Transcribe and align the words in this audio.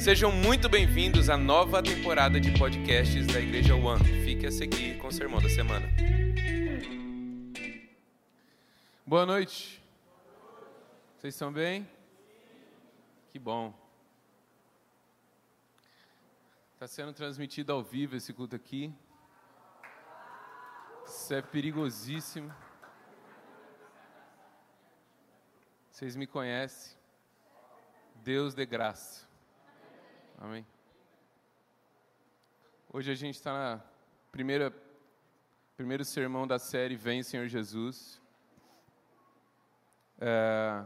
Sejam 0.00 0.32
muito 0.32 0.66
bem-vindos 0.66 1.28
à 1.28 1.36
nova 1.36 1.82
temporada 1.82 2.40
de 2.40 2.58
podcasts 2.58 3.26
da 3.26 3.38
Igreja 3.38 3.74
One. 3.74 4.02
Fique 4.24 4.46
a 4.46 4.50
seguir 4.50 4.96
com 4.96 5.08
o 5.08 5.12
sermão 5.12 5.42
da 5.42 5.48
semana. 5.50 5.86
Boa 9.04 9.26
noite. 9.26 9.84
Vocês 11.18 11.34
estão 11.34 11.52
bem? 11.52 11.86
Que 13.28 13.38
bom. 13.38 13.74
Está 16.72 16.88
sendo 16.88 17.12
transmitido 17.12 17.70
ao 17.70 17.82
vivo 17.82 18.16
esse 18.16 18.32
culto 18.32 18.56
aqui. 18.56 18.90
Isso 21.04 21.34
é 21.34 21.42
perigosíssimo. 21.42 22.50
Vocês 25.90 26.16
me 26.16 26.26
conhecem. 26.26 26.96
Deus 28.24 28.54
de 28.54 28.64
graça. 28.64 29.29
Amém. 30.42 30.66
Hoje 32.90 33.12
a 33.12 33.14
gente 33.14 33.34
está 33.34 33.52
na 33.52 33.84
primeira 34.32 34.74
primeiro 35.76 36.02
sermão 36.02 36.46
da 36.46 36.58
série 36.58 36.96
Vem 36.96 37.22
Senhor 37.22 37.46
Jesus. 37.46 38.18
É, 40.18 40.82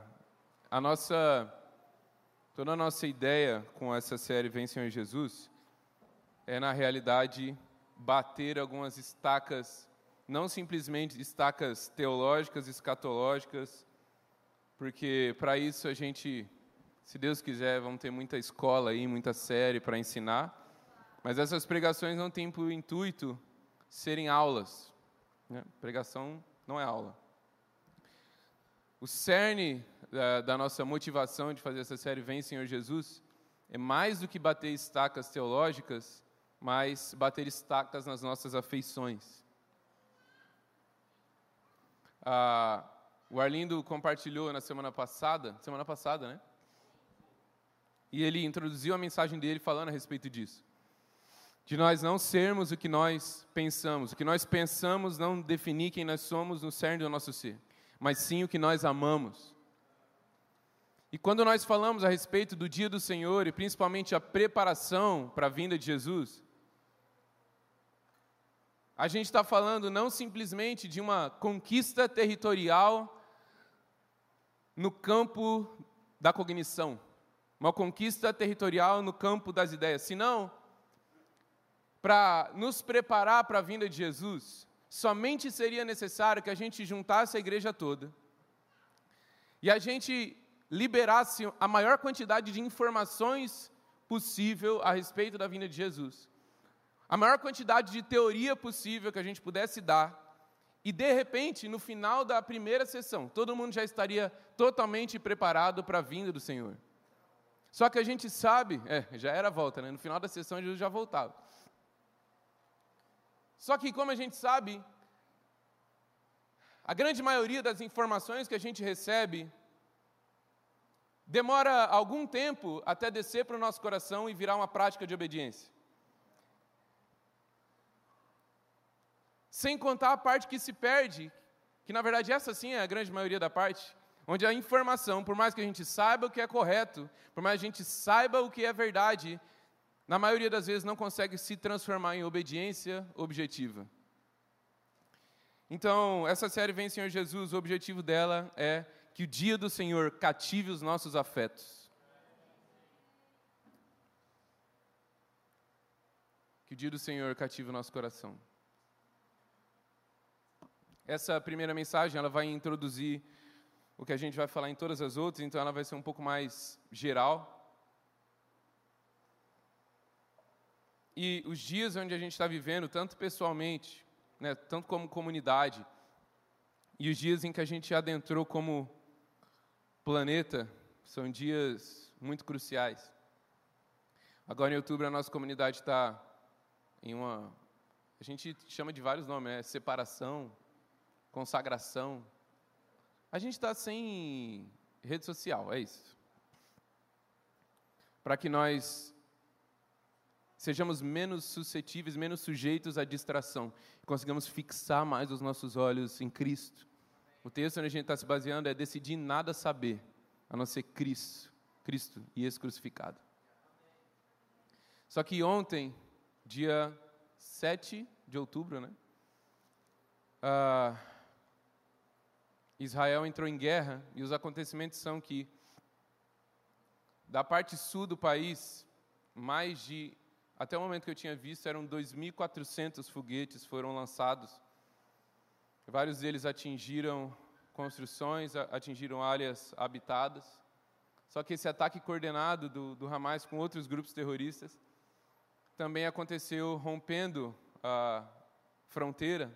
a 0.68 0.80
nossa 0.80 1.16
toda 2.56 2.72
a 2.72 2.76
nossa 2.76 3.06
ideia 3.06 3.64
com 3.74 3.94
essa 3.94 4.18
série 4.18 4.48
Vem 4.48 4.66
Senhor 4.66 4.90
Jesus 4.90 5.48
é 6.48 6.58
na 6.58 6.72
realidade 6.72 7.56
bater 7.94 8.58
algumas 8.58 8.98
estacas, 8.98 9.88
não 10.26 10.48
simplesmente 10.48 11.20
estacas 11.20 11.86
teológicas, 11.90 12.66
escatológicas, 12.66 13.86
porque 14.76 15.36
para 15.38 15.56
isso 15.56 15.86
a 15.86 15.94
gente 15.94 16.44
se 17.04 17.18
Deus 17.18 17.42
quiser, 17.42 17.80
vamos 17.80 18.00
ter 18.00 18.10
muita 18.10 18.38
escola 18.38 18.90
aí, 18.90 19.06
muita 19.06 19.34
série 19.34 19.78
para 19.78 19.98
ensinar. 19.98 20.60
Mas 21.22 21.38
essas 21.38 21.66
pregações 21.66 22.16
não 22.16 22.30
têm 22.30 22.50
por 22.50 22.70
intuito 22.70 23.38
serem 23.88 24.28
aulas. 24.28 24.92
Né? 25.48 25.62
Pregação 25.80 26.42
não 26.66 26.80
é 26.80 26.84
aula. 26.84 27.16
O 28.98 29.06
cerne 29.06 29.84
da, 30.10 30.40
da, 30.40 30.58
nossa 30.58 30.82
motivação 30.84 31.52
de 31.52 31.60
fazer 31.60 31.80
essa 31.80 31.96
série 31.96 32.22
Vem 32.22 32.40
Senhor 32.40 32.64
Jesus 32.64 33.22
é 33.68 33.76
mais 33.76 34.20
do 34.20 34.28
que 34.28 34.38
bater 34.38 34.72
estacas 34.72 35.28
teológicas, 35.28 36.24
mas 36.58 37.12
bater 37.12 37.46
estacas 37.46 38.06
nas 38.06 38.22
nossas 38.22 38.54
afeições. 38.54 39.44
Ah, 42.24 42.82
o 43.28 43.40
Arlindo 43.40 43.82
compartilhou 43.84 44.50
na 44.54 44.60
semana 44.60 44.90
passada, 44.90 45.54
semana 45.60 45.84
passada, 45.84 46.28
né? 46.28 46.40
E 48.14 48.22
ele 48.22 48.44
introduziu 48.44 48.94
a 48.94 48.98
mensagem 48.98 49.40
dele 49.40 49.58
falando 49.58 49.88
a 49.88 49.90
respeito 49.90 50.30
disso. 50.30 50.64
De 51.64 51.76
nós 51.76 52.00
não 52.00 52.16
sermos 52.16 52.70
o 52.70 52.76
que 52.76 52.88
nós 52.88 53.44
pensamos. 53.52 54.12
O 54.12 54.16
que 54.16 54.22
nós 54.22 54.44
pensamos 54.44 55.18
não 55.18 55.40
definir 55.40 55.90
quem 55.90 56.04
nós 56.04 56.20
somos 56.20 56.62
no 56.62 56.70
cerne 56.70 57.02
do 57.02 57.08
nosso 57.08 57.32
ser, 57.32 57.58
mas 57.98 58.18
sim 58.18 58.44
o 58.44 58.48
que 58.48 58.56
nós 58.56 58.84
amamos. 58.84 59.52
E 61.10 61.18
quando 61.18 61.44
nós 61.44 61.64
falamos 61.64 62.04
a 62.04 62.08
respeito 62.08 62.54
do 62.54 62.68
dia 62.68 62.88
do 62.88 63.00
Senhor 63.00 63.48
e 63.48 63.52
principalmente 63.52 64.14
a 64.14 64.20
preparação 64.20 65.32
para 65.34 65.46
a 65.46 65.50
vinda 65.50 65.76
de 65.76 65.84
Jesus, 65.84 66.40
a 68.96 69.08
gente 69.08 69.26
está 69.26 69.42
falando 69.42 69.90
não 69.90 70.08
simplesmente 70.08 70.86
de 70.86 71.00
uma 71.00 71.30
conquista 71.30 72.08
territorial 72.08 73.20
no 74.76 74.92
campo 74.92 75.84
da 76.20 76.32
cognição 76.32 77.00
uma 77.58 77.72
conquista 77.72 78.32
territorial 78.32 79.02
no 79.02 79.12
campo 79.12 79.52
das 79.52 79.72
ideias. 79.72 80.02
Senão, 80.02 80.50
para 82.02 82.50
nos 82.54 82.82
preparar 82.82 83.44
para 83.44 83.60
a 83.60 83.62
vinda 83.62 83.88
de 83.88 83.96
Jesus, 83.96 84.66
somente 84.88 85.50
seria 85.50 85.84
necessário 85.84 86.42
que 86.42 86.50
a 86.50 86.54
gente 86.54 86.84
juntasse 86.84 87.36
a 87.36 87.40
igreja 87.40 87.72
toda 87.72 88.12
e 89.62 89.70
a 89.70 89.78
gente 89.78 90.36
liberasse 90.70 91.50
a 91.58 91.66
maior 91.66 91.96
quantidade 91.98 92.52
de 92.52 92.60
informações 92.60 93.72
possível 94.06 94.82
a 94.82 94.92
respeito 94.92 95.38
da 95.38 95.48
vinda 95.48 95.66
de 95.66 95.74
Jesus. 95.74 96.28
A 97.08 97.16
maior 97.16 97.38
quantidade 97.38 97.92
de 97.92 98.02
teoria 98.02 98.54
possível 98.54 99.10
que 99.10 99.18
a 99.18 99.22
gente 99.22 99.40
pudesse 99.40 99.80
dar. 99.80 100.08
E 100.84 100.92
de 100.92 101.12
repente, 101.14 101.66
no 101.68 101.78
final 101.78 102.24
da 102.24 102.42
primeira 102.42 102.84
sessão, 102.84 103.28
todo 103.28 103.56
mundo 103.56 103.72
já 103.72 103.82
estaria 103.82 104.28
totalmente 104.56 105.18
preparado 105.18 105.82
para 105.82 105.98
a 105.98 106.02
vinda 106.02 106.30
do 106.30 106.40
Senhor. 106.40 106.76
Só 107.78 107.86
que 107.90 107.98
a 107.98 108.06
gente 108.08 108.26
sabe, 108.30 108.74
é, 108.86 109.18
já 109.18 109.32
era 109.38 109.48
a 109.48 109.56
volta, 109.60 109.82
né? 109.82 109.90
No 109.90 109.98
final 109.98 110.20
da 110.24 110.28
sessão 110.28 110.60
Jesus 110.60 110.78
já 110.78 110.88
voltava. 110.88 111.34
Só 113.66 113.76
que 113.76 113.92
como 113.92 114.12
a 114.12 114.14
gente 114.20 114.36
sabe, 114.36 114.72
a 116.84 116.94
grande 116.94 117.20
maioria 117.30 117.64
das 117.68 117.80
informações 117.80 118.46
que 118.46 118.54
a 118.54 118.60
gente 118.66 118.80
recebe 118.90 119.40
demora 121.26 121.74
algum 121.86 122.22
tempo 122.28 122.80
até 122.86 123.10
descer 123.10 123.44
para 123.44 123.56
o 123.56 123.64
nosso 123.66 123.80
coração 123.80 124.30
e 124.30 124.34
virar 124.34 124.54
uma 124.54 124.68
prática 124.68 125.04
de 125.04 125.14
obediência. 125.18 125.68
Sem 129.50 129.76
contar 129.76 130.12
a 130.12 130.22
parte 130.28 130.46
que 130.46 130.60
se 130.60 130.72
perde, 130.72 131.24
que 131.84 131.92
na 131.92 132.02
verdade 132.02 132.30
essa 132.30 132.54
sim 132.54 132.72
é 132.74 132.82
a 132.82 132.90
grande 132.94 133.10
maioria 133.10 133.40
da 133.40 133.50
parte, 133.50 133.84
onde 134.26 134.46
a 134.46 134.52
informação, 134.52 135.22
por 135.22 135.34
mais 135.34 135.54
que 135.54 135.60
a 135.60 135.64
gente 135.64 135.84
saiba 135.84 136.26
o 136.26 136.30
que 136.30 136.40
é 136.40 136.46
correto, 136.46 137.08
por 137.34 137.42
mais 137.42 137.60
que 137.60 137.66
a 137.66 137.70
gente 137.70 137.84
saiba 137.84 138.40
o 138.40 138.50
que 138.50 138.64
é 138.64 138.72
verdade, 138.72 139.40
na 140.06 140.18
maioria 140.18 140.50
das 140.50 140.66
vezes 140.66 140.84
não 140.84 140.96
consegue 140.96 141.36
se 141.38 141.56
transformar 141.56 142.16
em 142.16 142.24
obediência 142.24 143.06
objetiva. 143.14 143.88
Então, 145.68 146.26
essa 146.28 146.48
série 146.48 146.72
Vem 146.72 146.88
Senhor 146.88 147.08
Jesus, 147.08 147.52
o 147.52 147.56
objetivo 147.56 148.02
dela 148.02 148.52
é 148.56 148.84
que 149.14 149.24
o 149.24 149.26
dia 149.26 149.56
do 149.56 149.70
Senhor 149.70 150.10
cative 150.10 150.70
os 150.70 150.82
nossos 150.82 151.16
afetos. 151.16 151.90
Que 156.66 156.74
o 156.74 156.76
dia 156.76 156.90
do 156.90 156.98
Senhor 156.98 157.34
cative 157.34 157.70
o 157.70 157.72
nosso 157.72 157.92
coração. 157.92 158.38
Essa 161.06 161.40
primeira 161.40 161.74
mensagem, 161.74 162.18
ela 162.18 162.30
vai 162.30 162.46
introduzir 162.46 163.22
o 163.96 164.04
que 164.04 164.12
a 164.12 164.16
gente 164.16 164.36
vai 164.36 164.46
falar 164.46 164.70
em 164.70 164.74
todas 164.74 165.00
as 165.00 165.16
outras, 165.16 165.44
então 165.44 165.60
ela 165.60 165.72
vai 165.72 165.84
ser 165.84 165.94
um 165.94 166.02
pouco 166.02 166.22
mais 166.22 166.80
geral. 166.90 167.50
E 171.16 171.44
os 171.46 171.58
dias 171.60 171.94
onde 171.94 172.12
a 172.12 172.18
gente 172.18 172.32
está 172.32 172.46
vivendo, 172.46 172.88
tanto 172.88 173.16
pessoalmente, 173.16 174.04
né, 174.40 174.54
tanto 174.54 174.88
como 174.88 175.08
comunidade, 175.08 175.84
e 176.98 177.08
os 177.08 177.16
dias 177.16 177.44
em 177.44 177.52
que 177.52 177.60
a 177.60 177.64
gente 177.64 177.94
adentrou 177.94 178.44
como 178.44 178.90
planeta, 180.04 180.68
são 181.04 181.30
dias 181.30 182.12
muito 182.20 182.44
cruciais. 182.44 183.12
Agora 184.46 184.74
em 184.74 184.76
outubro 184.76 185.06
a 185.06 185.10
nossa 185.10 185.30
comunidade 185.30 185.78
está 185.78 186.20
em 187.02 187.14
uma. 187.14 187.52
A 188.20 188.24
gente 188.24 188.56
chama 188.66 188.92
de 188.92 189.00
vários 189.00 189.26
nomes, 189.26 189.52
né? 189.52 189.62
Separação, 189.62 190.54
consagração, 191.30 192.24
a 193.34 193.38
gente 193.40 193.54
está 193.54 193.74
sem 193.74 194.70
rede 195.02 195.26
social, 195.26 195.72
é 195.72 195.80
isso. 195.80 196.16
Para 198.22 198.36
que 198.36 198.48
nós 198.48 199.12
sejamos 200.56 201.02
menos 201.02 201.42
suscetíveis, 201.42 202.14
menos 202.14 202.38
sujeitos 202.42 202.96
à 202.96 203.04
distração, 203.04 203.72
consigamos 204.06 204.46
fixar 204.46 205.04
mais 205.04 205.32
os 205.32 205.40
nossos 205.40 205.76
olhos 205.76 206.20
em 206.20 206.30
Cristo. 206.30 206.86
O 207.42 207.50
texto 207.50 207.78
onde 207.78 207.86
a 207.86 207.90
gente 207.90 208.02
está 208.02 208.16
se 208.16 208.24
baseando 208.24 208.68
é 208.68 208.72
decidir 208.72 209.16
nada 209.16 209.52
saber, 209.52 210.00
a 210.48 210.56
não 210.56 210.64
ser 210.64 210.84
Cristo, 210.84 211.52
Cristo 211.82 212.24
e 212.36 212.44
esse 212.44 212.60
crucificado. 212.60 213.20
Só 215.08 215.24
que 215.24 215.42
ontem, 215.42 215.92
dia 216.46 216.96
7 217.36 218.06
de 218.28 218.38
outubro, 218.38 218.80
né? 218.80 218.92
Uh, 220.40 221.13
Israel 222.78 223.24
entrou 223.24 223.46
em 223.46 223.56
guerra 223.56 224.04
e 224.14 224.22
os 224.22 224.32
acontecimentos 224.32 224.98
são 224.98 225.20
que, 225.20 225.48
da 227.26 227.44
parte 227.44 227.76
sul 227.76 228.06
do 228.06 228.16
país, 228.16 228.86
mais 229.34 229.84
de, 229.84 230.16
até 230.58 230.76
o 230.76 230.80
momento 230.80 231.04
que 231.04 231.10
eu 231.10 231.14
tinha 231.14 231.36
visto, 231.36 231.68
eram 231.68 231.86
2.400 231.86 233.08
foguetes 233.10 233.64
foram 233.64 233.94
lançados. 233.94 234.60
Vários 235.86 236.18
deles 236.18 236.44
atingiram 236.44 237.36
construções, 237.72 238.56
atingiram 238.56 239.22
áreas 239.22 239.72
habitadas. 239.76 240.44
Só 241.28 241.42
que 241.42 241.54
esse 241.54 241.68
ataque 241.68 242.00
coordenado 242.00 242.68
do, 242.68 242.94
do 242.96 243.06
Hamas 243.06 243.44
com 243.44 243.56
outros 243.56 243.86
grupos 243.86 244.12
terroristas 244.12 244.80
também 245.76 246.06
aconteceu 246.06 246.76
rompendo 246.76 247.54
a 247.82 248.24
fronteira 248.86 249.52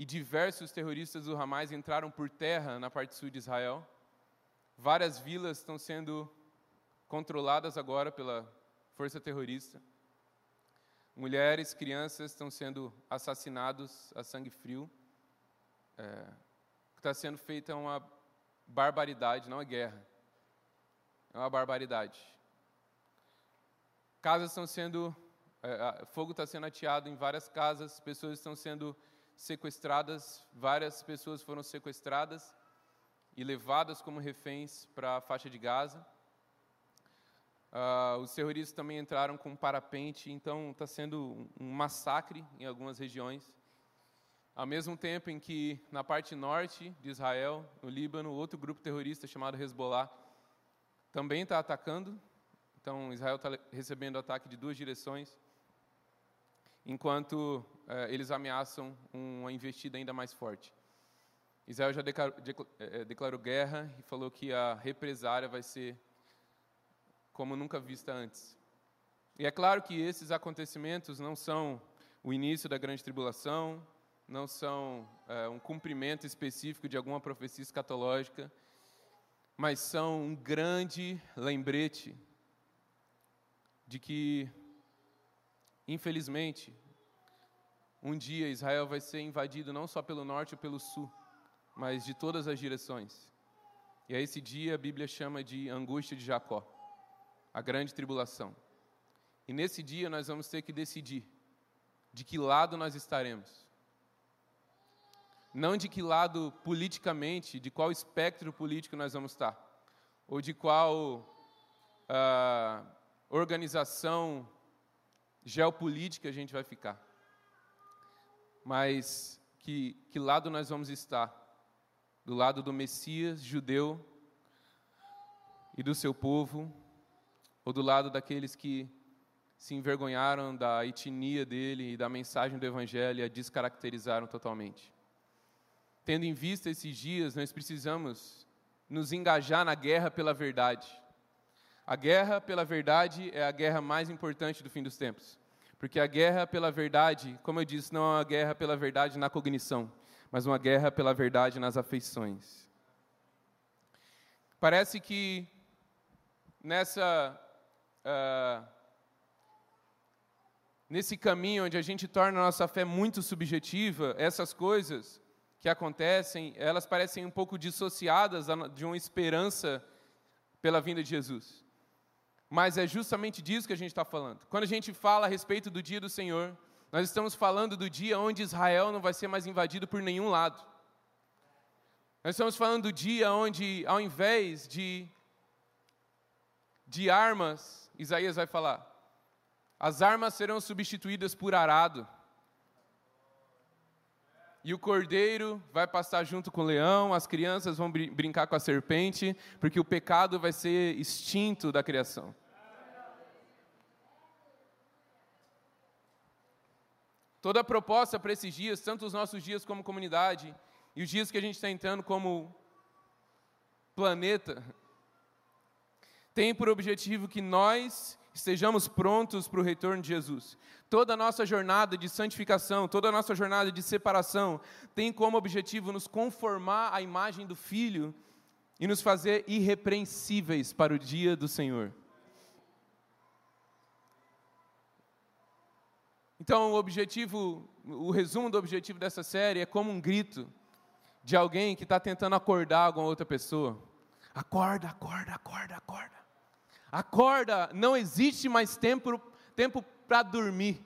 e 0.00 0.04
diversos 0.06 0.72
terroristas 0.72 1.26
do 1.26 1.36
Hamas 1.36 1.70
entraram 1.70 2.10
por 2.10 2.30
terra 2.30 2.78
na 2.78 2.90
parte 2.90 3.14
sul 3.14 3.28
de 3.28 3.36
Israel. 3.36 3.86
Várias 4.74 5.18
vilas 5.18 5.58
estão 5.58 5.78
sendo 5.78 6.26
controladas 7.06 7.76
agora 7.76 8.10
pela 8.10 8.50
força 8.94 9.20
terrorista. 9.20 9.78
Mulheres, 11.14 11.74
crianças 11.74 12.30
estão 12.30 12.50
sendo 12.50 12.90
assassinados 13.10 14.10
a 14.16 14.24
sangue 14.24 14.48
frio. 14.48 14.90
É, 15.98 16.26
está 16.96 17.12
sendo 17.12 17.36
feito 17.36 17.70
é 17.70 17.74
uma 17.74 18.02
barbaridade, 18.66 19.50
não 19.50 19.60
é 19.60 19.66
guerra. 19.66 20.02
É 21.34 21.36
uma 21.36 21.50
barbaridade. 21.50 22.18
Casas 24.22 24.50
estão 24.50 24.66
sendo. 24.66 25.14
É, 25.62 26.06
fogo 26.06 26.30
está 26.30 26.46
sendo 26.46 26.64
ateado 26.64 27.06
em 27.06 27.16
várias 27.16 27.50
casas, 27.50 28.00
pessoas 28.00 28.38
estão 28.38 28.56
sendo 28.56 28.96
sequestradas, 29.40 30.44
várias 30.52 31.02
pessoas 31.02 31.42
foram 31.42 31.62
sequestradas 31.62 32.54
e 33.34 33.42
levadas 33.42 34.02
como 34.02 34.20
reféns 34.20 34.84
para 34.94 35.16
a 35.16 35.20
faixa 35.22 35.48
de 35.48 35.56
Gaza. 35.56 36.06
Uh, 37.72 38.18
os 38.18 38.34
terroristas 38.34 38.74
também 38.74 38.98
entraram 38.98 39.38
com 39.38 39.52
um 39.52 39.56
parapente, 39.56 40.30
então 40.30 40.72
está 40.72 40.86
sendo 40.86 41.48
um 41.58 41.70
massacre 41.70 42.44
em 42.58 42.66
algumas 42.66 42.98
regiões. 42.98 43.50
Ao 44.54 44.66
mesmo 44.66 44.94
tempo 44.94 45.30
em 45.30 45.40
que 45.40 45.80
na 45.90 46.04
parte 46.04 46.34
norte 46.34 46.90
de 47.00 47.08
Israel, 47.08 47.64
no 47.80 47.88
Líbano, 47.88 48.32
outro 48.32 48.58
grupo 48.58 48.82
terrorista 48.82 49.26
chamado 49.26 49.56
Hezbollah 49.56 50.12
também 51.10 51.44
está 51.44 51.58
atacando. 51.58 52.20
Então 52.78 53.10
Israel 53.10 53.36
está 53.36 53.58
recebendo 53.72 54.18
ataque 54.18 54.50
de 54.50 54.56
duas 54.58 54.76
direções, 54.76 55.34
enquanto 56.84 57.64
uh, 57.86 58.08
eles 58.08 58.30
ameaçam 58.30 58.96
uma 59.12 59.52
investida 59.52 59.98
ainda 59.98 60.12
mais 60.12 60.32
forte. 60.32 60.72
Israel 61.66 61.92
já 61.92 62.02
declarou, 62.02 62.36
eh, 62.78 63.04
declarou 63.04 63.38
guerra 63.38 63.94
e 63.98 64.02
falou 64.02 64.30
que 64.30 64.52
a 64.52 64.74
represária 64.74 65.48
vai 65.48 65.62
ser 65.62 65.96
como 67.32 67.54
nunca 67.54 67.78
vista 67.78 68.12
antes. 68.12 68.58
E 69.38 69.46
é 69.46 69.50
claro 69.50 69.80
que 69.80 69.98
esses 70.00 70.30
acontecimentos 70.30 71.20
não 71.20 71.36
são 71.36 71.80
o 72.22 72.32
início 72.32 72.68
da 72.68 72.76
grande 72.76 73.02
tribulação, 73.02 73.86
não 74.28 74.46
são 74.46 75.08
é, 75.26 75.48
um 75.48 75.58
cumprimento 75.58 76.26
específico 76.26 76.88
de 76.88 76.96
alguma 76.96 77.20
profecia 77.20 77.62
escatológica, 77.62 78.52
mas 79.56 79.80
são 79.80 80.22
um 80.22 80.36
grande 80.36 81.20
lembrete 81.36 82.16
de 83.86 83.98
que, 83.98 84.48
infelizmente, 85.94 86.74
um 88.02 88.16
dia 88.16 88.48
Israel 88.48 88.86
vai 88.86 89.00
ser 89.00 89.20
invadido 89.20 89.72
não 89.72 89.86
só 89.86 90.00
pelo 90.00 90.24
norte 90.24 90.54
ou 90.54 90.58
pelo 90.58 90.78
sul, 90.78 91.10
mas 91.76 92.04
de 92.04 92.14
todas 92.14 92.46
as 92.48 92.58
direções. 92.58 93.28
E 94.08 94.14
a 94.14 94.20
esse 94.20 94.40
dia 94.40 94.74
a 94.74 94.78
Bíblia 94.78 95.06
chama 95.06 95.42
de 95.42 95.68
angústia 95.68 96.16
de 96.16 96.24
Jacó, 96.24 96.66
a 97.52 97.60
grande 97.60 97.94
tribulação. 97.94 98.54
E 99.46 99.52
nesse 99.52 99.82
dia 99.82 100.08
nós 100.08 100.28
vamos 100.28 100.48
ter 100.48 100.62
que 100.62 100.72
decidir 100.72 101.24
de 102.12 102.24
que 102.24 102.38
lado 102.38 102.76
nós 102.76 102.94
estaremos. 102.94 103.66
Não 105.52 105.76
de 105.76 105.88
que 105.88 106.02
lado 106.02 106.52
politicamente, 106.64 107.58
de 107.58 107.70
qual 107.70 107.90
espectro 107.90 108.52
político 108.52 108.96
nós 108.96 109.12
vamos 109.12 109.32
estar, 109.32 109.54
ou 110.26 110.40
de 110.40 110.54
qual 110.54 110.94
uh, 112.08 112.86
organização 113.28 114.48
geopolítica 115.44 116.28
a 116.28 116.32
gente 116.32 116.52
vai 116.52 116.62
ficar, 116.62 117.00
mas 118.64 119.40
que, 119.58 119.94
que 120.10 120.18
lado 120.18 120.50
nós 120.50 120.68
vamos 120.68 120.88
estar 120.88 121.36
do 122.24 122.34
lado 122.34 122.62
do 122.62 122.72
Messias 122.72 123.40
judeu 123.42 124.04
e 125.76 125.82
do 125.82 125.94
seu 125.94 126.14
povo, 126.14 126.72
ou 127.64 127.72
do 127.72 127.82
lado 127.82 128.10
daqueles 128.10 128.54
que 128.54 128.88
se 129.56 129.74
envergonharam 129.74 130.56
da 130.56 130.84
etnia 130.86 131.44
dele 131.44 131.92
e 131.92 131.96
da 131.96 132.08
mensagem 132.08 132.58
do 132.58 132.66
Evangelho 132.66 133.20
e 133.20 133.22
a 133.22 133.28
descaracterizaram 133.28 134.26
totalmente. 134.26 134.92
Tendo 136.04 136.24
em 136.24 136.32
vista 136.32 136.70
esses 136.70 136.96
dias, 136.96 137.34
nós 137.34 137.52
precisamos 137.52 138.46
nos 138.88 139.12
engajar 139.12 139.64
na 139.64 139.74
guerra 139.74 140.10
pela 140.10 140.34
verdade. 140.34 140.99
A 141.90 141.96
guerra 141.96 142.40
pela 142.40 142.64
verdade 142.64 143.32
é 143.34 143.42
a 143.42 143.50
guerra 143.50 143.80
mais 143.80 144.08
importante 144.08 144.62
do 144.62 144.70
fim 144.70 144.80
dos 144.80 144.96
tempos. 144.96 145.36
Porque 145.76 145.98
a 145.98 146.06
guerra 146.06 146.46
pela 146.46 146.70
verdade, 146.70 147.36
como 147.42 147.58
eu 147.58 147.64
disse, 147.64 147.92
não 147.92 148.02
é 148.02 148.18
uma 148.18 148.22
guerra 148.22 148.54
pela 148.54 148.76
verdade 148.76 149.18
na 149.18 149.28
cognição, 149.28 149.90
mas 150.30 150.46
uma 150.46 150.56
guerra 150.56 150.92
pela 150.92 151.12
verdade 151.12 151.58
nas 151.58 151.76
afeições. 151.76 152.64
Parece 154.60 155.00
que 155.00 155.48
nessa 156.62 157.36
uh, 158.04 158.64
nesse 160.88 161.16
caminho 161.16 161.64
onde 161.64 161.76
a 161.76 161.82
gente 161.82 162.06
torna 162.06 162.38
a 162.38 162.44
nossa 162.44 162.68
fé 162.68 162.84
muito 162.84 163.20
subjetiva, 163.20 164.14
essas 164.16 164.52
coisas 164.52 165.20
que 165.58 165.68
acontecem, 165.68 166.54
elas 166.56 166.86
parecem 166.86 167.26
um 167.26 167.32
pouco 167.32 167.58
dissociadas 167.58 168.46
de 168.76 168.84
uma 168.84 168.96
esperança 168.96 169.84
pela 170.62 170.80
vinda 170.80 171.02
de 171.02 171.10
Jesus. 171.10 171.68
Mas 172.50 172.76
é 172.76 172.84
justamente 172.84 173.40
disso 173.40 173.68
que 173.68 173.72
a 173.72 173.76
gente 173.76 173.92
está 173.92 174.04
falando. 174.04 174.40
Quando 174.50 174.64
a 174.64 174.66
gente 174.66 174.92
fala 174.92 175.26
a 175.26 175.28
respeito 175.28 175.70
do 175.70 175.80
dia 175.80 176.00
do 176.00 176.08
Senhor, 176.08 176.58
nós 176.90 177.08
estamos 177.08 177.32
falando 177.32 177.76
do 177.76 177.88
dia 177.88 178.18
onde 178.18 178.42
Israel 178.42 178.90
não 178.90 179.00
vai 179.00 179.14
ser 179.14 179.28
mais 179.28 179.46
invadido 179.46 179.86
por 179.86 180.02
nenhum 180.02 180.28
lado. 180.28 180.60
Nós 182.24 182.34
estamos 182.34 182.56
falando 182.56 182.82
do 182.82 182.92
dia 182.92 183.32
onde, 183.32 183.86
ao 183.86 184.00
invés 184.00 184.66
de, 184.66 185.08
de 186.84 187.08
armas, 187.08 187.88
Isaías 187.96 188.34
vai 188.34 188.48
falar, 188.48 188.84
as 189.78 190.02
armas 190.02 190.34
serão 190.34 190.60
substituídas 190.60 191.34
por 191.34 191.54
arado. 191.54 192.06
E 194.62 194.74
o 194.74 194.78
cordeiro 194.78 195.62
vai 195.72 195.86
passar 195.86 196.22
junto 196.24 196.52
com 196.52 196.60
o 196.60 196.64
leão, 196.64 197.14
as 197.14 197.26
crianças 197.26 197.78
vão 197.78 197.90
br 197.90 198.10
brincar 198.12 198.46
com 198.46 198.54
a 198.54 198.60
serpente, 198.60 199.34
porque 199.58 199.80
o 199.80 199.84
pecado 199.84 200.38
vai 200.38 200.52
ser 200.52 200.96
extinto 200.96 201.72
da 201.72 201.82
criação. 201.82 202.34
Toda 207.40 207.60
a 207.60 207.64
proposta 207.64 208.20
para 208.20 208.34
esses 208.34 208.54
dias, 208.54 208.82
tanto 208.82 209.06
os 209.06 209.14
nossos 209.14 209.42
dias 209.42 209.64
como 209.64 209.82
comunidade, 209.82 210.54
e 210.94 211.02
os 211.02 211.08
dias 211.08 211.30
que 211.30 211.38
a 211.38 211.40
gente 211.40 211.54
está 211.54 211.70
entrando 211.70 212.02
como 212.02 212.54
planeta, 213.94 214.62
tem 216.34 216.54
por 216.54 216.68
objetivo 216.68 217.26
que 217.26 217.40
nós 217.40 218.18
estejamos 218.34 218.88
prontos 218.88 219.48
para 219.48 219.60
o 219.60 219.62
retorno 219.62 220.02
de 220.02 220.08
Jesus. 220.08 220.56
Toda 220.88 221.14
a 221.14 221.16
nossa 221.16 221.44
jornada 221.46 221.96
de 221.96 222.08
santificação, 222.08 222.88
toda 222.88 223.08
a 223.08 223.12
nossa 223.12 223.34
jornada 223.34 223.70
de 223.70 223.82
separação, 223.82 224.60
tem 224.94 225.12
como 225.12 225.36
objetivo 225.36 225.92
nos 225.92 226.06
conformar 226.06 226.92
à 226.92 227.00
imagem 227.00 227.46
do 227.46 227.56
Filho 227.56 228.14
e 228.78 228.86
nos 228.86 229.02
fazer 229.02 229.44
irrepreensíveis 229.46 230.72
para 230.72 230.94
o 230.94 230.98
dia 230.98 231.36
do 231.36 231.46
Senhor. 231.46 231.92
Então, 236.40 236.72
o 236.72 236.76
objetivo, 236.76 237.68
o 237.84 238.10
resumo 238.10 238.48
do 238.48 238.56
objetivo 238.56 238.98
dessa 238.98 239.22
série 239.22 239.60
é 239.60 239.66
como 239.66 239.90
um 239.90 240.00
grito 240.00 240.50
de 241.22 241.36
alguém 241.36 241.76
que 241.76 241.82
está 241.82 242.00
tentando 242.00 242.34
acordar 242.34 242.86
alguma 242.86 243.06
outra 243.06 243.26
pessoa. 243.26 243.78
Acorda, 244.34 244.88
acorda, 244.88 245.34
acorda, 245.34 245.76
acorda. 245.76 246.19
Acorda, 246.90 247.70
não 247.72 247.96
existe 247.96 248.48
mais 248.48 248.76
tempo 248.76 249.20
tempo 249.54 249.84
para 250.08 250.22
dormir. 250.22 250.82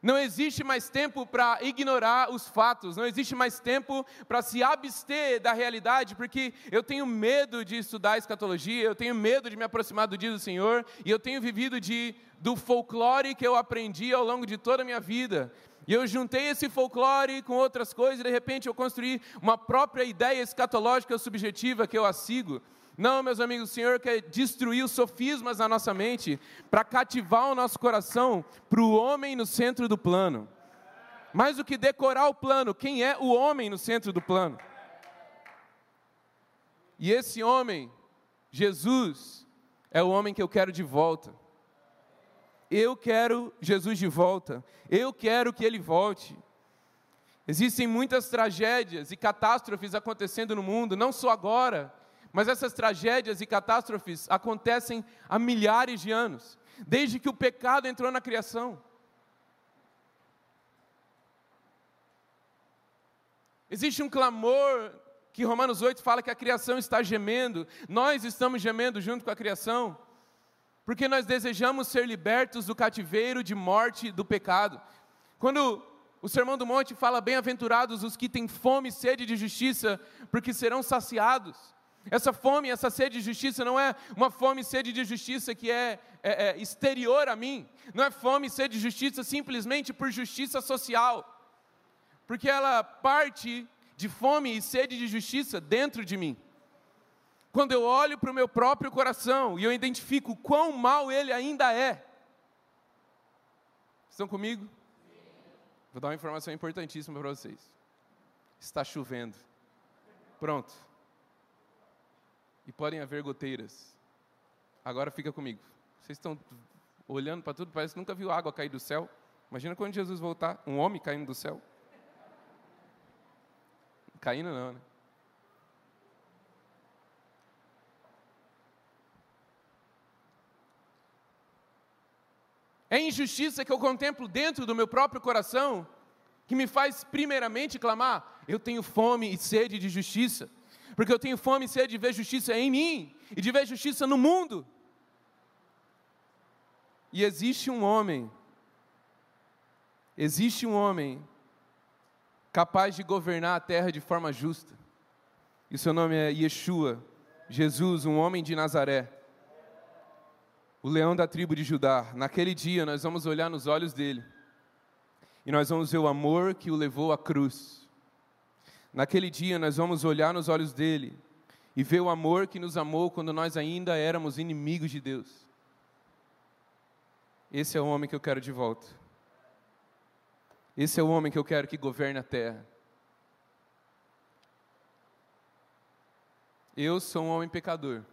Não 0.00 0.16
existe 0.16 0.62
mais 0.62 0.88
tempo 0.88 1.26
para 1.26 1.58
ignorar 1.62 2.30
os 2.32 2.48
fatos, 2.48 2.96
não 2.96 3.04
existe 3.04 3.34
mais 3.34 3.58
tempo 3.58 4.06
para 4.28 4.42
se 4.42 4.62
abster 4.62 5.40
da 5.40 5.52
realidade, 5.52 6.14
porque 6.14 6.54
eu 6.70 6.84
tenho 6.84 7.04
medo 7.04 7.64
de 7.64 7.78
estudar 7.78 8.16
escatologia, 8.16 8.84
eu 8.84 8.94
tenho 8.94 9.14
medo 9.14 9.50
de 9.50 9.56
me 9.56 9.64
aproximar 9.64 10.06
do 10.06 10.16
dia 10.16 10.30
do 10.30 10.38
Senhor, 10.38 10.86
e 11.04 11.10
eu 11.10 11.18
tenho 11.18 11.40
vivido 11.40 11.80
de, 11.80 12.14
do 12.38 12.54
folclore 12.54 13.34
que 13.34 13.46
eu 13.46 13.56
aprendi 13.56 14.12
ao 14.12 14.24
longo 14.24 14.46
de 14.46 14.56
toda 14.56 14.82
a 14.82 14.84
minha 14.84 15.00
vida. 15.00 15.52
E 15.84 15.92
eu 15.92 16.06
juntei 16.06 16.48
esse 16.48 16.68
folclore 16.68 17.42
com 17.42 17.54
outras 17.54 17.92
coisas, 17.92 18.20
e 18.20 18.24
de 18.24 18.30
repente 18.30 18.68
eu 18.68 18.74
construí 18.74 19.20
uma 19.42 19.58
própria 19.58 20.04
ideia 20.04 20.42
escatológica 20.42 21.18
subjetiva 21.18 21.88
que 21.88 21.98
eu 21.98 22.04
a 22.04 22.12
sigo. 22.12 22.62
Não, 22.98 23.22
meus 23.22 23.38
amigos, 23.38 23.70
o 23.70 23.72
Senhor 23.72 24.00
quer 24.00 24.20
destruir 24.20 24.84
os 24.84 24.90
sofismas 24.90 25.58
na 25.58 25.68
nossa 25.68 25.94
mente 25.94 26.36
para 26.68 26.82
cativar 26.82 27.46
o 27.46 27.54
nosso 27.54 27.78
coração 27.78 28.44
para 28.68 28.80
o 28.80 28.92
homem 28.92 29.36
no 29.36 29.46
centro 29.46 29.86
do 29.86 29.96
plano. 29.96 30.48
Mais 31.32 31.58
do 31.58 31.64
que 31.64 31.78
decorar 31.78 32.26
o 32.26 32.34
plano, 32.34 32.74
quem 32.74 33.04
é 33.04 33.16
o 33.16 33.32
homem 33.32 33.70
no 33.70 33.78
centro 33.78 34.12
do 34.12 34.20
plano? 34.20 34.58
E 36.98 37.12
esse 37.12 37.40
homem, 37.40 37.88
Jesus, 38.50 39.46
é 39.92 40.02
o 40.02 40.10
homem 40.10 40.34
que 40.34 40.42
eu 40.42 40.48
quero 40.48 40.72
de 40.72 40.82
volta. 40.82 41.32
Eu 42.68 42.96
quero 42.96 43.54
Jesus 43.60 43.96
de 43.96 44.08
volta. 44.08 44.64
Eu 44.90 45.12
quero 45.12 45.52
que 45.52 45.64
ele 45.64 45.78
volte. 45.78 46.36
Existem 47.46 47.86
muitas 47.86 48.28
tragédias 48.28 49.12
e 49.12 49.16
catástrofes 49.16 49.94
acontecendo 49.94 50.56
no 50.56 50.64
mundo, 50.64 50.96
não 50.96 51.12
só 51.12 51.30
agora, 51.30 51.94
Mas 52.32 52.48
essas 52.48 52.72
tragédias 52.72 53.40
e 53.40 53.46
catástrofes 53.46 54.26
acontecem 54.30 55.04
há 55.28 55.38
milhares 55.38 56.00
de 56.00 56.10
anos, 56.10 56.58
desde 56.86 57.18
que 57.18 57.28
o 57.28 57.34
pecado 57.34 57.86
entrou 57.86 58.10
na 58.10 58.20
criação. 58.20 58.82
Existe 63.70 64.02
um 64.02 64.08
clamor 64.08 64.92
que 65.32 65.44
Romanos 65.44 65.82
8 65.82 66.02
fala 66.02 66.22
que 66.22 66.30
a 66.30 66.34
criação 66.34 66.78
está 66.78 67.02
gemendo, 67.02 67.66
nós 67.88 68.24
estamos 68.24 68.60
gemendo 68.60 69.00
junto 69.00 69.24
com 69.24 69.30
a 69.30 69.36
criação, 69.36 69.96
porque 70.84 71.06
nós 71.06 71.26
desejamos 71.26 71.86
ser 71.88 72.06
libertos 72.06 72.66
do 72.66 72.74
cativeiro 72.74 73.44
de 73.44 73.54
morte 73.54 74.10
do 74.10 74.24
pecado. 74.24 74.80
Quando 75.38 75.84
o 76.20 76.28
Sermão 76.28 76.56
do 76.58 76.66
Monte 76.66 76.94
fala: 76.94 77.20
Bem-aventurados 77.20 78.02
os 78.02 78.16
que 78.16 78.28
têm 78.28 78.48
fome 78.48 78.88
e 78.88 78.92
sede 78.92 79.26
de 79.26 79.36
justiça, 79.36 80.00
porque 80.30 80.52
serão 80.52 80.82
saciados. 80.82 81.56
Essa 82.10 82.32
fome, 82.32 82.70
essa 82.70 82.90
sede 82.90 83.18
de 83.18 83.24
justiça 83.24 83.64
não 83.64 83.78
é 83.78 83.94
uma 84.16 84.30
fome 84.30 84.60
e 84.60 84.64
sede 84.64 84.92
de 84.92 85.04
justiça 85.04 85.54
que 85.54 85.70
é, 85.70 85.98
é, 86.22 86.50
é 86.50 86.56
exterior 86.58 87.28
a 87.28 87.36
mim, 87.36 87.68
não 87.94 88.04
é 88.04 88.10
fome 88.10 88.46
e 88.46 88.50
sede 88.50 88.74
de 88.74 88.80
justiça 88.80 89.22
simplesmente 89.24 89.92
por 89.92 90.10
justiça 90.10 90.60
social 90.60 91.34
porque 92.28 92.48
ela 92.48 92.84
parte 92.84 93.66
de 93.96 94.06
fome 94.06 94.54
e 94.54 94.60
sede 94.60 94.98
de 94.98 95.08
justiça 95.08 95.58
dentro 95.58 96.04
de 96.04 96.14
mim. 96.14 96.36
Quando 97.50 97.72
eu 97.72 97.82
olho 97.82 98.18
para 98.18 98.30
o 98.30 98.34
meu 98.34 98.46
próprio 98.46 98.90
coração 98.90 99.58
e 99.58 99.64
eu 99.64 99.72
identifico 99.72 100.36
quão 100.36 100.70
mal 100.70 101.10
ele 101.10 101.32
ainda 101.32 101.72
é. 101.72 102.04
Estão 104.10 104.28
comigo? 104.28 104.68
Vou 105.90 106.02
dar 106.02 106.08
uma 106.08 106.14
informação 106.14 106.52
importantíssima 106.52 107.18
para 107.18 107.30
vocês. 107.30 107.72
Está 108.60 108.84
chovendo. 108.84 109.36
Pronto. 110.38 110.74
E 112.68 112.72
podem 112.72 113.00
haver 113.00 113.22
goteiras. 113.22 113.96
Agora 114.84 115.10
fica 115.10 115.32
comigo. 115.32 115.58
Vocês 116.02 116.18
estão 116.18 116.38
olhando 117.08 117.42
para 117.42 117.54
tudo, 117.54 117.72
parece 117.72 117.94
que 117.94 117.98
nunca 117.98 118.14
viu 118.14 118.30
água 118.30 118.52
cair 118.52 118.68
do 118.68 118.78
céu. 118.78 119.08
Imagina 119.50 119.74
quando 119.74 119.94
Jesus 119.94 120.20
voltar, 120.20 120.62
um 120.66 120.76
homem 120.76 121.00
caindo 121.00 121.26
do 121.26 121.34
céu. 121.34 121.62
Caindo 124.20 124.50
não, 124.50 124.74
né? 124.74 124.80
É 132.90 133.00
injustiça 133.00 133.64
que 133.64 133.72
eu 133.72 133.78
contemplo 133.78 134.28
dentro 134.28 134.66
do 134.66 134.74
meu 134.74 134.86
próprio 134.86 135.20
coração 135.20 135.86
que 136.46 136.54
me 136.54 136.66
faz 136.66 137.02
primeiramente 137.04 137.78
clamar: 137.78 138.42
eu 138.46 138.58
tenho 138.58 138.82
fome 138.82 139.32
e 139.32 139.38
sede 139.38 139.78
de 139.78 139.88
justiça, 139.88 140.50
porque 140.98 141.12
eu 141.12 141.18
tenho 141.18 141.38
fome 141.38 141.66
e 141.66 141.68
sede 141.68 141.92
de 141.92 141.96
ver 141.96 142.12
justiça 142.12 142.52
em 142.58 142.68
mim 142.68 143.14
e 143.30 143.40
de 143.40 143.52
ver 143.52 143.64
justiça 143.64 144.04
no 144.04 144.18
mundo. 144.18 144.66
E 147.12 147.22
existe 147.22 147.70
um 147.70 147.84
homem, 147.84 148.28
existe 150.16 150.66
um 150.66 150.74
homem 150.74 151.24
capaz 152.52 152.96
de 152.96 153.04
governar 153.04 153.56
a 153.56 153.60
terra 153.60 153.92
de 153.92 154.00
forma 154.00 154.32
justa. 154.32 154.76
E 155.70 155.78
seu 155.78 155.92
nome 155.92 156.16
é 156.16 156.32
Yeshua, 156.32 157.00
Jesus, 157.48 158.04
um 158.04 158.18
homem 158.18 158.42
de 158.42 158.56
Nazaré, 158.56 159.08
o 160.82 160.88
leão 160.88 161.14
da 161.14 161.28
tribo 161.28 161.54
de 161.54 161.62
Judá. 161.62 162.10
Naquele 162.12 162.56
dia 162.56 162.84
nós 162.84 163.04
vamos 163.04 163.24
olhar 163.24 163.48
nos 163.48 163.68
olhos 163.68 163.92
dele 163.92 164.24
e 165.46 165.52
nós 165.52 165.68
vamos 165.68 165.92
ver 165.92 165.98
o 165.98 166.08
amor 166.08 166.56
que 166.56 166.72
o 166.72 166.74
levou 166.74 167.12
à 167.12 167.16
cruz. 167.16 167.87
Naquele 168.92 169.30
dia 169.30 169.58
nós 169.58 169.76
vamos 169.76 170.04
olhar 170.04 170.32
nos 170.32 170.48
olhos 170.48 170.72
dele 170.72 171.18
e 171.76 171.82
ver 171.82 172.00
o 172.00 172.08
amor 172.08 172.46
que 172.46 172.58
nos 172.58 172.76
amou 172.76 173.10
quando 173.10 173.32
nós 173.32 173.56
ainda 173.56 173.96
éramos 173.96 174.38
inimigos 174.38 174.90
de 174.90 175.00
Deus. 175.00 175.46
Esse 177.52 177.78
é 177.78 177.80
o 177.80 177.86
homem 177.86 178.08
que 178.08 178.14
eu 178.14 178.20
quero 178.20 178.40
de 178.40 178.52
volta. 178.52 178.86
Esse 180.76 181.00
é 181.00 181.02
o 181.02 181.08
homem 181.08 181.30
que 181.30 181.38
eu 181.38 181.44
quero 181.44 181.66
que 181.66 181.76
governe 181.76 182.18
a 182.18 182.22
terra. 182.22 182.66
Eu 186.76 187.00
sou 187.00 187.24
um 187.24 187.28
homem 187.30 187.48
pecador. 187.48 188.04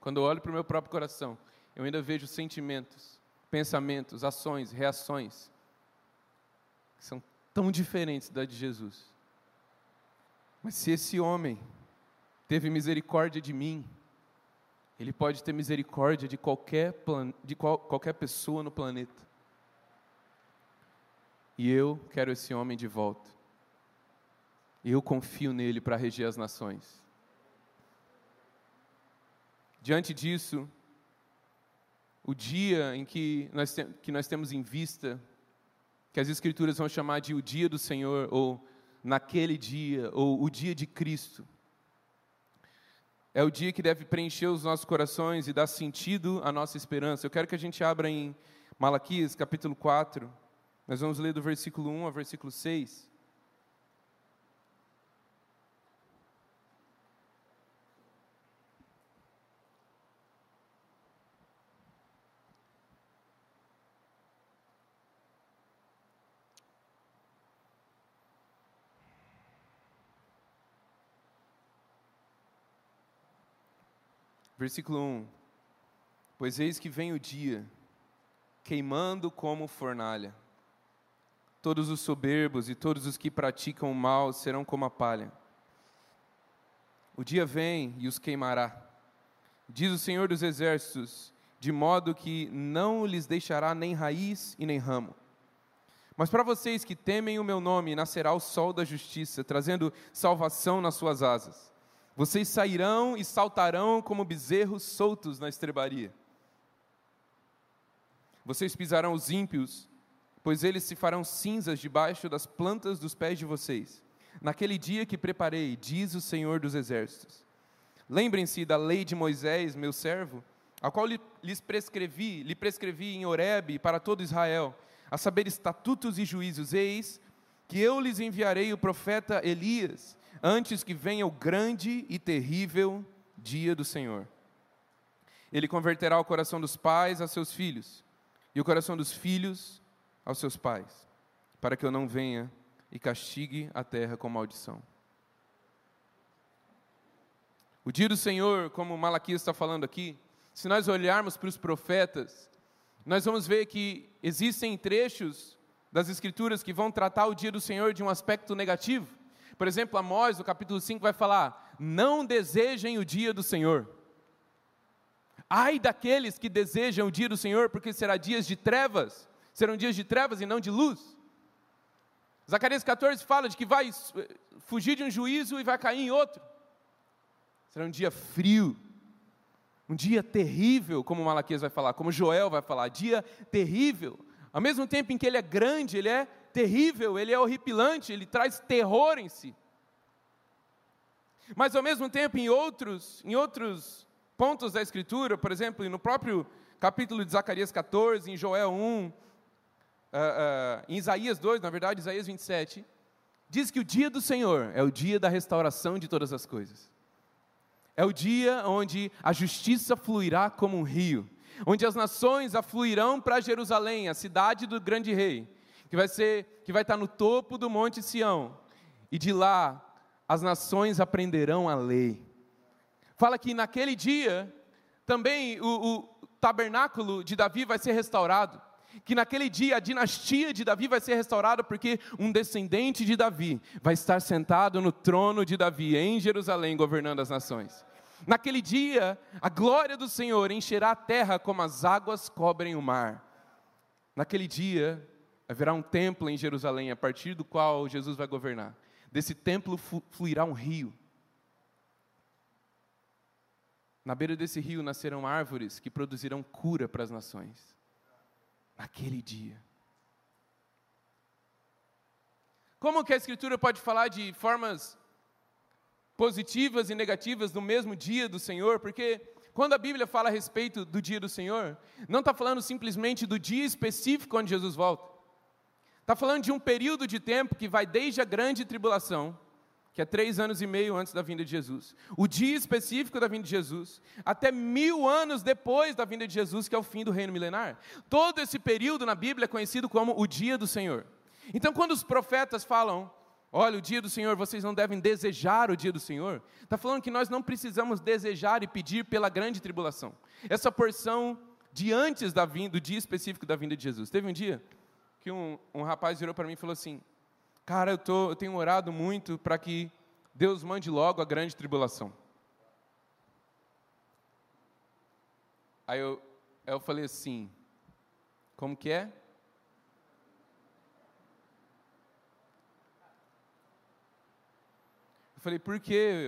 Quando 0.00 0.18
eu 0.20 0.24
olho 0.24 0.40
para 0.40 0.50
o 0.50 0.54
meu 0.54 0.64
próprio 0.64 0.90
coração, 0.90 1.38
eu 1.76 1.84
ainda 1.84 2.02
vejo 2.02 2.26
sentimentos, 2.26 3.20
pensamentos, 3.50 4.24
ações, 4.24 4.72
reações 4.72 5.50
que 6.96 7.04
são 7.04 7.22
tão 7.54 7.70
diferentes 7.70 8.28
da 8.28 8.44
de 8.44 8.56
Jesus. 8.56 9.06
Mas 10.62 10.74
se 10.74 10.90
esse 10.90 11.20
homem 11.20 11.58
teve 12.46 12.68
misericórdia 12.70 13.40
de 13.40 13.52
mim, 13.52 13.84
ele 14.98 15.12
pode 15.12 15.42
ter 15.42 15.52
misericórdia 15.52 16.26
de 16.26 16.36
qualquer, 16.36 16.92
plan... 16.92 17.32
de 17.44 17.54
qual... 17.54 17.78
qualquer 17.78 18.14
pessoa 18.14 18.62
no 18.62 18.70
planeta. 18.70 19.26
E 21.56 21.70
eu 21.70 22.00
quero 22.10 22.32
esse 22.32 22.52
homem 22.52 22.76
de 22.76 22.86
volta. 22.86 23.28
Eu 24.84 25.02
confio 25.02 25.52
nele 25.52 25.80
para 25.80 25.96
reger 25.96 26.26
as 26.26 26.36
nações. 26.36 27.02
Diante 29.80 30.12
disso, 30.12 30.68
o 32.24 32.34
dia 32.34 32.94
em 32.94 33.04
que 33.04 33.48
nós, 33.52 33.74
que 34.02 34.12
nós 34.12 34.26
temos 34.26 34.52
em 34.52 34.62
vista, 34.62 35.20
que 36.12 36.20
as 36.20 36.28
Escrituras 36.28 36.78
vão 36.78 36.88
chamar 36.88 37.20
de 37.20 37.34
o 37.34 37.40
dia 37.40 37.68
do 37.68 37.78
Senhor, 37.78 38.28
ou 38.30 38.67
naquele 39.02 39.56
dia, 39.56 40.10
ou 40.12 40.42
o 40.42 40.50
dia 40.50 40.74
de 40.74 40.86
Cristo, 40.86 41.46
é 43.34 43.42
o 43.42 43.50
dia 43.50 43.72
que 43.72 43.82
deve 43.82 44.04
preencher 44.04 44.48
os 44.48 44.64
nossos 44.64 44.84
corações 44.84 45.46
e 45.48 45.52
dar 45.52 45.66
sentido 45.66 46.40
à 46.42 46.50
nossa 46.50 46.76
esperança. 46.76 47.26
Eu 47.26 47.30
quero 47.30 47.46
que 47.46 47.54
a 47.54 47.58
gente 47.58 47.84
abra 47.84 48.10
em 48.10 48.34
Malaquias, 48.78 49.34
capítulo 49.34 49.76
4. 49.76 50.32
Nós 50.86 51.00
vamos 51.00 51.18
ler 51.18 51.32
do 51.32 51.40
versículo 51.40 51.90
1 51.90 52.04
ao 52.04 52.12
versículo 52.12 52.50
6. 52.50 53.07
Versículo 74.58 74.98
1: 75.00 75.26
Pois 76.36 76.58
eis 76.58 76.78
que 76.78 76.88
vem 76.88 77.12
o 77.12 77.18
dia, 77.18 77.64
queimando 78.64 79.30
como 79.30 79.66
fornalha 79.66 80.34
Todos 81.60 81.90
os 81.90 82.00
soberbos 82.00 82.70
e 82.70 82.74
todos 82.74 83.04
os 83.04 83.16
que 83.16 83.30
praticam 83.30 83.90
o 83.90 83.94
mal 83.94 84.32
serão 84.32 84.64
como 84.64 84.84
a 84.84 84.90
palha. 84.90 85.32
O 87.16 87.24
dia 87.24 87.44
vem 87.44 87.96
e 87.98 88.06
os 88.06 88.18
queimará, 88.18 88.80
diz 89.68 89.90
o 89.90 89.98
Senhor 89.98 90.28
dos 90.28 90.42
Exércitos, 90.42 91.34
de 91.58 91.72
modo 91.72 92.14
que 92.14 92.48
não 92.52 93.04
lhes 93.04 93.26
deixará 93.26 93.74
nem 93.74 93.92
raiz 93.92 94.54
e 94.56 94.64
nem 94.64 94.78
ramo. 94.78 95.16
Mas 96.16 96.30
para 96.30 96.44
vocês 96.44 96.84
que 96.84 96.94
temem 96.94 97.40
o 97.40 97.44
meu 97.44 97.60
nome, 97.60 97.96
nascerá 97.96 98.32
o 98.32 98.40
sol 98.40 98.72
da 98.72 98.84
justiça, 98.84 99.42
trazendo 99.42 99.92
salvação 100.12 100.80
nas 100.80 100.94
suas 100.94 101.24
asas. 101.24 101.72
Vocês 102.18 102.48
sairão 102.48 103.16
e 103.16 103.24
saltarão 103.24 104.02
como 104.02 104.26
bezerros 104.26 104.82
soltos 104.82 105.38
na 105.38 105.48
estrebaria. 105.48 106.12
Vocês 108.44 108.76
pisarão 108.76 109.14
os 109.14 109.30
ímpios 109.30 109.88
pois 110.48 110.64
eles 110.64 110.84
se 110.84 110.96
farão 110.96 111.22
cinzas 111.22 111.78
debaixo 111.78 112.26
das 112.26 112.46
plantas 112.46 112.98
dos 112.98 113.14
pés 113.14 113.38
de 113.38 113.44
vocês. 113.44 114.02
Naquele 114.40 114.78
dia 114.78 115.04
que 115.04 115.18
preparei, 115.18 115.76
diz 115.76 116.14
o 116.14 116.22
Senhor 116.22 116.58
dos 116.58 116.74
Exércitos. 116.74 117.44
Lembrem-se 118.08 118.64
da 118.64 118.78
lei 118.78 119.04
de 119.04 119.14
Moisés, 119.14 119.76
meu 119.76 119.92
servo, 119.92 120.42
a 120.80 120.90
qual 120.90 121.06
lhes 121.42 121.60
prescrevi, 121.60 122.42
lhe 122.44 122.54
prescrevi 122.54 123.16
em 123.16 123.26
Horebe 123.26 123.78
para 123.78 124.00
todo 124.00 124.22
Israel, 124.22 124.74
a 125.10 125.18
saber 125.18 125.46
estatutos 125.46 126.18
e 126.18 126.24
juízos. 126.24 126.72
Eis 126.72 127.20
que 127.66 127.78
eu 127.78 128.00
lhes 128.00 128.18
enviarei 128.18 128.72
o 128.72 128.78
profeta 128.78 129.42
Elias, 129.44 130.16
antes 130.42 130.84
que 130.84 130.94
venha 130.94 131.26
o 131.26 131.30
grande 131.30 132.04
e 132.08 132.18
terrível 132.18 133.04
dia 133.36 133.74
do 133.74 133.84
Senhor. 133.84 134.26
Ele 135.52 135.66
converterá 135.66 136.18
o 136.18 136.24
coração 136.24 136.60
dos 136.60 136.76
pais 136.76 137.20
a 137.20 137.28
seus 137.28 137.52
filhos, 137.52 138.04
e 138.54 138.60
o 138.60 138.64
coração 138.64 138.96
dos 138.96 139.12
filhos 139.12 139.82
aos 140.24 140.38
seus 140.38 140.56
pais, 140.56 141.08
para 141.60 141.76
que 141.76 141.86
eu 141.86 141.90
não 141.90 142.06
venha 142.06 142.50
e 142.90 142.98
castigue 142.98 143.70
a 143.72 143.82
terra 143.82 144.16
com 144.16 144.28
maldição. 144.28 144.82
O 147.84 147.92
dia 147.92 148.08
do 148.08 148.16
Senhor, 148.16 148.70
como 148.70 148.96
Malaquias 148.98 149.40
está 149.40 149.54
falando 149.54 149.84
aqui, 149.84 150.18
se 150.52 150.68
nós 150.68 150.88
olharmos 150.88 151.36
para 151.36 151.48
os 151.48 151.56
profetas, 151.56 152.50
nós 153.06 153.24
vamos 153.24 153.46
ver 153.46 153.66
que 153.66 154.08
existem 154.22 154.76
trechos 154.76 155.56
das 155.90 156.08
Escrituras 156.08 156.62
que 156.62 156.72
vão 156.72 156.90
tratar 156.90 157.26
o 157.26 157.34
dia 157.34 157.50
do 157.50 157.60
Senhor 157.60 157.94
de 157.94 158.02
um 158.02 158.08
aspecto 158.08 158.54
negativo. 158.54 159.17
Por 159.58 159.66
exemplo, 159.66 159.98
Amós, 159.98 160.38
no 160.38 160.44
capítulo 160.44 160.80
5, 160.80 161.02
vai 161.02 161.12
falar: 161.12 161.74
Não 161.78 162.24
desejem 162.24 162.96
o 162.96 163.04
dia 163.04 163.34
do 163.34 163.42
Senhor. 163.42 163.88
Ai 165.50 165.78
daqueles 165.78 166.38
que 166.38 166.48
desejam 166.48 167.08
o 167.08 167.10
dia 167.10 167.28
do 167.28 167.36
Senhor, 167.36 167.68
porque 167.68 167.92
será 167.92 168.16
dias 168.16 168.46
de 168.46 168.54
trevas, 168.54 169.28
serão 169.52 169.76
dias 169.76 169.96
de 169.96 170.04
trevas 170.04 170.40
e 170.40 170.46
não 170.46 170.60
de 170.60 170.70
luz. 170.70 171.16
Zacarias 172.48 172.84
14 172.84 173.24
fala 173.24 173.48
de 173.48 173.56
que 173.56 173.66
vai 173.66 173.90
fugir 174.60 174.96
de 174.96 175.02
um 175.02 175.10
juízo 175.10 175.58
e 175.58 175.64
vai 175.64 175.76
cair 175.76 176.02
em 176.02 176.10
outro. 176.10 176.40
Será 177.70 177.84
um 177.84 177.90
dia 177.90 178.10
frio, 178.10 178.76
um 179.88 179.94
dia 179.94 180.22
terrível, 180.22 181.02
como 181.02 181.24
Malaquias 181.24 181.62
vai 181.62 181.70
falar, 181.70 181.94
como 181.94 182.12
Joel 182.12 182.48
vai 182.48 182.62
falar, 182.62 182.88
dia 182.88 183.22
terrível. 183.50 184.18
Ao 184.52 184.60
mesmo 184.60 184.86
tempo 184.86 185.12
em 185.12 185.18
que 185.18 185.26
ele 185.26 185.36
é 185.36 185.42
grande, 185.42 185.98
ele 185.98 186.08
é 186.08 186.28
terrível, 186.58 187.16
ele 187.16 187.32
é 187.32 187.38
horripilante, 187.38 188.12
ele 188.12 188.26
traz 188.26 188.58
terror 188.58 189.16
em 189.16 189.28
si. 189.28 189.54
Mas 191.54 191.76
ao 191.76 191.84
mesmo 191.84 192.10
tempo, 192.10 192.36
em 192.36 192.48
outros, 192.48 193.22
em 193.24 193.36
outros 193.36 194.08
pontos 194.36 194.72
da 194.72 194.82
Escritura, 194.82 195.38
por 195.38 195.52
exemplo, 195.52 195.88
no 195.88 196.00
próprio 196.00 196.44
capítulo 196.80 197.24
de 197.24 197.30
Zacarias 197.30 197.70
14, 197.70 198.28
em 198.32 198.36
Joel 198.36 198.72
1, 198.72 199.06
uh, 199.06 199.10
uh, 199.10 199.12
em 200.88 200.96
Isaías 200.96 201.38
2, 201.38 201.60
na 201.60 201.70
verdade, 201.70 202.00
Isaías 202.00 202.26
27, 202.26 202.84
diz 203.48 203.70
que 203.70 203.78
o 203.78 203.84
dia 203.84 204.10
do 204.10 204.20
Senhor 204.20 204.72
é 204.74 204.82
o 204.82 204.90
dia 204.90 205.20
da 205.20 205.28
restauração 205.28 205.96
de 205.96 206.08
todas 206.08 206.32
as 206.32 206.44
coisas. 206.44 206.90
É 207.96 208.04
o 208.04 208.12
dia 208.12 208.64
onde 208.66 209.12
a 209.22 209.32
justiça 209.32 209.94
fluirá 209.94 210.50
como 210.50 210.76
um 210.76 210.82
rio, 210.82 211.30
onde 211.64 211.86
as 211.86 211.94
nações 211.94 212.56
afluirão 212.56 213.20
para 213.20 213.40
Jerusalém, 213.40 214.08
a 214.08 214.14
cidade 214.14 214.66
do 214.66 214.80
grande 214.80 215.14
rei, 215.14 215.48
que 215.88 215.96
vai 215.96 216.08
ser, 216.08 216.62
que 216.64 216.72
vai 216.72 216.82
estar 216.82 216.96
no 216.96 217.08
topo 217.08 217.58
do 217.58 217.68
monte 217.68 218.02
Sião, 218.02 218.58
e 219.10 219.18
de 219.18 219.32
lá 219.32 219.84
as 220.28 220.42
nações 220.42 221.00
aprenderão 221.00 221.68
a 221.68 221.74
lei 221.74 222.28
fala 223.18 223.36
que 223.36 223.52
naquele 223.52 223.96
dia 223.96 224.50
também 225.04 225.60
o, 225.60 225.66
o 225.66 226.02
tabernáculo 226.40 227.24
de 227.24 227.34
Davi 227.34 227.64
vai 227.64 227.78
ser 227.78 227.92
restaurado. 227.92 228.62
Que 229.04 229.14
naquele 229.14 229.50
dia 229.50 229.76
a 229.76 229.80
dinastia 229.80 230.52
de 230.52 230.64
Davi 230.64 230.88
vai 230.88 231.00
ser 231.00 231.14
restaurada, 231.14 231.62
porque 231.62 232.00
um 232.18 232.32
descendente 232.32 233.04
de 233.04 233.16
Davi 233.16 233.60
vai 233.82 233.94
estar 233.94 234.20
sentado 234.20 234.80
no 234.80 234.92
trono 234.92 235.44
de 235.44 235.56
Davi 235.56 235.96
em 235.96 236.18
Jerusalém, 236.20 236.76
governando 236.76 237.20
as 237.20 237.28
nações. 237.28 237.84
Naquele 238.26 238.62
dia, 238.62 239.18
a 239.40 239.48
glória 239.48 239.96
do 239.96 240.08
Senhor 240.08 240.50
encherá 240.50 240.92
a 240.92 240.96
terra 240.96 241.38
como 241.38 241.62
as 241.62 241.84
águas 241.84 242.28
cobrem 242.28 242.74
o 242.74 242.82
mar. 242.82 243.24
Naquele 244.16 244.48
dia, 244.48 245.06
haverá 245.48 245.72
um 245.72 245.82
templo 245.82 246.28
em 246.28 246.36
Jerusalém, 246.36 246.90
a 246.90 246.96
partir 246.96 247.34
do 247.34 247.44
qual 247.44 247.88
Jesus 247.88 248.16
vai 248.16 248.26
governar. 248.26 248.76
Desse 249.10 249.34
templo 249.34 249.78
fluirá 250.10 250.44
um 250.44 250.52
rio 250.52 250.92
Na 254.08 254.14
beira 254.14 254.34
desse 254.34 254.58
rio 254.58 254.82
nascerão 254.82 255.26
árvores 255.26 255.78
que 255.78 255.90
produzirão 255.90 256.42
cura 256.42 256.88
para 256.88 257.04
as 257.04 257.10
nações. 257.10 257.76
Naquele 258.74 259.20
dia. 259.20 259.62
Como 262.80 263.04
que 263.04 263.12
a 263.12 263.18
Escritura 263.18 263.58
pode 263.58 263.82
falar 263.82 264.08
de 264.08 264.32
formas 264.32 264.96
positivas 266.16 266.88
e 266.88 266.94
negativas 266.94 267.52
no 267.52 267.60
mesmo 267.60 267.94
dia 267.94 268.30
do 268.30 268.38
Senhor? 268.38 268.80
Porque 268.80 269.20
quando 269.52 269.74
a 269.74 269.78
Bíblia 269.78 270.06
fala 270.06 270.30
a 270.30 270.32
respeito 270.32 270.86
do 270.86 271.02
dia 271.02 271.20
do 271.20 271.28
Senhor, 271.28 271.76
não 272.08 272.20
está 272.20 272.32
falando 272.32 272.62
simplesmente 272.62 273.26
do 273.26 273.38
dia 273.38 273.66
específico 273.66 274.38
onde 274.38 274.48
Jesus 274.48 274.74
volta. 274.74 275.17
Está 276.08 276.16
falando 276.16 276.42
de 276.42 276.50
um 276.50 276.58
período 276.58 277.06
de 277.06 277.20
tempo 277.20 277.54
que 277.54 277.68
vai 277.68 277.84
desde 277.84 278.18
a 278.18 278.24
grande 278.24 278.64
tribulação 278.64 279.38
que 279.92 280.00
é 280.00 280.06
três 280.06 280.40
anos 280.40 280.62
e 280.62 280.66
meio 280.66 280.96
antes 280.96 281.12
da 281.12 281.20
vinda 281.20 281.44
de 281.44 281.50
Jesus. 281.50 281.94
O 282.16 282.26
dia 282.26 282.56
específico 282.56 283.20
da 283.20 283.28
vinda 283.28 283.42
de 283.42 283.50
Jesus, 283.50 284.00
até 284.24 284.50
mil 284.50 285.06
anos 285.06 285.42
depois 285.42 285.94
da 285.94 286.06
vinda 286.06 286.26
de 286.26 286.32
Jesus, 286.32 286.66
que 286.66 286.74
é 286.74 286.78
o 286.78 286.82
fim 286.82 287.04
do 287.04 287.10
reino 287.10 287.30
milenar. 287.30 287.78
Todo 288.08 288.40
esse 288.40 288.58
período 288.58 289.04
na 289.04 289.14
Bíblia 289.14 289.44
é 289.44 289.48
conhecido 289.48 289.86
como 289.86 290.18
o 290.18 290.26
dia 290.26 290.56
do 290.56 290.66
Senhor. 290.66 291.04
Então, 291.52 291.74
quando 291.74 291.90
os 291.90 292.02
profetas 292.02 292.64
falam, 292.64 293.10
olha, 293.52 293.76
o 293.76 293.82
dia 293.82 294.00
do 294.00 294.08
Senhor, 294.08 294.34
vocês 294.34 294.64
não 294.64 294.72
devem 294.72 294.98
desejar 294.98 295.70
o 295.70 295.76
dia 295.76 295.92
do 295.92 296.00
Senhor, 296.00 296.42
está 296.62 296.78
falando 296.78 297.02
que 297.02 297.10
nós 297.10 297.28
não 297.28 297.42
precisamos 297.42 298.00
desejar 298.00 298.62
e 298.62 298.66
pedir 298.66 299.04
pela 299.04 299.28
grande 299.28 299.60
tribulação. 299.60 300.14
Essa 300.48 300.72
porção 300.72 301.38
de 301.70 301.92
antes 301.92 302.32
da 302.32 302.46
vinda, 302.46 302.70
do 302.70 302.80
dia 302.80 302.96
específico 302.96 303.44
da 303.44 303.56
vinda 303.56 303.76
de 303.76 303.82
Jesus. 303.82 304.08
Teve 304.08 304.26
um 304.26 304.32
dia 304.32 304.62
que 305.20 305.30
um, 305.30 305.58
um 305.74 305.82
rapaz 305.82 306.18
virou 306.20 306.34
para 306.34 306.46
mim 306.46 306.52
e 306.54 306.56
falou 306.56 306.72
assim: 306.72 307.00
Cara, 307.64 307.92
eu, 307.92 307.98
tô, 307.98 308.30
eu 308.30 308.36
tenho 308.36 308.54
orado 308.54 308.92
muito 308.92 309.38
para 309.38 309.58
que 309.58 309.90
Deus 310.34 310.62
mande 310.62 310.90
logo 310.90 311.20
a 311.20 311.24
grande 311.24 311.54
tribulação. 311.54 312.12
Aí 315.86 316.00
eu, 316.00 316.22
aí 316.66 316.72
eu 316.72 316.80
falei 316.80 317.04
assim: 317.04 317.50
Como 318.56 318.76
que 318.76 318.90
é? 318.90 319.12
Eu 325.38 325.42
falei, 325.42 325.58
por 325.60 325.78
que, 325.78 326.24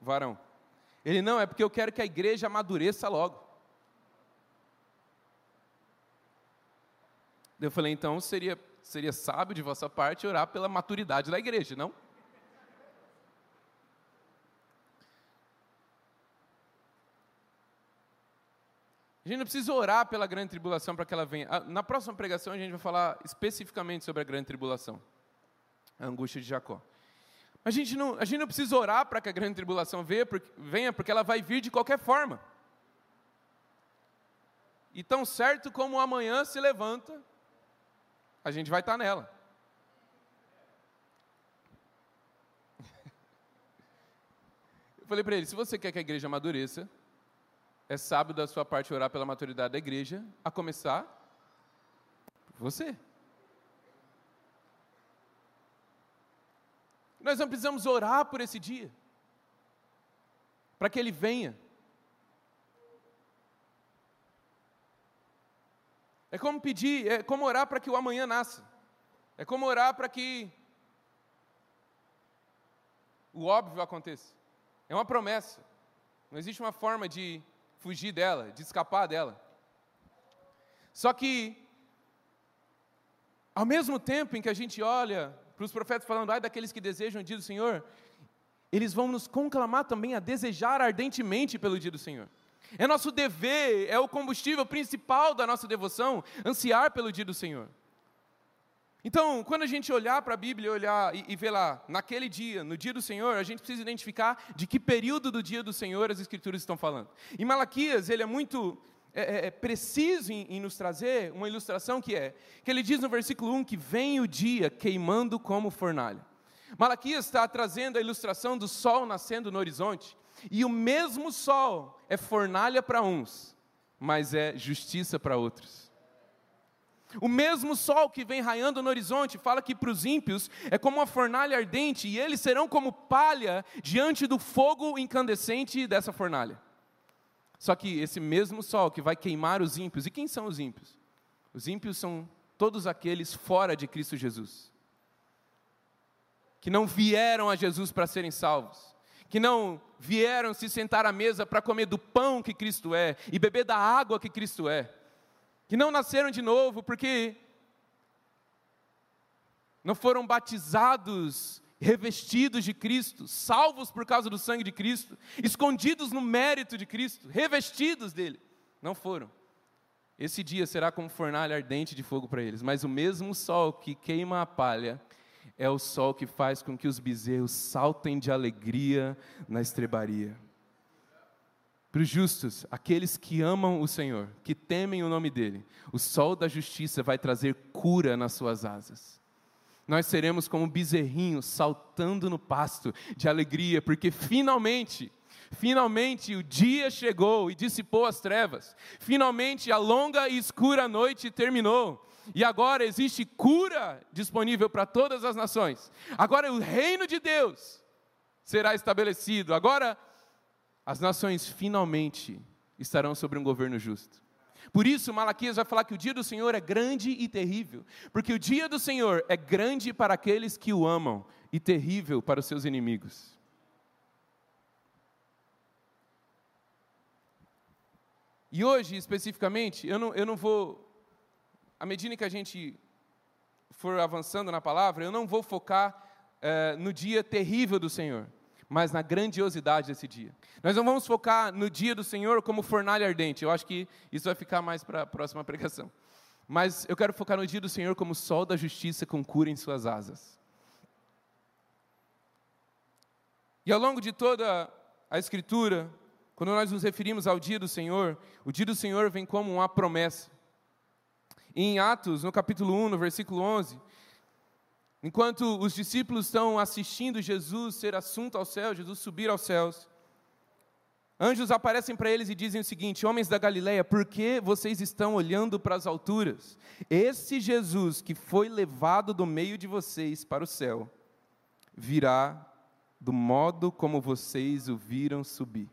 varão? 0.00 0.38
Ele, 1.04 1.20
não, 1.20 1.38
é 1.38 1.44
porque 1.44 1.62
eu 1.62 1.68
quero 1.68 1.92
que 1.92 2.00
a 2.00 2.06
igreja 2.06 2.46
amadureça 2.46 3.06
logo. 3.06 3.49
Eu 7.60 7.70
falei, 7.70 7.92
então 7.92 8.20
seria 8.20 8.58
seria 8.82 9.12
sábio 9.12 9.54
de 9.54 9.62
vossa 9.62 9.88
parte 9.88 10.26
orar 10.26 10.46
pela 10.46 10.68
maturidade 10.68 11.30
da 11.30 11.38
igreja, 11.38 11.76
não? 11.76 11.92
A 19.24 19.28
gente 19.28 19.38
não 19.38 19.44
precisa 19.44 19.72
orar 19.72 20.06
pela 20.06 20.26
grande 20.26 20.50
tribulação 20.50 20.96
para 20.96 21.04
que 21.04 21.12
ela 21.12 21.26
venha. 21.26 21.46
Ah, 21.50 21.60
na 21.60 21.82
próxima 21.82 22.14
pregação 22.14 22.52
a 22.52 22.58
gente 22.58 22.70
vai 22.70 22.80
falar 22.80 23.18
especificamente 23.24 24.04
sobre 24.04 24.22
a 24.22 24.24
grande 24.24 24.46
tribulação, 24.46 25.00
a 25.98 26.06
angústia 26.06 26.40
de 26.40 26.48
Jacó. 26.48 26.82
A 27.62 27.70
gente 27.70 27.94
não, 27.96 28.18
a 28.18 28.24
gente 28.24 28.38
não 28.38 28.46
precisa 28.46 28.74
orar 28.76 29.06
para 29.06 29.20
que 29.20 29.28
a 29.28 29.32
grande 29.32 29.54
tribulação 29.54 30.02
venha 30.02 30.24
porque, 30.24 30.50
venha, 30.56 30.92
porque 30.92 31.10
ela 31.10 31.22
vai 31.22 31.42
vir 31.42 31.60
de 31.60 31.70
qualquer 31.70 31.98
forma. 31.98 32.40
E 34.92 35.04
tão 35.04 35.24
certo 35.24 35.70
como 35.70 36.00
amanhã 36.00 36.44
se 36.44 36.58
levanta, 36.58 37.22
a 38.44 38.50
gente 38.50 38.70
vai 38.70 38.80
estar 38.80 38.96
nela. 38.96 39.30
Eu 44.98 45.06
falei 45.06 45.22
para 45.22 45.36
ele: 45.36 45.46
se 45.46 45.54
você 45.54 45.78
quer 45.78 45.92
que 45.92 45.98
a 45.98 46.00
igreja 46.00 46.26
amadureça, 46.26 46.88
é 47.88 47.96
sábio 47.96 48.34
da 48.34 48.46
sua 48.46 48.64
parte 48.64 48.94
orar 48.94 49.10
pela 49.10 49.26
maturidade 49.26 49.72
da 49.72 49.78
igreja, 49.78 50.24
a 50.44 50.50
começar 50.50 51.02
por 52.46 52.58
você. 52.58 52.96
Nós 57.20 57.38
não 57.38 57.48
precisamos 57.48 57.84
orar 57.84 58.24
por 58.26 58.40
esse 58.40 58.58
dia, 58.58 58.90
para 60.78 60.88
que 60.88 60.98
ele 60.98 61.12
venha. 61.12 61.58
É 66.30 66.38
como 66.38 66.60
pedir, 66.60 67.10
é 67.10 67.22
como 67.22 67.44
orar 67.44 67.66
para 67.66 67.80
que 67.80 67.90
o 67.90 67.96
amanhã 67.96 68.26
nasça. 68.26 68.62
É 69.36 69.44
como 69.44 69.66
orar 69.66 69.94
para 69.94 70.08
que 70.08 70.50
o 73.32 73.46
óbvio 73.46 73.82
aconteça. 73.82 74.34
É 74.88 74.94
uma 74.94 75.04
promessa. 75.04 75.60
Não 76.30 76.38
existe 76.38 76.60
uma 76.60 76.72
forma 76.72 77.08
de 77.08 77.42
fugir 77.78 78.12
dela, 78.12 78.52
de 78.52 78.62
escapar 78.62 79.06
dela. 79.06 79.40
Só 80.92 81.12
que, 81.12 81.56
ao 83.54 83.64
mesmo 83.64 83.98
tempo 83.98 84.36
em 84.36 84.42
que 84.42 84.48
a 84.48 84.54
gente 84.54 84.82
olha 84.82 85.36
para 85.56 85.64
os 85.64 85.72
profetas 85.72 86.06
falando, 86.06 86.30
ai 86.30 86.40
daqueles 86.40 86.72
que 86.72 86.80
desejam 86.80 87.20
o 87.20 87.24
dia 87.24 87.36
do 87.36 87.42
Senhor, 87.42 87.84
eles 88.70 88.94
vão 88.94 89.08
nos 89.08 89.26
conclamar 89.26 89.84
também 89.84 90.14
a 90.14 90.20
desejar 90.20 90.80
ardentemente 90.80 91.58
pelo 91.58 91.78
dia 91.78 91.90
do 91.90 91.98
Senhor. 91.98 92.28
É 92.78 92.86
nosso 92.86 93.10
dever, 93.10 93.88
é 93.88 93.98
o 93.98 94.08
combustível 94.08 94.64
principal 94.64 95.34
da 95.34 95.46
nossa 95.46 95.66
devoção, 95.66 96.22
ansiar 96.44 96.90
pelo 96.92 97.10
dia 97.10 97.24
do 97.24 97.34
Senhor. 97.34 97.68
Então, 99.02 99.42
quando 99.42 99.62
a 99.62 99.66
gente 99.66 99.92
olhar 99.92 100.20
para 100.20 100.34
a 100.34 100.36
Bíblia 100.36 100.70
olhar 100.70 101.14
e, 101.14 101.24
e, 101.28 101.34
ver 101.34 101.50
lá, 101.50 101.82
naquele 101.88 102.28
dia, 102.28 102.62
no 102.62 102.76
dia 102.76 102.92
do 102.92 103.00
Senhor, 103.00 103.36
a 103.36 103.42
gente 103.42 103.60
precisa 103.60 103.80
identificar 103.80 104.52
de 104.54 104.66
que 104.66 104.78
período 104.78 105.30
do 105.30 105.42
dia 105.42 105.62
do 105.62 105.72
Senhor 105.72 106.10
as 106.10 106.20
Escrituras 106.20 106.60
estão 106.60 106.76
falando. 106.76 107.08
Em 107.38 107.44
Malaquias, 107.44 108.10
ele 108.10 108.22
é 108.22 108.26
muito 108.26 108.78
é, 109.12 109.22
é, 109.22 109.46
é 109.46 109.50
preciso 109.50 110.32
em, 110.32 110.46
em 110.50 110.60
nos 110.60 110.76
trazer 110.76 111.32
uma 111.32 111.48
ilustração 111.48 112.00
que 112.00 112.14
é, 112.14 112.34
que 112.62 112.70
ele 112.70 112.82
diz 112.82 113.00
no 113.00 113.08
versículo 113.08 113.52
1 113.54 113.64
que 113.64 113.76
vem 113.76 114.20
o 114.20 114.28
dia 114.28 114.70
queimando 114.70 115.38
como 115.38 115.70
fornalha. 115.70 116.24
Malaquias 116.78 117.24
está 117.24 117.48
trazendo 117.48 117.96
a 117.96 118.00
ilustração 118.00 118.56
do 118.56 118.68
sol 118.68 119.04
nascendo 119.04 119.50
no 119.50 119.58
horizonte, 119.58 120.16
e 120.50 120.64
o 120.64 120.68
mesmo 120.68 121.32
sol 121.32 121.98
é 122.08 122.16
fornalha 122.16 122.82
para 122.82 123.02
uns, 123.02 123.56
mas 123.98 124.34
é 124.34 124.56
justiça 124.56 125.18
para 125.18 125.36
outros. 125.36 125.90
O 127.20 127.26
mesmo 127.26 127.74
sol 127.74 128.08
que 128.08 128.24
vem 128.24 128.40
raiando 128.40 128.82
no 128.82 128.88
horizonte 128.88 129.36
fala 129.36 129.62
que 129.62 129.74
para 129.74 129.90
os 129.90 130.04
ímpios 130.04 130.48
é 130.70 130.78
como 130.78 130.98
uma 130.98 131.06
fornalha 131.06 131.56
ardente 131.56 132.06
e 132.06 132.18
eles 132.18 132.40
serão 132.40 132.68
como 132.68 132.92
palha 132.92 133.64
diante 133.82 134.26
do 134.26 134.38
fogo 134.38 134.96
incandescente 134.98 135.86
dessa 135.86 136.12
fornalha. 136.12 136.60
Só 137.58 137.74
que 137.74 138.00
esse 138.00 138.20
mesmo 138.20 138.62
sol 138.62 138.90
que 138.90 139.02
vai 139.02 139.16
queimar 139.16 139.60
os 139.60 139.76
ímpios, 139.76 140.06
e 140.06 140.10
quem 140.10 140.26
são 140.26 140.46
os 140.46 140.58
ímpios? 140.58 140.98
Os 141.52 141.66
ímpios 141.66 141.98
são 141.98 142.28
todos 142.56 142.86
aqueles 142.86 143.34
fora 143.34 143.76
de 143.76 143.86
Cristo 143.86 144.16
Jesus, 144.16 144.72
que 146.60 146.70
não 146.70 146.86
vieram 146.86 147.50
a 147.50 147.56
Jesus 147.56 147.90
para 147.90 148.06
serem 148.06 148.30
salvos, 148.30 148.89
que 149.30 149.40
não 149.40 149.80
vieram 149.98 150.52
se 150.52 150.68
sentar 150.68 151.06
à 151.06 151.12
mesa 151.12 151.46
para 151.46 151.62
comer 151.62 151.86
do 151.86 151.96
pão 151.96 152.42
que 152.42 152.52
Cristo 152.52 152.94
é 152.94 153.16
e 153.32 153.38
beber 153.38 153.64
da 153.64 153.76
água 153.76 154.20
que 154.20 154.28
Cristo 154.28 154.68
é 154.68 154.92
que 155.70 155.76
não 155.76 155.92
nasceram 155.92 156.32
de 156.32 156.42
novo 156.42 156.82
porque 156.82 157.36
não 159.84 159.94
foram 159.94 160.26
batizados, 160.26 161.62
revestidos 161.80 162.64
de 162.64 162.74
Cristo, 162.74 163.28
salvos 163.28 163.88
por 163.88 164.04
causa 164.04 164.28
do 164.28 164.36
sangue 164.36 164.64
de 164.64 164.72
Cristo, 164.72 165.16
escondidos 165.40 166.10
no 166.10 166.20
mérito 166.20 166.76
de 166.76 166.84
Cristo, 166.84 167.28
revestidos 167.28 168.12
dele. 168.12 168.40
Não 168.82 168.96
foram. 168.96 169.30
Esse 170.18 170.42
dia 170.42 170.66
será 170.66 170.90
como 170.90 171.08
fornalha 171.08 171.54
ardente 171.54 171.94
de 171.94 172.02
fogo 172.02 172.26
para 172.26 172.42
eles, 172.42 172.62
mas 172.62 172.82
o 172.82 172.88
mesmo 172.88 173.32
sol 173.32 173.72
que 173.72 173.94
queima 173.94 174.42
a 174.42 174.46
palha 174.46 175.00
é 175.60 175.68
o 175.68 175.78
sol 175.78 176.14
que 176.14 176.26
faz 176.26 176.62
com 176.62 176.76
que 176.76 176.88
os 176.88 176.98
bezerros 176.98 177.50
saltem 177.50 178.18
de 178.18 178.32
alegria 178.32 179.14
na 179.46 179.60
estrebaria. 179.60 180.34
Para 181.92 182.00
os 182.00 182.08
justos, 182.08 182.64
aqueles 182.70 183.18
que 183.18 183.42
amam 183.42 183.82
o 183.82 183.86
Senhor, 183.86 184.30
que 184.42 184.54
temem 184.54 185.02
o 185.02 185.08
nome 185.10 185.28
dEle, 185.28 185.62
o 185.92 185.98
sol 185.98 186.34
da 186.34 186.48
justiça 186.48 187.02
vai 187.02 187.18
trazer 187.18 187.54
cura 187.74 188.16
nas 188.16 188.32
suas 188.32 188.64
asas. 188.64 189.20
Nós 189.86 190.06
seremos 190.06 190.48
como 190.48 190.66
bezerrinhos 190.66 191.44
saltando 191.44 192.30
no 192.30 192.38
pasto 192.38 192.94
de 193.14 193.28
alegria, 193.28 193.82
porque 193.82 194.10
finalmente, 194.10 195.12
finalmente 195.50 196.34
o 196.34 196.42
dia 196.42 196.90
chegou 196.90 197.50
e 197.50 197.54
dissipou 197.54 198.06
as 198.06 198.18
trevas. 198.18 198.74
Finalmente 198.98 199.70
a 199.70 199.76
longa 199.76 200.26
e 200.26 200.38
escura 200.38 200.88
noite 200.88 201.30
terminou. 201.30 202.09
E 202.34 202.44
agora 202.44 202.84
existe 202.84 203.24
cura 203.24 204.00
disponível 204.12 204.68
para 204.68 204.86
todas 204.86 205.24
as 205.24 205.34
nações. 205.34 205.90
Agora 206.16 206.52
o 206.52 206.58
reino 206.58 207.06
de 207.06 207.18
Deus 207.18 207.82
será 208.44 208.74
estabelecido. 208.74 209.54
Agora 209.54 209.96
as 210.84 211.00
nações 211.00 211.46
finalmente 211.46 212.40
estarão 212.78 213.14
sobre 213.14 213.38
um 213.38 213.42
governo 213.42 213.78
justo. 213.78 214.22
Por 214.72 214.86
isso, 214.86 215.12
Malaquias 215.12 215.56
vai 215.56 215.64
falar 215.64 215.84
que 215.84 215.94
o 215.94 215.98
dia 215.98 216.14
do 216.14 216.22
Senhor 216.22 216.54
é 216.54 216.60
grande 216.60 217.10
e 217.10 217.28
terrível, 217.28 217.84
porque 218.12 218.32
o 218.32 218.38
dia 218.38 218.68
do 218.68 218.78
Senhor 218.78 219.24
é 219.28 219.36
grande 219.36 219.92
para 219.92 220.14
aqueles 220.14 220.56
que 220.56 220.72
o 220.72 220.86
amam 220.86 221.24
e 221.52 221.58
terrível 221.58 222.22
para 222.22 222.40
os 222.40 222.46
seus 222.46 222.64
inimigos. 222.64 223.38
E 228.52 228.64
hoje, 228.64 228.96
especificamente, 228.96 229.86
eu 229.86 229.98
não, 229.98 230.14
eu 230.14 230.26
não 230.26 230.36
vou, 230.36 230.89
à 231.80 231.86
medida 231.86 232.16
que 232.16 232.24
a 232.24 232.28
gente 232.28 232.78
for 233.70 233.98
avançando 233.98 234.52
na 234.52 234.60
palavra, 234.60 235.02
eu 235.02 235.10
não 235.10 235.26
vou 235.26 235.42
focar 235.42 236.06
eh, 236.40 236.76
no 236.76 236.92
dia 236.92 237.24
terrível 237.24 237.80
do 237.80 237.90
Senhor 237.90 238.28
mas 238.72 238.92
na 238.92 239.02
grandiosidade 239.02 239.88
desse 239.88 240.06
dia. 240.06 240.32
Nós 240.62 240.76
não 240.76 240.84
vamos 240.84 241.04
focar 241.04 241.52
no 241.52 241.68
dia 241.68 241.92
do 241.92 242.04
Senhor 242.04 242.40
como 242.40 242.62
fornalha 242.62 243.04
ardente, 243.04 243.44
eu 243.44 243.50
acho 243.50 243.66
que 243.66 243.88
isso 244.12 244.26
vai 244.26 244.34
ficar 244.36 244.62
mais 244.62 244.84
para 244.84 245.02
a 245.02 245.06
próxima 245.06 245.42
pregação. 245.42 245.90
Mas 246.46 246.86
eu 246.88 246.96
quero 246.96 247.12
focar 247.12 247.36
no 247.36 247.44
dia 247.44 247.60
do 247.60 247.68
Senhor 247.68 247.96
como 247.96 248.14
sol 248.14 248.46
da 248.46 248.56
justiça 248.56 249.04
com 249.04 249.24
cura 249.24 249.50
em 249.50 249.56
suas 249.56 249.86
asas. 249.86 250.38
E 253.66 253.72
ao 253.72 253.80
longo 253.80 254.00
de 254.00 254.12
toda 254.12 254.72
a 255.10 255.18
Escritura, 255.18 255.90
quando 256.36 256.50
nós 256.50 256.70
nos 256.70 256.84
referimos 256.84 257.26
ao 257.26 257.40
dia 257.40 257.58
do 257.58 257.66
Senhor, 257.66 258.16
o 258.44 258.52
dia 258.52 258.66
do 258.66 258.74
Senhor 258.76 259.10
vem 259.10 259.26
como 259.26 259.52
uma 259.52 259.68
promessa. 259.68 260.30
Em 261.54 261.78
Atos, 261.78 262.22
no 262.22 262.32
capítulo 262.32 262.74
1, 262.74 262.88
no 262.90 262.98
versículo 262.98 263.40
11, 263.40 263.78
Enquanto 265.02 265.58
os 265.58 265.74
discípulos 265.74 266.26
estão 266.26 266.58
assistindo 266.58 267.22
Jesus 267.22 267.76
ser 267.76 267.94
assunto 267.94 268.36
ao 268.36 268.44
céu, 268.44 268.74
Jesus 268.74 268.98
subir 268.98 269.30
aos 269.30 269.40
céus, 269.40 269.88
anjos 271.18 271.50
aparecem 271.50 271.96
para 271.96 272.10
eles 272.10 272.28
e 272.28 272.34
dizem 272.34 272.60
o 272.60 272.64
seguinte: 272.64 273.06
Homens 273.06 273.26
da 273.26 273.38
Galileia, 273.38 273.82
por 273.82 274.04
que 274.04 274.40
vocês 274.40 274.78
estão 274.80 275.14
olhando 275.14 275.58
para 275.58 275.74
as 275.74 275.86
alturas? 275.86 276.58
Esse 276.90 277.40
Jesus 277.40 278.02
que 278.02 278.14
foi 278.14 278.50
levado 278.50 279.14
do 279.14 279.24
meio 279.24 279.56
de 279.56 279.66
vocês 279.66 280.22
para 280.22 280.44
o 280.44 280.46
céu, 280.46 280.90
virá 281.74 282.46
do 283.00 283.12
modo 283.12 283.72
como 283.72 284.02
vocês 284.02 284.68
o 284.68 284.76
viram 284.76 285.24
subir. 285.24 285.70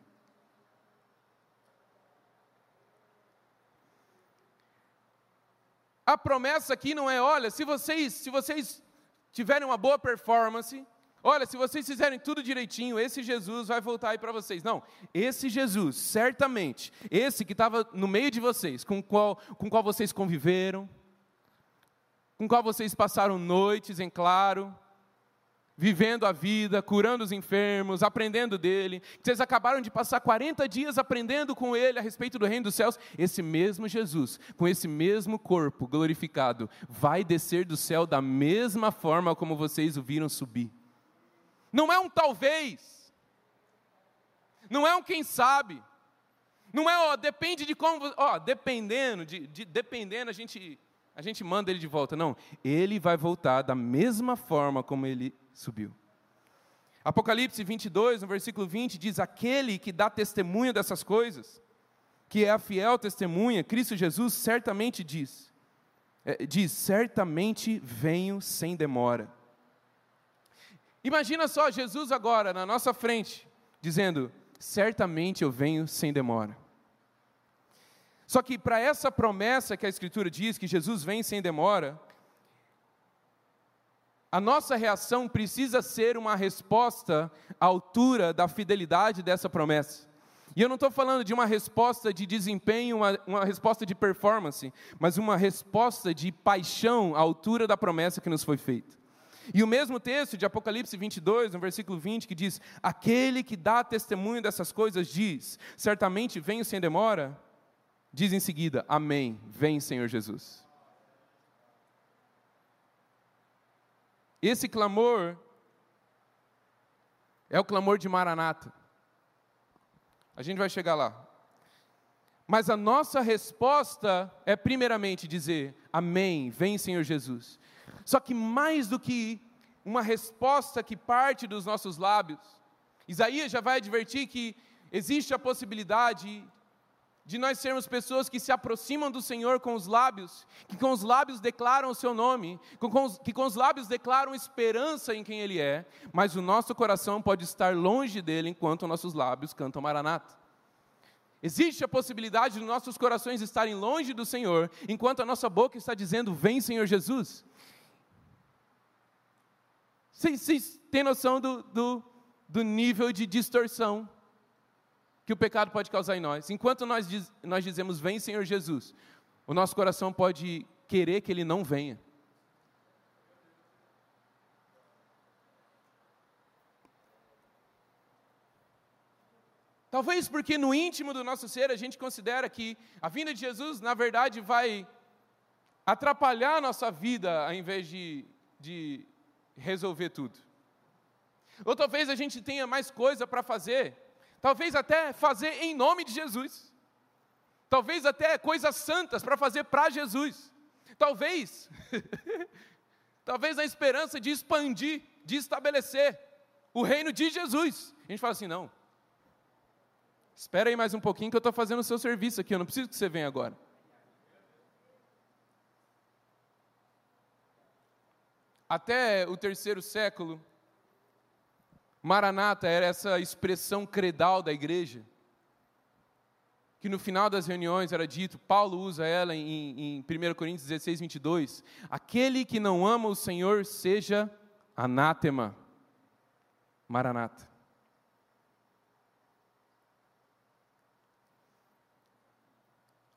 A 6.08 6.18
promessa 6.18 6.74
aqui 6.74 6.96
não 6.96 7.10
é, 7.10 7.22
olha, 7.22 7.52
se 7.52 7.66
vocês, 7.66 8.14
se 8.14 8.30
vocês 8.30 8.82
tiverem 9.30 9.68
uma 9.68 9.76
boa 9.76 10.00
performance, 10.00 10.88
olha, 11.22 11.46
se 11.46 11.58
vocês 11.58 11.86
fizerem 11.86 12.18
tudo 12.18 12.42
direitinho, 12.42 12.98
esse 12.98 13.22
Jesus 13.22 13.68
vai 13.68 13.82
voltar 13.82 14.12
aí 14.12 14.18
para 14.18 14.32
vocês. 14.32 14.64
Não, 14.64 14.82
esse 15.14 15.50
Jesus, 15.50 15.98
certamente, 15.98 16.94
esse 17.12 17.44
que 17.44 17.52
estava 17.52 17.86
no 17.92 18.08
meio 18.08 18.32
de 18.32 18.40
vocês, 18.40 18.86
com 18.86 19.04
qual, 19.04 19.36
com 19.58 19.70
qual 19.70 19.84
vocês 19.84 20.14
conviveram, 20.14 20.90
com 22.38 22.48
qual 22.48 22.64
vocês 22.64 22.96
passaram 22.96 23.38
noites 23.38 24.00
em 24.00 24.10
claro, 24.10 24.74
vivendo 25.78 26.26
a 26.26 26.32
vida, 26.32 26.82
curando 26.82 27.24
os 27.24 27.32
enfermos, 27.32 28.02
aprendendo 28.02 28.58
dele, 28.58 29.02
vocês 29.22 29.40
acabaram 29.40 29.80
de 29.80 29.92
passar 29.92 30.20
40 30.20 30.68
dias 30.68 30.98
aprendendo 30.98 31.56
com 31.56 31.76
ele 31.76 32.00
a 32.00 32.02
respeito 32.02 32.40
do 32.40 32.48
reino 32.48 32.64
dos 32.64 32.76
céus, 32.76 32.98
esse 33.16 33.44
mesmo 33.44 33.88
Jesus, 33.88 34.40
com 34.58 34.68
esse 34.68 34.88
mesmo 34.88 35.38
corpo 35.38 35.88
glorificado, 35.88 36.68
vai 36.90 37.24
descer 37.24 37.64
do 37.64 37.78
céu 37.78 38.08
da 38.08 38.22
mesma 38.22 38.92
forma 38.92 39.36
como 39.36 39.56
vocês 39.56 39.96
o 39.98 40.02
viram 40.02 40.28
subir. 40.28 40.72
Não 41.72 41.94
é 41.94 42.00
um 42.00 42.10
talvez, 42.10 43.14
não 44.68 44.88
é 44.88 44.96
um 44.96 45.04
quem 45.04 45.24
sabe, 45.24 45.84
não 46.74 46.90
é, 46.90 46.98
ó, 47.12 47.16
depende 47.16 47.66
de 47.66 47.76
como, 47.76 48.12
ó, 48.18 48.40
dependendo, 48.40 49.26
de, 49.26 49.46
de, 49.46 49.64
dependendo, 49.64 50.30
a 50.30 50.34
gente, 50.34 50.80
a 51.16 51.22
gente 51.22 51.44
manda 51.44 51.70
ele 51.70 51.80
de 51.80 51.88
volta. 51.88 52.16
Não, 52.16 52.36
ele 52.64 53.00
vai 53.00 53.16
voltar 53.16 53.62
da 53.62 53.76
mesma 53.76 54.36
forma 54.36 54.82
como 54.82 55.06
ele 55.06 55.34
subiu. 55.58 55.92
Apocalipse 57.04 57.64
22, 57.64 58.22
no 58.22 58.28
versículo 58.28 58.68
20, 58.68 58.98
diz: 58.98 59.20
Aquele 59.20 59.80
que 59.80 59.92
dá 59.92 60.10
testemunho 60.10 60.72
dessas 60.72 61.04
coisas, 61.04 61.62
que 62.30 62.46
é 62.46 62.52
a 62.52 62.60
fiel 62.60 63.00
testemunha, 63.00 63.64
Cristo 63.64 63.96
Jesus, 63.96 64.34
certamente 64.34 65.04
diz: 65.04 65.52
é, 66.24 66.46
diz, 66.46 66.72
certamente 66.72 67.80
venho 67.80 68.40
sem 68.40 68.76
demora. 68.76 69.34
Imagina 71.04 71.48
só 71.48 71.72
Jesus 71.72 72.12
agora 72.12 72.54
na 72.54 72.66
nossa 72.66 72.94
frente, 72.94 73.48
dizendo: 73.82 74.32
certamente 74.60 75.44
eu 75.44 75.52
venho 75.52 75.88
sem 75.88 76.14
demora. 76.14 76.56
Só 78.28 78.42
que 78.44 78.60
para 78.60 78.80
essa 78.80 79.10
promessa 79.10 79.76
que 79.78 79.86
a 79.86 79.90
Escritura 79.90 80.30
diz, 80.30 80.58
que 80.58 80.68
Jesus 80.68 81.04
vem 81.04 81.24
sem 81.24 81.42
demora, 81.42 82.00
a 84.38 84.40
nossa 84.40 84.76
reação 84.76 85.28
precisa 85.28 85.82
ser 85.82 86.16
uma 86.16 86.36
resposta 86.36 87.32
à 87.60 87.66
altura 87.66 88.32
da 88.32 88.48
fidelidade 88.48 89.24
dessa 89.24 89.50
promessa. 89.50 90.08
E 90.56 90.62
eu 90.62 90.70
não 90.70 90.76
estou 90.76 90.92
falando 90.92 91.24
de 91.24 91.34
uma 91.34 91.48
resposta 91.48 92.14
de 92.14 92.24
desempenho, 92.28 92.98
uma, 92.98 93.20
uma, 93.26 93.44
resposta 93.44 93.84
de 93.84 93.96
performance, 93.96 94.72
mas 95.00 95.18
uma 95.18 95.36
resposta 95.36 96.14
de 96.14 96.32
paixão 96.32 97.16
à 97.16 97.20
altura 97.20 97.66
da 97.66 97.76
promessa 97.76 98.22
que 98.22 98.30
nos 98.30 98.44
foi 98.44 98.58
feita. 98.58 98.96
E 99.52 99.64
o 99.64 99.68
mesmo 99.68 100.00
texto 100.00 100.38
de 100.38 100.46
Apocalipse 100.46 100.96
22, 100.96 101.54
no 101.54 101.60
versículo 101.60 101.98
20, 101.98 102.28
que 102.28 102.36
diz: 102.36 102.62
Aquele 102.84 103.42
que 103.42 103.58
dá 103.58 103.84
testemunho 103.84 104.44
dessas 104.44 104.72
coisas 104.72 105.08
diz: 105.08 105.58
Certamente 105.76 106.40
venho 106.40 106.64
sem 106.64 106.80
demora. 106.80 107.36
Diz 108.14 108.32
em 108.34 108.40
seguida: 108.40 108.86
Amém. 108.88 109.40
Vem, 109.48 109.80
Senhor 109.80 110.08
Jesus. 110.08 110.67
Esse 114.42 114.68
clamor 114.68 115.38
é 117.50 117.60
o 117.60 117.66
clamor 117.66 117.98
de 117.98 118.08
Maranata. 118.08 118.72
A 120.36 120.44
gente 120.44 120.58
vai 120.58 120.70
chegar 120.70 120.96
lá. 120.96 121.28
Mas 122.46 122.70
a 122.70 122.78
nossa 122.78 123.20
resposta 123.20 124.34
é, 124.46 124.56
primeiramente, 124.56 125.28
dizer: 125.28 125.76
Amém, 125.92 126.50
vem 126.50 126.78
Senhor 126.78 127.04
Jesus. 127.04 127.60
Só 128.06 128.20
que 128.20 128.34
mais 128.34 128.88
do 128.88 129.00
que 129.00 129.42
uma 129.84 130.02
resposta 130.02 130.84
que 130.84 130.96
parte 130.96 131.48
dos 131.48 131.66
nossos 131.66 131.98
lábios, 131.98 132.40
Isaías 133.08 133.52
já 133.52 133.62
vai 133.62 133.78
advertir 133.78 134.28
que 134.28 134.56
existe 134.92 135.34
a 135.34 135.40
possibilidade 135.40 136.46
de 137.28 137.38
nós 137.38 137.60
sermos 137.60 137.86
pessoas 137.86 138.30
que 138.30 138.40
se 138.40 138.54
aproximam 138.54 139.12
do 139.12 139.22
Senhor 139.22 139.60
com 139.60 139.74
os 139.76 139.86
lábios, 139.86 140.48
que 140.66 140.78
com 140.78 140.92
os 140.92 141.04
lábios 141.04 141.42
declaram 141.42 141.90
o 141.90 141.94
seu 141.94 142.14
nome, 142.14 142.58
que 143.22 143.34
com 143.34 143.46
os 143.46 143.56
lábios 143.56 143.86
declaram 143.86 144.34
esperança 144.34 145.14
em 145.14 145.26
quem 145.26 145.42
Ele 145.42 145.60
é, 145.60 145.86
mas 146.14 146.38
o 146.38 146.42
nosso 146.42 146.74
coração 146.74 147.22
pode 147.22 147.44
estar 147.44 147.76
longe 147.76 148.22
dele 148.22 148.48
enquanto 148.48 148.88
nossos 148.88 149.14
lábios 149.14 149.54
cantam 149.54 149.82
Maranata. 149.82 150.40
Existe 151.44 151.84
a 151.84 151.88
possibilidade 151.88 152.62
de 152.62 152.66
nossos 152.66 152.98
corações 152.98 153.42
estarem 153.42 153.76
longe 153.76 154.14
do 154.14 154.26
Senhor, 154.26 154.72
enquanto 154.88 155.22
a 155.22 155.26
nossa 155.26 155.50
boca 155.50 155.78
está 155.78 155.94
dizendo: 155.94 156.34
Vem, 156.34 156.62
Senhor 156.62 156.88
Jesus. 156.88 157.44
Vocês 160.14 160.80
têm 160.90 161.04
noção 161.04 161.42
do, 161.42 161.62
do, 161.62 162.04
do 162.48 162.64
nível 162.64 163.12
de 163.12 163.28
distorção 163.28 164.10
que 165.28 165.34
o 165.34 165.38
pecado 165.38 165.72
pode 165.72 165.92
causar 165.92 166.16
em 166.16 166.22
nós. 166.22 166.50
Enquanto 166.50 166.86
nós, 166.86 167.06
diz, 167.06 167.30
nós 167.44 167.62
dizemos, 167.62 168.00
vem 168.00 168.18
Senhor 168.18 168.46
Jesus, 168.46 168.96
o 169.46 169.54
nosso 169.54 169.76
coração 169.76 170.14
pode 170.14 170.66
querer 170.88 171.20
que 171.20 171.30
Ele 171.30 171.44
não 171.44 171.66
venha. 171.66 172.00
Talvez 179.92 180.30
porque 180.30 180.58
no 180.58 180.74
íntimo 180.74 181.14
do 181.14 181.26
nosso 181.26 181.50
ser 181.50 181.72
a 181.72 181.76
gente 181.76 181.98
considera 181.98 182.50
que 182.50 182.78
a 183.02 183.10
vinda 183.10 183.34
de 183.34 183.42
Jesus, 183.42 183.82
na 183.82 183.94
verdade, 183.94 184.40
vai 184.40 184.88
atrapalhar 185.86 186.56
a 186.56 186.62
nossa 186.62 186.90
vida 186.90 187.46
ao 187.46 187.54
invés 187.54 187.86
de, 187.86 188.26
de 188.58 189.06
resolver 189.58 190.10
tudo. 190.10 190.40
Ou 191.66 191.76
talvez 191.76 192.08
a 192.08 192.16
gente 192.16 192.42
tenha 192.42 192.66
mais 192.66 192.90
coisa 192.90 193.28
para 193.28 193.44
fazer 193.44 194.07
Talvez 194.42 194.76
até 194.76 195.14
fazer 195.14 195.52
em 195.64 195.76
nome 195.76 196.04
de 196.04 196.14
Jesus. 196.14 196.74
Talvez 197.70 198.06
até 198.06 198.38
coisas 198.38 198.76
santas 198.76 199.24
para 199.24 199.36
fazer 199.38 199.64
para 199.66 199.90
Jesus. 199.90 200.52
Talvez, 200.98 201.70
talvez 203.26 203.58
na 203.58 203.66
esperança 203.66 204.20
de 204.20 204.32
expandir, 204.32 205.04
de 205.26 205.36
estabelecer 205.36 206.18
o 206.74 206.82
reino 206.82 207.12
de 207.12 207.30
Jesus. 207.30 207.94
A 208.08 208.12
gente 208.12 208.20
fala 208.20 208.32
assim: 208.32 208.48
não, 208.48 208.72
espera 210.36 210.70
aí 210.70 210.76
mais 210.76 210.94
um 210.94 211.00
pouquinho 211.00 211.30
que 211.30 211.36
eu 211.36 211.40
estou 211.40 211.54
fazendo 211.54 211.80
o 211.80 211.84
seu 211.84 211.98
serviço 211.98 212.42
aqui, 212.42 212.54
eu 212.54 212.60
não 212.60 212.66
preciso 212.66 212.88
que 212.88 212.96
você 212.96 213.10
venha 213.10 213.28
agora. 213.28 213.58
Até 218.70 219.28
o 219.28 219.38
terceiro 219.38 219.82
século, 219.82 220.44
Maranata 222.02 222.68
era 222.68 222.86
essa 222.86 223.20
expressão 223.20 223.86
credal 223.86 224.42
da 224.42 224.54
igreja, 224.54 225.06
que 226.80 226.88
no 226.88 227.00
final 227.00 227.30
das 227.30 227.48
reuniões 227.48 227.92
era 227.92 228.08
dito, 228.08 228.38
Paulo 228.38 228.80
usa 228.80 229.06
ela 229.06 229.36
em, 229.36 229.98
em 229.98 230.00
1 230.02 230.34
Coríntios 230.36 230.68
16, 230.68 231.00
22, 231.00 231.64
aquele 231.90 232.46
que 232.46 232.60
não 232.60 232.86
ama 232.86 233.10
o 233.10 233.16
Senhor 233.16 233.66
seja 233.66 234.32
anátema. 234.76 235.56
Maranata. 236.88 237.48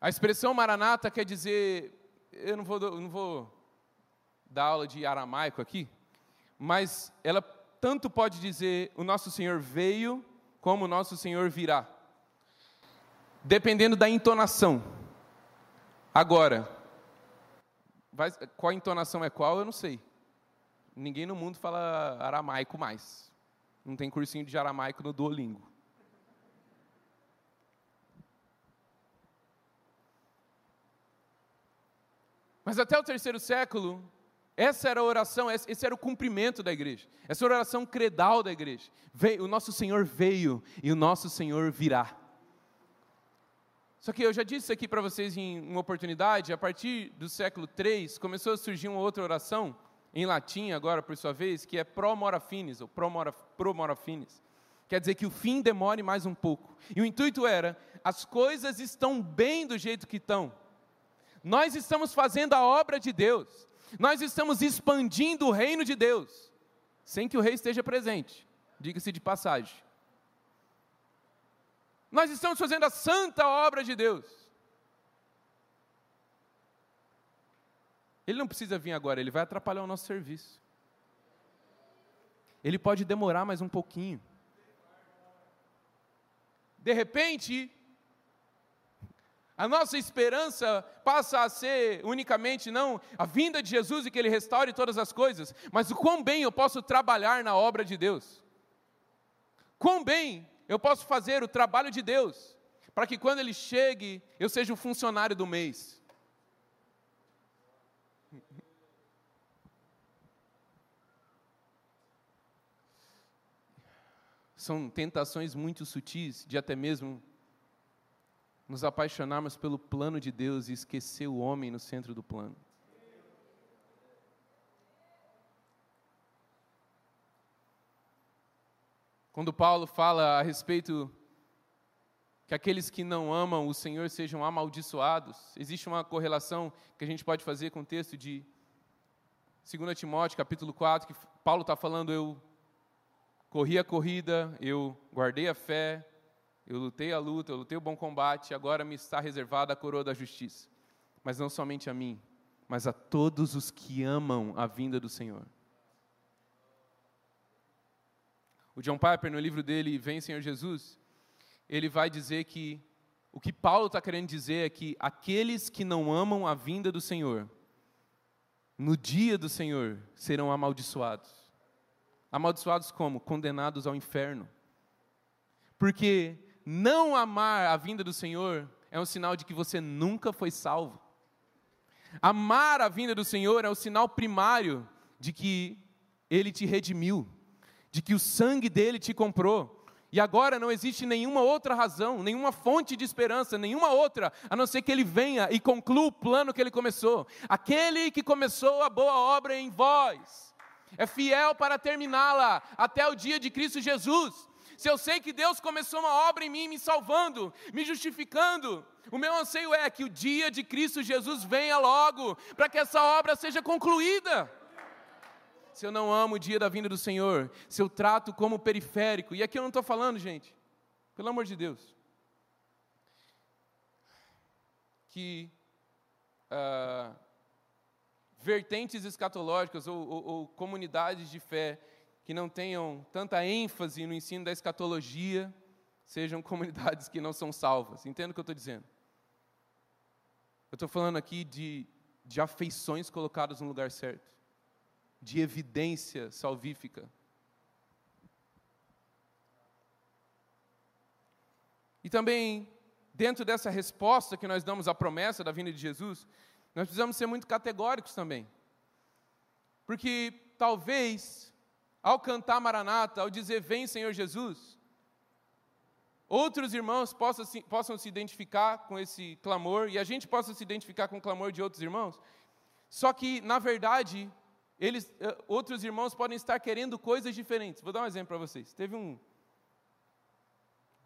A 0.00 0.08
expressão 0.08 0.54
maranata 0.54 1.10
quer 1.10 1.26
dizer, 1.26 1.94
eu 2.32 2.56
não 2.56 2.64
vou, 2.64 2.80
não 2.80 3.10
vou 3.10 3.54
dar 4.46 4.64
aula 4.64 4.86
de 4.88 5.04
aramaico 5.04 5.60
aqui, 5.60 5.86
mas 6.58 7.12
ela 7.22 7.42
tanto 7.80 8.10
pode 8.10 8.40
dizer 8.40 8.92
o 8.94 9.02
nosso 9.02 9.30
Senhor 9.30 9.58
veio, 9.58 10.24
como 10.60 10.84
o 10.84 10.88
nosso 10.88 11.16
Senhor 11.16 11.48
virá. 11.48 11.88
Dependendo 13.42 13.96
da 13.96 14.08
entonação. 14.08 14.82
Agora, 16.12 16.68
vai, 18.12 18.30
qual 18.56 18.72
entonação 18.72 19.24
é 19.24 19.30
qual, 19.30 19.58
eu 19.58 19.64
não 19.64 19.72
sei. 19.72 19.98
Ninguém 20.94 21.24
no 21.24 21.34
mundo 21.34 21.56
fala 21.56 22.18
aramaico 22.20 22.76
mais. 22.76 23.32
Não 23.84 23.96
tem 23.96 24.10
cursinho 24.10 24.44
de 24.44 24.58
aramaico 24.58 25.02
no 25.02 25.12
Duolingo. 25.12 25.70
Mas 32.62 32.78
até 32.78 32.98
o 32.98 33.02
terceiro 33.02 33.40
século, 33.40 34.04
essa 34.60 34.90
era 34.90 35.00
a 35.00 35.02
oração, 35.02 35.50
esse 35.50 35.86
era 35.86 35.94
o 35.94 35.96
cumprimento 35.96 36.62
da 36.62 36.70
igreja. 36.70 37.08
Essa 37.26 37.46
era 37.46 37.54
a 37.54 37.56
oração 37.56 37.86
credal 37.86 38.42
da 38.42 38.52
igreja. 38.52 38.90
O 39.40 39.48
nosso 39.48 39.72
Senhor 39.72 40.04
veio 40.04 40.62
e 40.82 40.92
o 40.92 40.94
nosso 40.94 41.30
Senhor 41.30 41.70
virá. 41.70 42.14
Só 44.00 44.12
que 44.12 44.22
eu 44.22 44.34
já 44.34 44.42
disse 44.42 44.70
aqui 44.70 44.86
para 44.86 45.00
vocês 45.00 45.34
em 45.34 45.58
uma 45.60 45.80
oportunidade, 45.80 46.52
a 46.52 46.58
partir 46.58 47.08
do 47.16 47.26
século 47.26 47.66
III, 47.74 48.18
começou 48.18 48.52
a 48.52 48.56
surgir 48.58 48.88
uma 48.88 49.00
outra 49.00 49.22
oração, 49.22 49.74
em 50.12 50.26
latim 50.26 50.72
agora, 50.72 51.02
por 51.02 51.16
sua 51.16 51.32
vez, 51.32 51.64
que 51.64 51.78
é 51.78 51.84
pro 51.84 52.14
mora 52.14 52.38
finis, 52.38 52.82
ou 52.82 52.88
pro 52.88 53.08
mora, 53.08 53.32
pro 53.32 53.72
mora 53.72 53.96
finis. 53.96 54.42
Quer 54.86 55.00
dizer 55.00 55.14
que 55.14 55.24
o 55.24 55.30
fim 55.30 55.62
demore 55.62 56.02
mais 56.02 56.26
um 56.26 56.34
pouco. 56.34 56.76
E 56.94 57.00
o 57.00 57.04
intuito 57.06 57.46
era, 57.46 57.78
as 58.04 58.26
coisas 58.26 58.78
estão 58.78 59.22
bem 59.22 59.66
do 59.66 59.78
jeito 59.78 60.06
que 60.06 60.18
estão. 60.18 60.52
Nós 61.42 61.74
estamos 61.74 62.12
fazendo 62.12 62.52
a 62.52 62.62
obra 62.62 63.00
de 63.00 63.10
Deus. 63.10 63.69
Nós 63.98 64.20
estamos 64.20 64.62
expandindo 64.62 65.46
o 65.46 65.50
reino 65.50 65.84
de 65.84 65.94
Deus, 65.94 66.50
sem 67.04 67.28
que 67.28 67.36
o 67.36 67.40
rei 67.40 67.54
esteja 67.54 67.82
presente, 67.82 68.46
diga-se 68.78 69.10
de 69.10 69.20
passagem. 69.20 69.76
Nós 72.10 72.30
estamos 72.30 72.58
fazendo 72.58 72.84
a 72.84 72.90
santa 72.90 73.46
obra 73.46 73.84
de 73.84 73.94
Deus. 73.94 74.24
Ele 78.26 78.38
não 78.38 78.46
precisa 78.46 78.78
vir 78.78 78.92
agora, 78.92 79.20
ele 79.20 79.30
vai 79.30 79.42
atrapalhar 79.42 79.82
o 79.82 79.86
nosso 79.86 80.06
serviço. 80.06 80.60
Ele 82.62 82.78
pode 82.78 83.04
demorar 83.04 83.44
mais 83.44 83.60
um 83.60 83.68
pouquinho. 83.68 84.20
De 86.78 86.92
repente, 86.92 87.70
a 89.60 89.68
nossa 89.68 89.98
esperança 89.98 90.82
passa 91.04 91.40
a 91.42 91.48
ser 91.50 92.00
unicamente 92.02 92.70
não 92.70 92.98
a 93.18 93.26
vinda 93.26 93.62
de 93.62 93.68
Jesus 93.68 94.06
e 94.06 94.10
que 94.10 94.18
Ele 94.18 94.30
restaure 94.30 94.72
todas 94.72 94.96
as 94.96 95.12
coisas, 95.12 95.54
mas 95.70 95.90
o 95.90 95.94
quão 95.94 96.24
bem 96.24 96.40
eu 96.40 96.50
posso 96.50 96.80
trabalhar 96.80 97.44
na 97.44 97.54
obra 97.54 97.84
de 97.84 97.94
Deus. 97.98 98.42
Quão 99.78 100.02
bem 100.02 100.48
eu 100.66 100.78
posso 100.78 101.04
fazer 101.04 101.42
o 101.42 101.48
trabalho 101.48 101.90
de 101.90 102.00
Deus, 102.00 102.56
para 102.94 103.06
que 103.06 103.18
quando 103.18 103.40
Ele 103.40 103.52
chegue, 103.52 104.22
eu 104.38 104.48
seja 104.48 104.72
o 104.72 104.76
funcionário 104.76 105.36
do 105.36 105.46
mês. 105.46 106.00
São 114.56 114.88
tentações 114.88 115.54
muito 115.54 115.84
sutis 115.84 116.46
de 116.48 116.56
até 116.56 116.74
mesmo 116.74 117.22
nos 118.70 118.84
apaixonarmos 118.84 119.56
pelo 119.56 119.76
plano 119.76 120.20
de 120.20 120.30
Deus 120.30 120.68
e 120.68 120.72
esquecer 120.72 121.26
o 121.26 121.38
homem 121.38 121.72
no 121.72 121.80
centro 121.80 122.14
do 122.14 122.22
plano. 122.22 122.54
Quando 129.32 129.52
Paulo 129.52 129.88
fala 129.88 130.38
a 130.38 130.42
respeito 130.42 131.10
que 132.46 132.54
aqueles 132.54 132.90
que 132.90 133.02
não 133.02 133.34
amam 133.34 133.66
o 133.66 133.74
Senhor 133.74 134.08
sejam 134.08 134.44
amaldiçoados, 134.44 135.36
existe 135.56 135.88
uma 135.88 136.04
correlação 136.04 136.72
que 136.96 137.04
a 137.04 137.08
gente 137.08 137.24
pode 137.24 137.42
fazer 137.42 137.70
com 137.70 137.80
o 137.80 137.84
texto 137.84 138.16
de 138.16 138.46
2 139.68 139.98
Timóteo, 139.98 140.36
capítulo 140.36 140.72
4, 140.72 141.08
que 141.08 141.20
Paulo 141.42 141.62
está 141.62 141.74
falando: 141.74 142.12
Eu 142.12 142.40
corri 143.48 143.78
a 143.80 143.84
corrida, 143.84 144.56
eu 144.60 144.96
guardei 145.12 145.48
a 145.48 145.54
fé, 145.54 146.06
eu 146.70 146.78
lutei 146.78 147.12
a 147.12 147.18
luta, 147.18 147.50
eu 147.50 147.56
lutei 147.56 147.76
o 147.76 147.80
bom 147.80 147.96
combate, 147.96 148.54
agora 148.54 148.84
me 148.84 148.94
está 148.94 149.18
reservada 149.18 149.72
a 149.72 149.76
coroa 149.76 150.04
da 150.04 150.14
justiça. 150.14 150.68
Mas 151.24 151.36
não 151.36 151.50
somente 151.50 151.90
a 151.90 151.94
mim, 151.94 152.22
mas 152.68 152.86
a 152.86 152.92
todos 152.92 153.56
os 153.56 153.72
que 153.72 154.04
amam 154.04 154.54
a 154.56 154.68
vinda 154.68 155.00
do 155.00 155.08
Senhor. 155.08 155.44
O 158.72 158.80
John 158.80 158.96
Piper, 158.96 159.32
no 159.32 159.40
livro 159.40 159.64
dele, 159.64 159.98
Vem 159.98 160.20
Senhor 160.20 160.40
Jesus, 160.40 160.96
ele 161.68 161.88
vai 161.88 162.08
dizer 162.08 162.44
que 162.44 162.80
o 163.32 163.40
que 163.40 163.52
Paulo 163.52 163.88
está 163.88 164.00
querendo 164.00 164.28
dizer 164.28 164.66
é 164.66 164.70
que 164.70 164.96
aqueles 165.00 165.68
que 165.68 165.84
não 165.84 166.12
amam 166.12 166.46
a 166.46 166.54
vinda 166.54 166.92
do 166.92 167.00
Senhor, 167.00 167.50
no 168.78 168.96
dia 168.96 169.36
do 169.36 169.48
Senhor, 169.48 169.98
serão 170.14 170.52
amaldiçoados. 170.52 171.50
Amaldiçoados 172.30 172.92
como? 172.92 173.18
Condenados 173.18 173.88
ao 173.88 173.96
inferno. 173.96 174.48
Porque 175.76 176.38
não 176.64 177.16
amar 177.16 177.66
a 177.66 177.76
vinda 177.76 178.04
do 178.04 178.12
Senhor 178.12 178.68
é 178.90 178.98
um 178.98 179.04
sinal 179.04 179.36
de 179.36 179.44
que 179.44 179.54
você 179.54 179.80
nunca 179.80 180.32
foi 180.32 180.50
salvo. 180.50 181.00
Amar 182.20 182.80
a 182.80 182.88
vinda 182.88 183.14
do 183.14 183.24
Senhor 183.24 183.64
é 183.64 183.68
o 183.68 183.74
sinal 183.74 184.08
primário 184.08 184.88
de 185.18 185.32
que 185.32 185.78
Ele 186.28 186.50
te 186.50 186.66
redimiu, 186.66 187.28
de 187.90 188.02
que 188.02 188.14
o 188.14 188.18
sangue 188.18 188.68
dele 188.68 188.98
te 188.98 189.14
comprou. 189.14 189.80
E 190.12 190.18
agora 190.18 190.58
não 190.58 190.72
existe 190.72 191.06
nenhuma 191.06 191.40
outra 191.40 191.74
razão, 191.74 192.22
nenhuma 192.22 192.50
fonte 192.50 192.96
de 192.96 193.04
esperança, 193.04 193.56
nenhuma 193.56 193.90
outra, 193.90 194.32
a 194.48 194.56
não 194.56 194.66
ser 194.66 194.82
que 194.82 194.90
ele 194.90 195.04
venha 195.04 195.48
e 195.52 195.60
conclua 195.60 196.06
o 196.06 196.12
plano 196.12 196.52
que 196.52 196.60
ele 196.60 196.70
começou. 196.70 197.28
Aquele 197.48 198.10
que 198.10 198.22
começou 198.22 198.82
a 198.82 198.90
boa 198.90 199.16
obra 199.16 199.54
em 199.56 199.70
vós 199.70 200.52
é 200.98 201.06
fiel 201.06 201.54
para 201.54 201.78
terminá-la 201.78 202.60
até 202.76 203.06
o 203.06 203.14
dia 203.14 203.38
de 203.38 203.50
Cristo 203.50 203.80
Jesus. 203.80 204.49
Se 204.80 204.88
eu 204.88 204.96
sei 204.96 205.20
que 205.20 205.30
Deus 205.30 205.60
começou 205.60 206.00
uma 206.00 206.14
obra 206.30 206.42
em 206.42 206.48
mim, 206.48 206.66
me 206.66 206.78
salvando, 206.78 207.52
me 207.70 207.84
justificando, 207.84 208.82
o 209.12 209.18
meu 209.18 209.34
anseio 209.36 209.74
é 209.74 209.90
que 209.90 210.02
o 210.02 210.08
dia 210.08 210.50
de 210.50 210.64
Cristo 210.64 211.02
Jesus 211.02 211.44
venha 211.44 211.76
logo, 211.76 212.34
para 212.56 212.66
que 212.66 212.78
essa 212.78 212.98
obra 213.18 213.36
seja 213.36 213.60
concluída. 213.60 214.50
Se 215.74 215.84
eu 215.84 215.92
não 215.92 216.10
amo 216.10 216.36
o 216.36 216.38
dia 216.38 216.58
da 216.58 216.70
vinda 216.70 216.88
do 216.88 216.96
Senhor, 216.96 217.52
se 217.68 217.82
eu 217.82 217.90
trato 217.90 218.32
como 218.32 218.58
periférico, 218.58 219.34
e 219.34 219.42
aqui 219.42 219.58
eu 219.58 219.62
não 219.62 219.68
estou 219.68 219.82
falando, 219.82 220.18
gente, 220.18 220.56
pelo 221.14 221.28
amor 221.28 221.44
de 221.44 221.56
Deus, 221.56 221.94
que 225.10 225.52
uh, 226.50 227.14
vertentes 228.38 229.04
escatológicas 229.04 229.86
ou, 229.86 230.08
ou, 230.08 230.24
ou 230.24 230.48
comunidades 230.48 231.30
de 231.30 231.38
fé 231.38 231.78
que 232.30 232.34
não 232.34 232.48
tenham 232.48 233.04
tanta 233.12 233.44
ênfase 233.44 234.06
no 234.06 234.14
ensino 234.14 234.44
da 234.44 234.52
escatologia 234.52 235.52
sejam 236.06 236.40
comunidades 236.40 237.08
que 237.08 237.20
não 237.20 237.32
são 237.32 237.52
salvas. 237.52 238.06
Entendo 238.06 238.30
o 238.30 238.34
que 238.34 238.38
eu 238.38 238.42
estou 238.42 238.54
dizendo? 238.54 238.84
Eu 240.70 240.76
estou 240.76 240.88
falando 240.88 241.16
aqui 241.16 241.42
de, 241.42 241.88
de 242.24 242.40
afeições 242.40 243.10
colocadas 243.10 243.60
no 243.60 243.66
lugar 243.66 243.90
certo 243.90 244.30
de 245.20 245.40
evidência 245.40 246.30
salvífica. 246.30 247.10
E 252.04 252.08
também, 252.08 252.72
dentro 253.12 253.44
dessa 253.44 253.70
resposta 253.70 254.36
que 254.36 254.46
nós 254.46 254.62
damos 254.62 254.86
à 254.86 254.94
promessa 254.94 255.42
da 255.42 255.50
vinda 255.50 255.72
de 255.72 255.78
Jesus, 255.78 256.28
nós 256.76 256.86
precisamos 256.86 257.16
ser 257.16 257.26
muito 257.26 257.44
categóricos 257.44 258.14
também. 258.14 258.46
Porque 259.84 260.32
talvez, 260.56 261.49
ao 262.02 262.18
cantar 262.18 262.60
Maranata, 262.60 263.20
ao 263.20 263.30
dizer 263.30 263.60
Vem 263.60 263.86
Senhor 263.86 264.12
Jesus, 264.12 264.78
outros 266.28 266.72
irmãos 266.72 267.12
possam 267.12 267.44
se, 267.44 267.60
possam 267.62 267.98
se 267.98 268.08
identificar 268.08 268.78
com 268.86 268.98
esse 268.98 269.36
clamor 269.42 269.88
e 269.88 269.98
a 269.98 270.04
gente 270.04 270.26
possa 270.26 270.54
se 270.54 270.62
identificar 270.62 271.08
com 271.08 271.18
o 271.18 271.20
clamor 271.20 271.52
de 271.52 271.62
outros 271.62 271.82
irmãos. 271.82 272.20
Só 272.88 273.12
que, 273.12 273.40
na 273.42 273.58
verdade, 273.58 274.30
eles, 274.78 275.12
eh, 275.20 275.44
outros 275.46 275.84
irmãos 275.84 276.14
podem 276.14 276.36
estar 276.36 276.58
querendo 276.58 276.98
coisas 276.98 277.34
diferentes. 277.34 277.82
Vou 277.82 277.92
dar 277.92 278.02
um 278.02 278.06
exemplo 278.06 278.28
para 278.28 278.38
vocês. 278.38 278.72
Teve 278.72 278.96
um. 278.96 279.18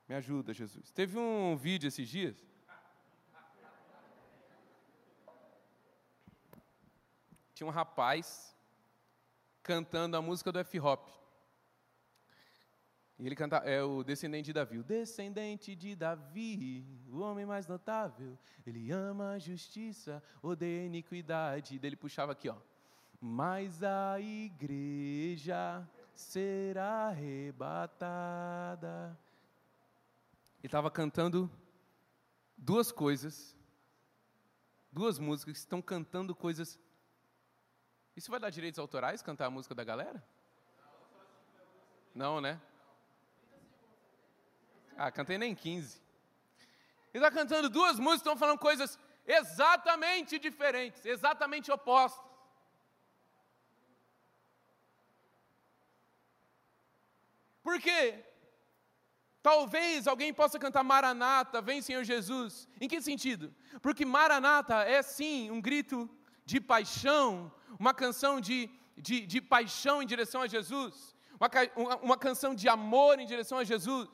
Me 0.08 0.14
ajuda, 0.14 0.54
Jesus. 0.54 0.92
Teve 0.92 1.18
um 1.18 1.56
vídeo 1.56 1.88
esses 1.88 2.08
dias. 2.08 2.36
Tinha 7.54 7.66
um 7.66 7.70
rapaz 7.70 8.53
cantando 9.64 10.16
a 10.16 10.22
música 10.22 10.52
do 10.52 10.60
F-Hop. 10.60 11.08
E 13.18 13.26
ele 13.26 13.34
canta, 13.34 13.56
é 13.56 13.82
o 13.82 14.04
descendente 14.04 14.46
de 14.46 14.52
Davi. 14.52 14.78
O 14.78 14.84
descendente 14.84 15.74
de 15.74 15.96
Davi, 15.96 16.86
o 17.08 17.18
homem 17.18 17.44
mais 17.44 17.66
notável. 17.66 18.38
Ele 18.64 18.92
ama 18.92 19.32
a 19.32 19.38
justiça, 19.40 20.22
odeia 20.40 20.82
a 20.82 20.86
iniquidade. 20.86 21.74
E 21.74 21.78
dele 21.80 21.96
puxava 21.96 22.30
aqui, 22.30 22.48
ó 22.48 22.56
mas 23.26 23.82
a 23.82 24.20
igreja 24.20 25.88
será 26.14 27.08
arrebatada. 27.08 29.18
Ele 30.58 30.66
estava 30.66 30.90
cantando 30.90 31.50
duas 32.54 32.92
coisas, 32.92 33.56
duas 34.92 35.18
músicas 35.18 35.54
que 35.54 35.58
estão 35.58 35.80
cantando 35.80 36.34
coisas. 36.34 36.78
Isso 38.16 38.30
vai 38.30 38.38
dar 38.38 38.50
direitos 38.50 38.78
autorais 38.78 39.22
cantar 39.22 39.46
a 39.46 39.50
música 39.50 39.74
da 39.74 39.84
galera? 39.84 40.22
Não, 42.14 42.40
né? 42.40 42.60
Ah, 44.96 45.10
cantei 45.10 45.36
nem 45.36 45.54
15. 45.54 46.00
Ele 47.12 47.24
está 47.24 47.30
cantando 47.30 47.68
duas 47.68 47.98
músicas, 47.98 48.20
estão 48.20 48.36
falando 48.36 48.58
coisas 48.58 48.98
exatamente 49.26 50.38
diferentes, 50.38 51.04
exatamente 51.04 51.70
opostas. 51.72 52.24
Por 57.62 57.80
quê? 57.80 58.22
Talvez 59.42 60.06
alguém 60.06 60.32
possa 60.32 60.58
cantar 60.58 60.82
Maranata, 60.82 61.60
vem 61.60 61.82
Senhor 61.82 62.04
Jesus. 62.04 62.68
Em 62.80 62.88
que 62.88 63.00
sentido? 63.00 63.54
Porque 63.82 64.04
Maranata 64.04 64.82
é 64.84 65.02
sim 65.02 65.50
um 65.50 65.60
grito 65.60 66.08
de 66.44 66.60
paixão, 66.60 67.52
uma 67.78 67.94
canção 67.94 68.40
de, 68.40 68.70
de, 68.96 69.26
de 69.26 69.40
paixão 69.40 70.02
em 70.02 70.06
direção 70.06 70.42
a 70.42 70.46
Jesus, 70.46 71.14
uma, 71.38 71.96
uma 71.96 72.16
canção 72.16 72.54
de 72.54 72.68
amor 72.68 73.18
em 73.18 73.26
direção 73.26 73.58
a 73.58 73.64
Jesus. 73.64 74.08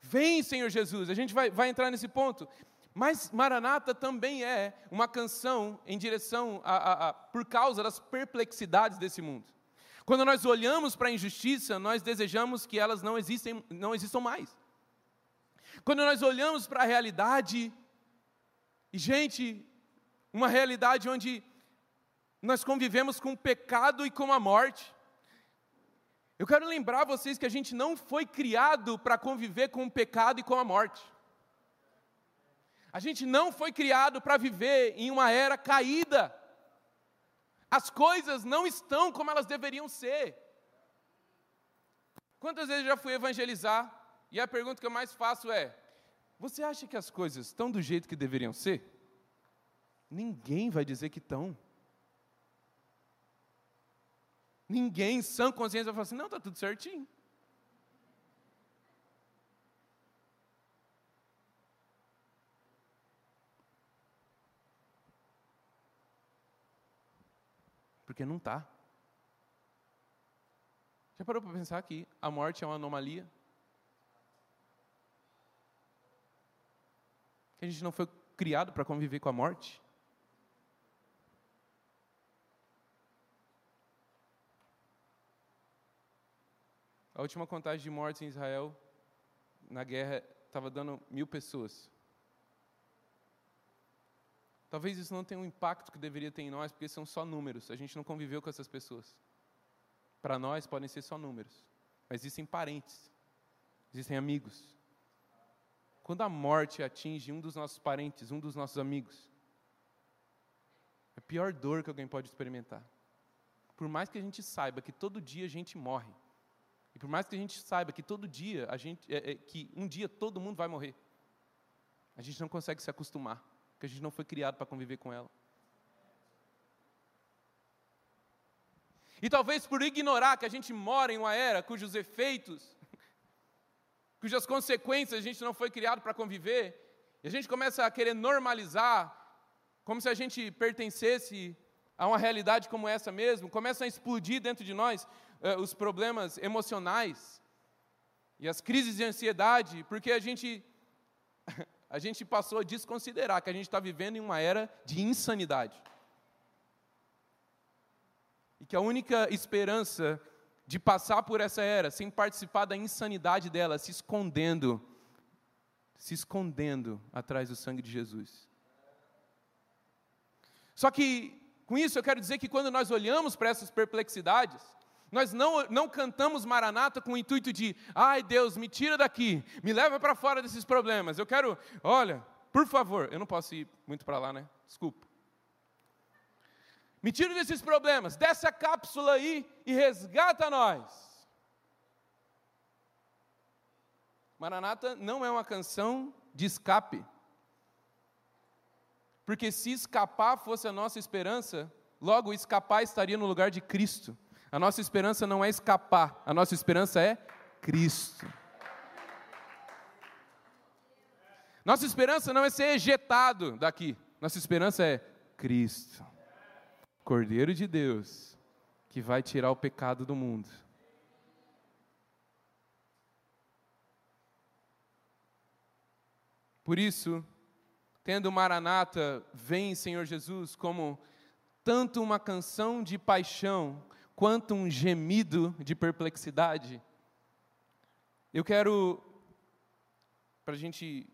Vem 0.00 0.42
Senhor 0.42 0.68
Jesus, 0.68 1.08
a 1.08 1.14
gente 1.14 1.32
vai, 1.32 1.50
vai 1.50 1.68
entrar 1.68 1.90
nesse 1.90 2.08
ponto. 2.08 2.48
Mas 2.94 3.30
Maranata 3.30 3.94
também 3.94 4.44
é 4.44 4.74
uma 4.90 5.08
canção 5.08 5.80
em 5.86 5.96
direção 5.96 6.60
a, 6.62 6.76
a, 6.76 7.08
a 7.08 7.12
por 7.12 7.44
causa 7.46 7.82
das 7.82 7.98
perplexidades 7.98 8.98
desse 8.98 9.22
mundo. 9.22 9.46
Quando 10.04 10.24
nós 10.24 10.44
olhamos 10.44 10.96
para 10.96 11.08
a 11.08 11.12
injustiça, 11.12 11.78
nós 11.78 12.02
desejamos 12.02 12.66
que 12.66 12.78
elas 12.78 13.02
não, 13.02 13.16
existem, 13.16 13.64
não 13.70 13.94
existam 13.94 14.20
mais. 14.20 14.54
Quando 15.84 16.04
nós 16.04 16.22
olhamos 16.22 16.66
para 16.66 16.82
a 16.82 16.86
realidade, 16.86 17.72
e 18.92 18.98
gente, 18.98 19.64
uma 20.32 20.48
realidade 20.48 21.08
onde 21.08 21.42
nós 22.42 22.64
convivemos 22.64 23.20
com 23.20 23.32
o 23.32 23.36
pecado 23.36 24.04
e 24.04 24.10
com 24.10 24.32
a 24.32 24.40
morte. 24.40 24.92
Eu 26.36 26.46
quero 26.46 26.66
lembrar 26.66 27.04
vocês 27.06 27.38
que 27.38 27.46
a 27.46 27.48
gente 27.48 27.72
não 27.72 27.96
foi 27.96 28.26
criado 28.26 28.98
para 28.98 29.16
conviver 29.16 29.68
com 29.68 29.84
o 29.84 29.90
pecado 29.90 30.40
e 30.40 30.42
com 30.42 30.56
a 30.56 30.64
morte. 30.64 31.00
A 32.92 32.98
gente 32.98 33.24
não 33.24 33.52
foi 33.52 33.70
criado 33.70 34.20
para 34.20 34.36
viver 34.36 34.94
em 34.96 35.08
uma 35.08 35.30
era 35.30 35.56
caída. 35.56 36.34
As 37.70 37.88
coisas 37.88 38.42
não 38.42 38.66
estão 38.66 39.12
como 39.12 39.30
elas 39.30 39.46
deveriam 39.46 39.88
ser. 39.88 40.36
Quantas 42.40 42.66
vezes 42.66 42.82
eu 42.82 42.90
já 42.90 42.96
fui 42.96 43.14
evangelizar 43.14 43.82
e 44.32 44.40
a 44.40 44.48
pergunta 44.48 44.80
que 44.80 44.86
eu 44.86 44.90
mais 44.90 45.12
faço 45.12 45.50
é: 45.50 45.74
Você 46.40 46.62
acha 46.62 46.88
que 46.88 46.96
as 46.96 47.08
coisas 47.08 47.46
estão 47.46 47.70
do 47.70 47.80
jeito 47.80 48.08
que 48.08 48.16
deveriam 48.16 48.52
ser? 48.52 48.84
Ninguém 50.10 50.68
vai 50.68 50.84
dizer 50.84 51.08
que 51.08 51.20
estão. 51.20 51.56
Ninguém, 54.72 55.20
sã 55.20 55.52
consciência, 55.52 55.92
vai 55.92 55.94
falar 55.94 56.02
assim: 56.02 56.14
Não, 56.14 56.24
está 56.24 56.40
tudo 56.40 56.56
certinho. 56.56 57.06
Porque 68.06 68.24
não 68.24 68.36
está. 68.38 68.66
Já 71.18 71.24
parou 71.24 71.42
para 71.42 71.52
pensar 71.52 71.82
que 71.82 72.06
a 72.20 72.30
morte 72.30 72.64
é 72.64 72.66
uma 72.66 72.76
anomalia? 72.76 73.30
Que 77.58 77.66
a 77.66 77.68
gente 77.68 77.84
não 77.84 77.92
foi 77.92 78.08
criado 78.36 78.72
para 78.72 78.84
conviver 78.84 79.20
com 79.20 79.28
a 79.28 79.32
morte? 79.32 79.80
A 87.22 87.28
última 87.30 87.46
contagem 87.46 87.84
de 87.84 87.88
mortes 87.88 88.20
em 88.20 88.26
Israel, 88.26 88.76
na 89.70 89.84
guerra, 89.84 90.24
estava 90.44 90.68
dando 90.68 91.00
mil 91.08 91.24
pessoas. 91.24 91.88
Talvez 94.68 94.98
isso 94.98 95.14
não 95.14 95.22
tenha 95.22 95.38
um 95.38 95.44
impacto 95.44 95.92
que 95.92 95.98
deveria 95.98 96.32
ter 96.32 96.42
em 96.42 96.50
nós, 96.50 96.72
porque 96.72 96.88
são 96.88 97.06
só 97.06 97.24
números. 97.24 97.70
A 97.70 97.76
gente 97.76 97.94
não 97.94 98.02
conviveu 98.02 98.42
com 98.42 98.50
essas 98.50 98.66
pessoas. 98.66 99.16
Para 100.20 100.36
nós 100.36 100.66
podem 100.66 100.88
ser 100.88 101.00
só 101.00 101.16
números, 101.16 101.64
mas 102.10 102.22
existem 102.22 102.44
parentes, 102.44 103.08
existem 103.94 104.16
amigos. 104.16 104.76
Quando 106.02 106.22
a 106.22 106.28
morte 106.28 106.82
atinge 106.82 107.30
um 107.30 107.40
dos 107.40 107.54
nossos 107.54 107.78
parentes, 107.78 108.32
um 108.32 108.40
dos 108.40 108.56
nossos 108.56 108.78
amigos, 108.78 109.30
é 111.14 111.20
a 111.20 111.22
pior 111.22 111.52
dor 111.52 111.84
que 111.84 111.90
alguém 111.90 112.08
pode 112.08 112.26
experimentar. 112.26 112.84
Por 113.76 113.86
mais 113.86 114.08
que 114.08 114.18
a 114.18 114.22
gente 114.22 114.42
saiba 114.42 114.82
que 114.82 114.90
todo 114.90 115.20
dia 115.20 115.44
a 115.44 115.48
gente 115.48 115.78
morre, 115.78 116.12
e 116.94 116.98
por 116.98 117.08
mais 117.08 117.26
que 117.26 117.34
a 117.34 117.38
gente 117.38 117.58
saiba 117.60 117.92
que 117.92 118.02
todo 118.02 118.28
dia 118.28 118.66
a 118.70 118.76
gente, 118.76 119.12
é, 119.12 119.32
é, 119.32 119.34
que 119.34 119.70
um 119.76 119.86
dia 119.88 120.08
todo 120.08 120.40
mundo 120.40 120.56
vai 120.56 120.68
morrer, 120.68 120.94
a 122.16 122.22
gente 122.22 122.40
não 122.40 122.48
consegue 122.48 122.82
se 122.82 122.90
acostumar 122.90 123.42
porque 123.82 123.86
a 123.86 123.88
gente 123.88 124.02
não 124.02 124.12
foi 124.12 124.24
criado 124.24 124.56
para 124.56 124.64
conviver 124.64 124.96
com 124.96 125.12
ela. 125.12 125.28
E 129.20 129.28
talvez 129.28 129.66
por 129.66 129.82
ignorar 129.82 130.36
que 130.36 130.46
a 130.46 130.48
gente 130.48 130.72
mora 130.72 131.12
em 131.12 131.18
uma 131.18 131.34
era 131.34 131.64
cujos 131.64 131.96
efeitos 131.96 132.76
cujas 134.20 134.46
consequências 134.46 135.18
a 135.18 135.22
gente 135.22 135.42
não 135.42 135.52
foi 135.52 135.68
criado 135.68 136.00
para 136.00 136.14
conviver, 136.14 136.64
e 137.24 137.26
a 137.26 137.30
gente 137.30 137.48
começa 137.48 137.84
a 137.84 137.90
querer 137.90 138.14
normalizar, 138.14 139.00
como 139.84 140.00
se 140.00 140.08
a 140.08 140.14
gente 140.14 140.52
pertencesse 140.52 141.56
a 141.98 142.06
uma 142.06 142.18
realidade 142.18 142.68
como 142.68 142.86
essa 142.86 143.10
mesmo, 143.10 143.50
começam 143.50 143.84
a 143.84 143.88
explodir 143.88 144.40
dentro 144.40 144.64
de 144.64 144.72
nós 144.72 145.08
uh, 145.42 145.60
os 145.60 145.74
problemas 145.74 146.38
emocionais 146.38 147.40
e 148.38 148.48
as 148.48 148.60
crises 148.60 148.96
de 148.96 149.04
ansiedade, 149.04 149.84
porque 149.88 150.10
a 150.12 150.18
gente 150.18 150.64
a 151.90 151.98
gente 151.98 152.24
passou 152.24 152.58
a 152.58 152.62
desconsiderar 152.62 153.42
que 153.42 153.50
a 153.50 153.52
gente 153.52 153.66
está 153.66 153.78
vivendo 153.78 154.16
em 154.16 154.20
uma 154.20 154.40
era 154.40 154.72
de 154.84 155.02
insanidade. 155.02 155.80
E 158.58 158.64
que 158.64 158.74
a 158.74 158.80
única 158.80 159.28
esperança 159.30 160.20
de 160.66 160.78
passar 160.78 161.22
por 161.22 161.40
essa 161.40 161.60
era 161.60 161.90
sem 161.90 162.08
participar 162.08 162.64
da 162.64 162.74
insanidade 162.74 163.50
dela, 163.50 163.76
se 163.76 163.90
escondendo, 163.90 164.80
se 165.98 166.14
escondendo 166.14 166.98
atrás 167.12 167.50
do 167.50 167.56
sangue 167.56 167.82
de 167.82 167.90
Jesus. 167.90 168.48
Só 170.74 170.90
que 170.90 171.38
com 171.66 171.76
isso 171.76 171.98
eu 171.98 172.02
quero 172.02 172.20
dizer 172.20 172.38
que 172.38 172.48
quando 172.48 172.70
nós 172.70 172.90
olhamos 172.90 173.36
para 173.36 173.50
essas 173.50 173.70
perplexidades, 173.70 174.62
nós 175.12 175.34
não, 175.34 175.66
não 175.68 175.86
cantamos 175.86 176.46
Maranata 176.46 176.98
com 176.98 177.12
o 177.12 177.16
intuito 177.18 177.52
de, 177.52 177.76
ai 177.94 178.22
Deus, 178.22 178.56
me 178.56 178.66
tira 178.66 178.96
daqui, 178.96 179.44
me 179.62 179.70
leva 179.70 180.00
para 180.00 180.14
fora 180.14 180.40
desses 180.40 180.64
problemas. 180.64 181.18
Eu 181.18 181.26
quero, 181.26 181.58
olha, 181.84 182.26
por 182.50 182.66
favor, 182.66 183.12
eu 183.12 183.18
não 183.18 183.26
posso 183.26 183.54
ir 183.54 183.68
muito 183.86 184.06
para 184.06 184.18
lá, 184.18 184.32
né? 184.32 184.48
Desculpa. 184.66 185.06
Me 187.02 187.12
tira 187.12 187.34
desses 187.34 187.60
problemas, 187.60 188.16
desce 188.16 188.46
a 188.46 188.52
cápsula 188.52 189.12
aí 189.12 189.46
e 189.66 189.74
resgata 189.74 190.48
nós. 190.48 191.12
Maranata 194.38 194.96
não 194.96 195.24
é 195.24 195.30
uma 195.30 195.44
canção 195.44 196.14
de 196.34 196.46
escape. 196.46 197.04
Porque 199.26 199.52
se 199.52 199.72
escapar 199.72 200.38
fosse 200.38 200.66
a 200.66 200.72
nossa 200.72 200.98
esperança, 200.98 201.70
logo 202.00 202.32
escapar 202.32 202.82
estaria 202.82 203.18
no 203.18 203.26
lugar 203.26 203.50
de 203.50 203.60
Cristo. 203.60 204.16
A 204.52 204.58
nossa 204.58 204.82
esperança 204.82 205.26
não 205.26 205.42
é 205.42 205.48
escapar, 205.48 206.22
a 206.26 206.34
nossa 206.34 206.54
esperança 206.54 207.00
é 207.00 207.16
Cristo. 207.62 208.30
Nossa 211.64 211.86
esperança 211.86 212.34
não 212.34 212.44
é 212.44 212.50
ser 212.50 212.74
ejetado 212.74 213.56
daqui, 213.56 213.96
nossa 214.20 214.36
esperança 214.36 214.84
é 214.84 214.98
Cristo, 215.38 216.04
Cordeiro 217.02 217.54
de 217.54 217.66
Deus, 217.66 218.36
que 218.90 219.00
vai 219.00 219.22
tirar 219.22 219.50
o 219.50 219.56
pecado 219.56 220.04
do 220.04 220.14
mundo. 220.14 220.50
Por 226.62 226.78
isso, 226.78 227.24
tendo 228.04 228.30
Maranata, 228.30 229.24
vem 229.32 229.74
Senhor 229.74 230.04
Jesus, 230.04 230.54
como 230.54 230.98
tanto 231.64 232.02
uma 232.02 232.20
canção 232.20 232.82
de 232.82 232.98
paixão, 232.98 233.82
quanto 234.22 234.54
um 234.54 234.70
gemido 234.70 235.52
de 235.58 235.74
perplexidade. 235.74 236.80
Eu 238.32 238.44
quero, 238.44 239.02
para 240.44 240.54
a 240.54 240.56
gente 240.56 241.08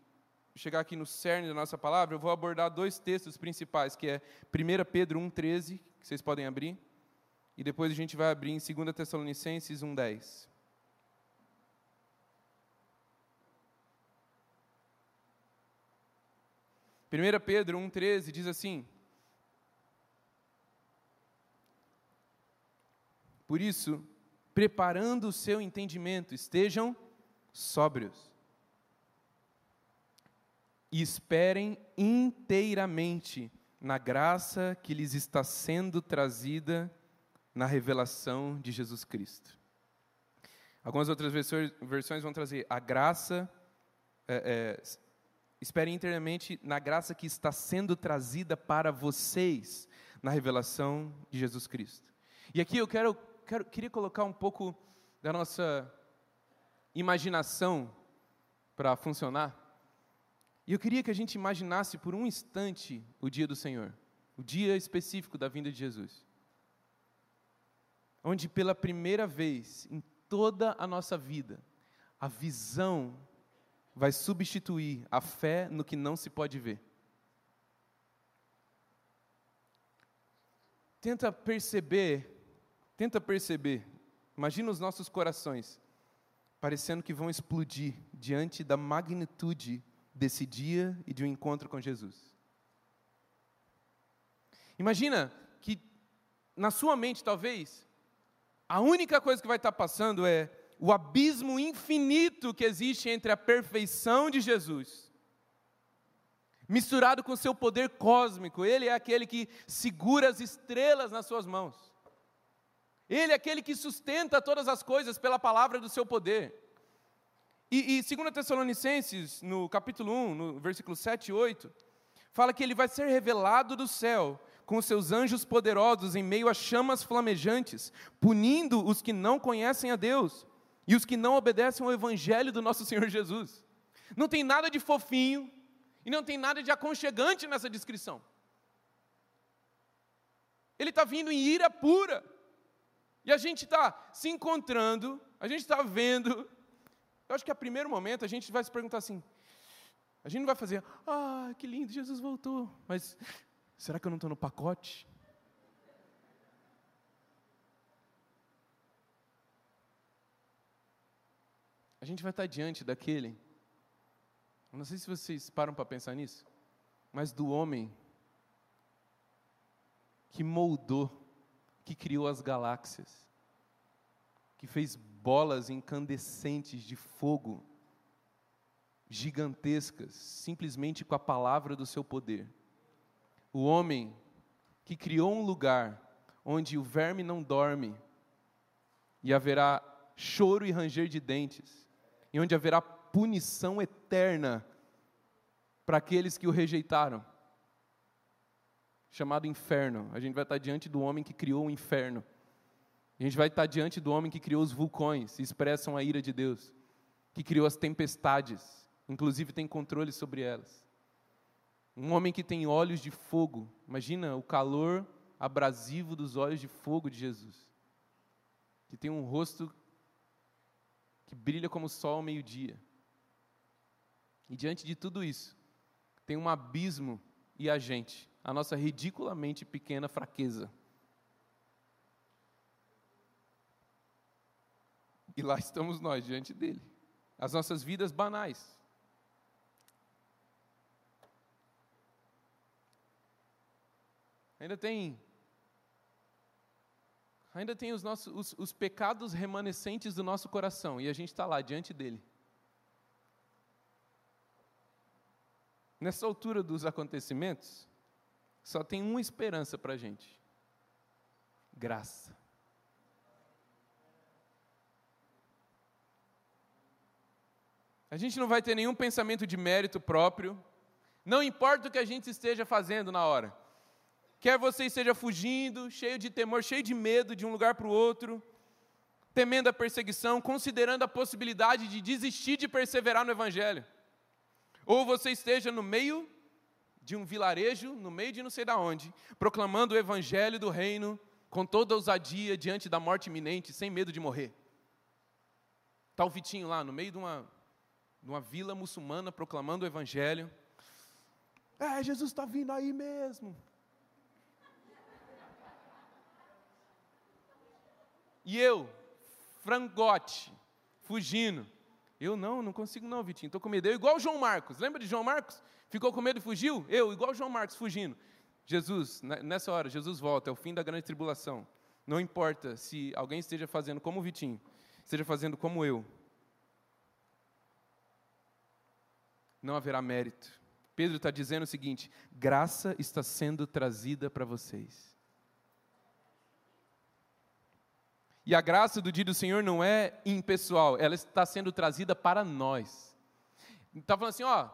chegar 0.55 0.81
aqui 0.81 0.95
no 0.95 1.07
cerne 1.07 1.47
da 1.47 1.53
nossa 1.55 1.75
palavra, 1.75 2.13
eu 2.13 2.19
vou 2.19 2.29
abordar 2.29 2.69
dois 2.69 2.99
textos 2.99 3.35
principais, 3.35 3.95
que 3.95 4.07
é 4.07 4.21
1 4.53 4.85
Pedro 4.91 5.19
1,13, 5.19 5.79
que 5.99 6.07
vocês 6.07 6.21
podem 6.21 6.45
abrir, 6.45 6.77
e 7.57 7.63
depois 7.63 7.91
a 7.91 7.95
gente 7.95 8.15
vai 8.15 8.29
abrir 8.29 8.51
em 8.51 8.59
2 8.59 8.95
Tessalonicenses 8.95 9.81
1,10. 9.81 10.47
1 17.11 17.39
Pedro 17.43 17.79
1,13 17.79 18.31
diz 18.31 18.45
assim: 18.45 18.85
Por 23.49 23.59
isso, 23.59 24.07
preparando 24.53 25.29
o 25.29 25.33
seu 25.33 25.59
entendimento, 25.59 26.35
estejam 26.35 26.95
sóbrios 27.51 28.31
e 30.91 31.01
esperem 31.01 31.75
inteiramente 31.97 33.51
na 33.81 33.97
graça 33.97 34.77
que 34.83 34.93
lhes 34.93 35.15
está 35.15 35.43
sendo 35.43 35.99
trazida 35.99 36.93
na 37.55 37.65
revelação 37.65 38.59
de 38.61 38.71
Jesus 38.71 39.03
Cristo. 39.03 39.57
Algumas 40.83 41.09
outras 41.09 41.33
versões 41.33 42.21
vão 42.21 42.31
trazer 42.31 42.67
a 42.69 42.77
graça 42.77 43.51
é, 44.27 44.77
é, 44.77 44.83
Esperem 45.59 45.95
inteiramente 45.95 46.59
na 46.61 46.77
graça 46.77 47.15
que 47.15 47.25
está 47.25 47.51
sendo 47.51 47.95
trazida 47.95 48.55
para 48.55 48.91
vocês 48.91 49.89
na 50.21 50.29
revelação 50.29 51.11
de 51.31 51.39
Jesus 51.39 51.65
Cristo. 51.65 52.13
E 52.53 52.61
aqui 52.61 52.77
eu 52.77 52.87
quero, 52.87 53.15
quero 53.49 53.65
queria 53.65 53.89
colocar 53.89 54.23
um 54.25 54.31
pouco 54.31 54.75
da 55.23 55.33
nossa 55.33 55.91
imaginação 56.93 57.91
para 58.75 58.95
funcionar. 58.95 59.57
E 60.67 60.73
eu 60.73 60.77
queria 60.77 61.01
que 61.01 61.09
a 61.09 61.15
gente 61.15 61.33
imaginasse 61.33 61.97
por 61.97 62.13
um 62.13 62.27
instante 62.27 63.03
o 63.19 63.27
dia 63.27 63.47
do 63.47 63.55
Senhor, 63.55 63.91
o 64.37 64.43
dia 64.43 64.77
específico 64.77 65.35
da 65.35 65.47
vinda 65.47 65.71
de 65.71 65.79
Jesus. 65.79 66.23
Onde 68.23 68.47
pela 68.47 68.75
primeira 68.75 69.25
vez 69.25 69.87
em 69.89 69.99
toda 70.27 70.75
a 70.77 70.85
nossa 70.85 71.17
vida, 71.17 71.59
a 72.19 72.27
visão 72.27 73.19
vai 73.95 74.11
substituir 74.11 75.07
a 75.09 75.19
fé 75.19 75.67
no 75.69 75.83
que 75.83 75.95
não 75.95 76.15
se 76.15 76.29
pode 76.29 76.59
ver. 76.59 76.79
Tenta 81.01 81.31
perceber, 81.31 82.38
tenta 82.99 83.21
perceber, 83.21 83.87
imagina 84.37 84.69
os 84.69 84.77
nossos 84.77 85.07
corações 85.07 85.79
parecendo 86.59 87.01
que 87.01 87.13
vão 87.13 87.29
explodir 87.29 87.93
diante 88.13 88.61
da 88.61 88.75
magnitude 88.75 89.81
desse 90.13 90.45
dia 90.45 91.01
e 91.07 91.13
de 91.13 91.23
um 91.23 91.27
encontro 91.27 91.69
com 91.69 91.79
Jesus. 91.79 92.35
Imagina 94.77 95.31
que 95.61 95.79
na 96.57 96.71
sua 96.71 96.97
mente, 96.97 97.23
talvez, 97.23 97.87
a 98.67 98.81
única 98.81 99.21
coisa 99.21 99.41
que 99.41 99.47
vai 99.47 99.55
estar 99.55 99.71
passando 99.71 100.27
é 100.27 100.51
o 100.77 100.91
abismo 100.91 101.57
infinito 101.57 102.53
que 102.53 102.65
existe 102.65 103.07
entre 103.07 103.31
a 103.31 103.37
perfeição 103.37 104.29
de 104.29 104.41
Jesus, 104.41 105.09
misturado 106.67 107.23
com 107.23 107.31
o 107.31 107.37
seu 107.37 107.55
poder 107.55 107.91
cósmico. 107.91 108.65
Ele 108.65 108.89
é 108.89 108.93
aquele 108.93 109.25
que 109.25 109.47
segura 109.65 110.27
as 110.27 110.41
estrelas 110.41 111.13
nas 111.13 111.25
suas 111.25 111.45
mãos. 111.45 111.88
Ele 113.09 113.31
é 113.31 113.35
aquele 113.35 113.61
que 113.61 113.75
sustenta 113.75 114.41
todas 114.41 114.67
as 114.67 114.83
coisas 114.83 115.17
pela 115.17 115.39
palavra 115.39 115.79
do 115.79 115.89
seu 115.89 116.05
poder. 116.05 116.53
E, 117.71 117.97
e 117.97 118.15
2 118.15 118.31
Tessalonicenses, 118.31 119.41
no 119.41 119.67
capítulo 119.67 120.11
1, 120.11 120.35
no 120.35 120.59
versículo 120.59 120.95
7 120.95 121.29
e 121.29 121.33
8, 121.33 121.71
fala 122.31 122.53
que 122.53 122.63
ele 122.63 122.75
vai 122.75 122.87
ser 122.87 123.07
revelado 123.07 123.75
do 123.75 123.87
céu 123.87 124.39
com 124.65 124.81
seus 124.81 125.11
anjos 125.11 125.43
poderosos 125.43 126.15
em 126.15 126.21
meio 126.21 126.47
a 126.47 126.53
chamas 126.53 127.01
flamejantes, 127.01 127.91
punindo 128.19 128.85
os 128.85 129.01
que 129.01 129.11
não 129.11 129.39
conhecem 129.39 129.89
a 129.89 129.95
Deus 129.95 130.45
e 130.87 130.95
os 130.95 131.05
que 131.05 131.17
não 131.17 131.35
obedecem 131.35 131.83
ao 131.83 131.91
evangelho 131.91 132.51
do 132.51 132.61
nosso 132.61 132.85
Senhor 132.85 133.09
Jesus. 133.09 133.63
Não 134.15 134.27
tem 134.27 134.43
nada 134.43 134.69
de 134.69 134.79
fofinho 134.79 135.51
e 136.05 136.11
não 136.11 136.23
tem 136.23 136.37
nada 136.37 136.61
de 136.61 136.69
aconchegante 136.69 137.47
nessa 137.47 137.67
descrição. 137.67 138.21
Ele 140.77 140.91
está 140.91 141.03
vindo 141.03 141.31
em 141.31 141.39
ira 141.39 141.69
pura. 141.69 142.23
E 143.25 143.31
a 143.31 143.37
gente 143.37 143.65
está 143.65 144.09
se 144.13 144.29
encontrando, 144.29 145.21
a 145.39 145.47
gente 145.47 145.61
está 145.61 145.81
vendo. 145.83 146.49
Eu 147.27 147.35
acho 147.35 147.45
que 147.45 147.51
a 147.51 147.55
primeiro 147.55 147.89
momento 147.89 148.25
a 148.25 148.27
gente 148.27 148.51
vai 148.51 148.63
se 148.63 148.71
perguntar 148.71 148.97
assim: 148.97 149.23
a 150.23 150.29
gente 150.29 150.41
não 150.41 150.47
vai 150.47 150.55
fazer, 150.55 150.83
ah, 151.05 151.53
que 151.57 151.67
lindo, 151.67 151.91
Jesus 151.91 152.19
voltou. 152.19 152.69
Mas 152.87 153.17
será 153.77 153.99
que 153.99 154.07
eu 154.07 154.09
não 154.09 154.17
estou 154.17 154.29
no 154.29 154.35
pacote? 154.35 155.07
a 162.01 162.05
gente 162.05 162.23
vai 162.23 162.29
estar 162.29 162.45
diante 162.45 162.83
daquele. 162.83 163.37
Não 164.71 164.85
sei 164.85 164.97
se 164.97 165.07
vocês 165.07 165.49
param 165.49 165.73
para 165.73 165.85
pensar 165.85 166.15
nisso, 166.15 166.45
mas 167.11 167.31
do 167.31 167.49
homem 167.49 167.93
que 170.31 170.43
moldou, 170.43 171.18
que 171.83 171.95
criou 171.95 172.27
as 172.27 172.41
galáxias, 172.41 173.25
que 174.57 174.67
fez 174.67 174.95
bolas 174.95 175.69
incandescentes 175.69 176.81
de 176.81 176.95
fogo, 176.95 177.63
gigantescas, 179.09 180.13
simplesmente 180.13 181.03
com 181.03 181.15
a 181.15 181.19
palavra 181.19 181.75
do 181.75 181.85
seu 181.85 182.03
poder. 182.03 182.47
O 183.51 183.63
homem 183.63 184.15
que 184.85 184.95
criou 184.95 185.33
um 185.33 185.43
lugar 185.43 185.99
onde 186.45 186.77
o 186.77 186.83
verme 186.83 187.23
não 187.23 187.41
dorme 187.41 187.95
e 189.23 189.33
haverá 189.33 189.83
choro 190.15 190.65
e 190.65 190.71
ranger 190.71 191.07
de 191.07 191.19
dentes, 191.19 191.87
e 192.33 192.39
onde 192.39 192.53
haverá 192.53 192.81
punição 192.81 193.81
eterna 193.81 194.65
para 195.85 195.97
aqueles 195.97 196.37
que 196.37 196.47
o 196.47 196.51
rejeitaram, 196.51 197.25
chamado 199.09 199.47
inferno. 199.47 200.09
A 200.13 200.19
gente 200.19 200.33
vai 200.33 200.43
estar 200.43 200.57
diante 200.57 200.87
do 200.87 201.01
homem 201.01 201.23
que 201.23 201.33
criou 201.33 201.65
o 201.65 201.69
inferno. 201.69 202.23
A 203.19 203.23
gente 203.23 203.35
vai 203.35 203.47
estar 203.47 203.65
diante 203.65 203.99
do 203.99 204.11
homem 204.11 204.31
que 204.31 204.39
criou 204.39 204.61
os 204.61 204.71
vulcões, 204.71 205.35
que 205.35 205.41
expressam 205.41 205.97
a 205.97 206.03
ira 206.03 206.21
de 206.21 206.31
Deus, 206.31 206.73
que 207.33 207.43
criou 207.43 207.65
as 207.65 207.75
tempestades, 207.75 208.87
inclusive 209.07 209.51
tem 209.51 209.67
controle 209.67 210.11
sobre 210.11 210.41
elas. 210.41 210.87
Um 211.97 212.13
homem 212.13 212.31
que 212.31 212.43
tem 212.43 212.65
olhos 212.65 213.01
de 213.01 213.11
fogo, 213.11 213.69
imagina 213.85 214.35
o 214.35 214.41
calor 214.41 215.05
abrasivo 215.37 216.15
dos 216.15 216.37
olhos 216.37 216.61
de 216.61 216.67
fogo 216.67 217.09
de 217.09 217.17
Jesus, 217.17 217.67
que 218.87 218.95
tem 218.95 219.11
um 219.11 219.23
rosto 219.23 219.73
que 221.25 221.35
brilha 221.35 221.69
como 221.69 221.87
o 221.87 221.89
sol 221.89 222.15
ao 222.15 222.23
meio-dia. 222.23 222.79
E 224.49 224.55
diante 224.55 224.85
de 224.85 224.95
tudo 224.95 225.23
isso, 225.23 225.57
tem 226.25 226.37
um 226.37 226.47
abismo 226.47 227.21
e 227.57 227.69
a 227.69 227.77
gente, 227.77 228.29
a 228.49 228.53
nossa 228.53 228.75
ridiculamente 228.75 229.63
pequena 229.63 230.07
fraqueza. 230.07 230.73
E 235.37 235.43
lá 235.43 235.59
estamos 235.59 235.99
nós 235.99 236.25
diante 236.25 236.51
dele. 236.51 236.81
As 237.37 237.53
nossas 237.53 237.83
vidas 237.83 238.11
banais. 238.11 238.75
Ainda 244.59 244.75
tem 244.75 245.21
ainda 247.53 247.75
tem 247.75 247.93
os, 247.93 248.01
nossos, 248.01 248.33
os, 248.35 248.55
os 248.57 248.71
pecados 248.71 249.31
remanescentes 249.31 250.15
do 250.15 250.23
nosso 250.23 250.49
coração, 250.49 250.99
e 250.99 251.07
a 251.07 251.13
gente 251.13 251.29
está 251.29 251.45
lá 251.45 251.61
diante 251.61 251.93
dele. 251.93 252.19
Nessa 255.99 256.25
altura 256.25 256.63
dos 256.63 256.83
acontecimentos, 256.83 257.88
só 258.69 258.83
tem 258.83 259.01
uma 259.01 259.19
esperança 259.19 259.79
para 259.79 259.93
a 259.93 259.97
gente: 259.97 260.39
graça. 261.75 262.37
A 268.11 268.17
gente 268.17 268.37
não 268.37 268.47
vai 268.47 268.61
ter 268.61 268.75
nenhum 268.75 268.93
pensamento 268.93 269.47
de 269.47 269.57
mérito 269.57 269.99
próprio, 269.99 270.51
não 271.25 271.41
importa 271.41 271.87
o 271.87 271.91
que 271.91 271.97
a 271.97 272.05
gente 272.05 272.29
esteja 272.29 272.63
fazendo 272.63 273.11
na 273.11 273.25
hora. 273.25 273.51
Quer 274.39 274.59
você 274.59 274.85
esteja 274.85 275.15
fugindo, 275.15 275.89
cheio 275.89 276.19
de 276.19 276.29
temor, 276.29 276.63
cheio 276.63 276.83
de 276.83 276.93
medo 276.93 277.35
de 277.35 277.47
um 277.47 277.51
lugar 277.51 277.73
para 277.73 277.87
o 277.87 277.91
outro, 277.91 278.41
temendo 279.33 279.67
a 279.67 279.73
perseguição, 279.73 280.39
considerando 280.39 281.01
a 281.01 281.07
possibilidade 281.07 281.87
de 281.87 282.01
desistir 282.01 282.55
de 282.55 282.67
perseverar 282.67 283.25
no 283.25 283.31
Evangelho. 283.31 283.83
Ou 284.85 285.07
você 285.07 285.31
esteja 285.31 285.71
no 285.71 285.81
meio 285.81 286.29
de 287.09 287.15
um 287.15 287.25
vilarejo, 287.25 287.95
no 287.95 288.11
meio 288.11 288.31
de 288.31 288.43
não 288.43 288.51
sei 288.51 288.63
da 288.63 288.77
onde, 288.77 289.11
proclamando 289.39 289.95
o 289.95 289.97
Evangelho 289.97 290.59
do 290.59 290.69
Reino 290.69 291.19
com 291.49 291.65
toda 291.65 291.95
ousadia 291.95 292.55
diante 292.55 292.87
da 292.87 292.99
morte 292.99 293.31
iminente, 293.31 293.73
sem 293.73 293.89
medo 293.89 294.11
de 294.11 294.19
morrer. 294.19 294.53
Está 296.11 296.23
o 296.23 296.29
Vitinho 296.29 296.67
lá, 296.67 296.83
no 296.83 296.93
meio 296.93 297.11
de 297.11 297.17
uma, 297.17 297.51
de 298.21 298.29
uma 298.29 298.39
vila 298.39 298.75
muçulmana, 298.75 299.31
proclamando 299.31 299.85
o 299.85 299.87
Evangelho. 299.87 300.51
É, 301.79 302.03
Jesus 302.03 302.29
está 302.29 302.45
vindo 302.45 302.71
aí 302.71 302.93
mesmo. 302.93 303.57
E 308.45 308.55
eu, 308.55 308.87
frangote, 309.63 310.53
fugindo. 311.01 311.65
Eu 312.19 312.37
não, 312.37 312.61
não 312.61 312.71
consigo 312.71 313.07
não, 313.07 313.23
Vitinho, 313.23 313.47
estou 313.47 313.59
com 313.59 313.67
medo. 313.67 313.87
Eu 313.87 313.95
igual 313.95 314.17
o 314.17 314.19
João 314.19 314.37
Marcos, 314.37 314.77
lembra 314.77 314.99
de 314.99 315.07
João 315.07 315.23
Marcos? 315.23 315.59
Ficou 315.89 316.13
com 316.13 316.21
medo 316.21 316.37
e 316.37 316.41
fugiu? 316.41 316.85
Eu, 316.87 317.11
igual 317.11 317.33
João 317.33 317.49
Marcos, 317.49 317.75
fugindo. 317.75 318.15
Jesus, 318.65 319.21
nessa 319.21 319.71
hora, 319.71 319.89
Jesus 319.89 320.19
volta, 320.19 320.49
é 320.49 320.53
o 320.53 320.55
fim 320.55 320.73
da 320.73 320.83
grande 320.83 321.03
tribulação. 321.03 321.67
Não 322.05 322.19
importa 322.19 322.77
se 322.77 323.11
alguém 323.15 323.39
esteja 323.39 323.67
fazendo 323.67 323.99
como 323.99 324.19
o 324.19 324.23
Vitinho, 324.23 324.61
esteja 325.03 325.25
fazendo 325.25 325.57
como 325.57 325.83
eu. 325.83 326.05
Não 329.61 329.75
haverá 329.75 330.01
mérito. 330.01 330.47
Pedro 330.95 331.17
está 331.17 331.31
dizendo 331.31 331.63
o 331.63 331.67
seguinte: 331.67 332.11
graça 332.31 332.95
está 332.99 333.23
sendo 333.23 333.65
trazida 333.65 334.29
para 334.29 334.45
vocês. 334.45 335.17
E 338.45 338.55
a 338.55 338.61
graça 338.61 339.01
do 339.01 339.11
dia 339.11 339.23
do 339.23 339.33
Senhor 339.33 339.63
não 339.63 339.83
é 339.83 340.19
impessoal, 340.25 340.97
ela 340.97 341.13
está 341.13 341.45
sendo 341.45 341.71
trazida 341.71 342.15
para 342.15 342.43
nós. 342.43 343.15
Está 343.93 344.17
falando 344.17 344.29
assim, 344.29 344.43
ó, 344.43 344.69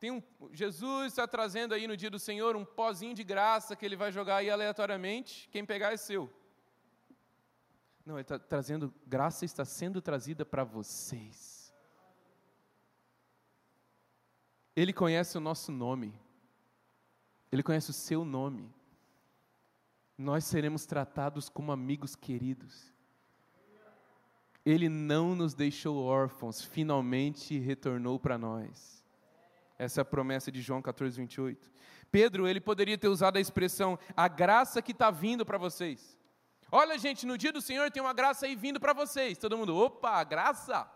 tem 0.00 0.10
um, 0.10 0.22
Jesus 0.50 1.12
está 1.12 1.28
trazendo 1.28 1.74
aí 1.74 1.86
no 1.86 1.96
dia 1.96 2.10
do 2.10 2.18
Senhor 2.18 2.56
um 2.56 2.64
pozinho 2.64 3.14
de 3.14 3.22
graça 3.22 3.76
que 3.76 3.84
ele 3.84 3.94
vai 3.94 4.10
jogar 4.10 4.36
aí 4.36 4.50
aleatoriamente, 4.50 5.48
quem 5.50 5.64
pegar 5.64 5.92
é 5.92 5.96
seu. 5.96 6.32
Não, 8.04 8.14
ele 8.16 8.22
está 8.22 8.38
trazendo, 8.38 8.92
graça 9.06 9.44
está 9.44 9.64
sendo 9.64 10.02
trazida 10.02 10.44
para 10.44 10.64
vocês. 10.64 11.72
Ele 14.74 14.92
conhece 14.92 15.36
o 15.36 15.40
nosso 15.40 15.70
nome, 15.70 16.18
ele 17.52 17.62
conhece 17.62 17.90
o 17.90 17.92
seu 17.92 18.24
nome 18.24 18.74
nós 20.20 20.44
seremos 20.44 20.84
tratados 20.84 21.48
como 21.48 21.72
amigos 21.72 22.14
queridos. 22.14 22.92
Ele 24.66 24.86
não 24.86 25.34
nos 25.34 25.54
deixou 25.54 25.96
órfãos, 25.96 26.62
finalmente 26.62 27.58
retornou 27.58 28.20
para 28.20 28.36
nós. 28.36 28.99
Essa 29.80 30.00
é 30.00 30.02
a 30.02 30.04
promessa 30.04 30.52
de 30.52 30.60
João 30.60 30.82
14, 30.82 31.16
28. 31.16 31.70
Pedro, 32.12 32.46
ele 32.46 32.60
poderia 32.60 32.98
ter 32.98 33.08
usado 33.08 33.38
a 33.38 33.40
expressão, 33.40 33.98
a 34.14 34.28
graça 34.28 34.82
que 34.82 34.92
está 34.92 35.10
vindo 35.10 35.42
para 35.42 35.56
vocês. 35.56 36.18
Olha, 36.70 36.98
gente, 36.98 37.24
no 37.24 37.38
dia 37.38 37.50
do 37.50 37.62
Senhor 37.62 37.90
tem 37.90 38.02
uma 38.02 38.12
graça 38.12 38.44
aí 38.44 38.54
vindo 38.54 38.78
para 38.78 38.92
vocês. 38.92 39.38
Todo 39.38 39.56
mundo, 39.56 39.74
opa, 39.74 40.22
graça, 40.22 40.86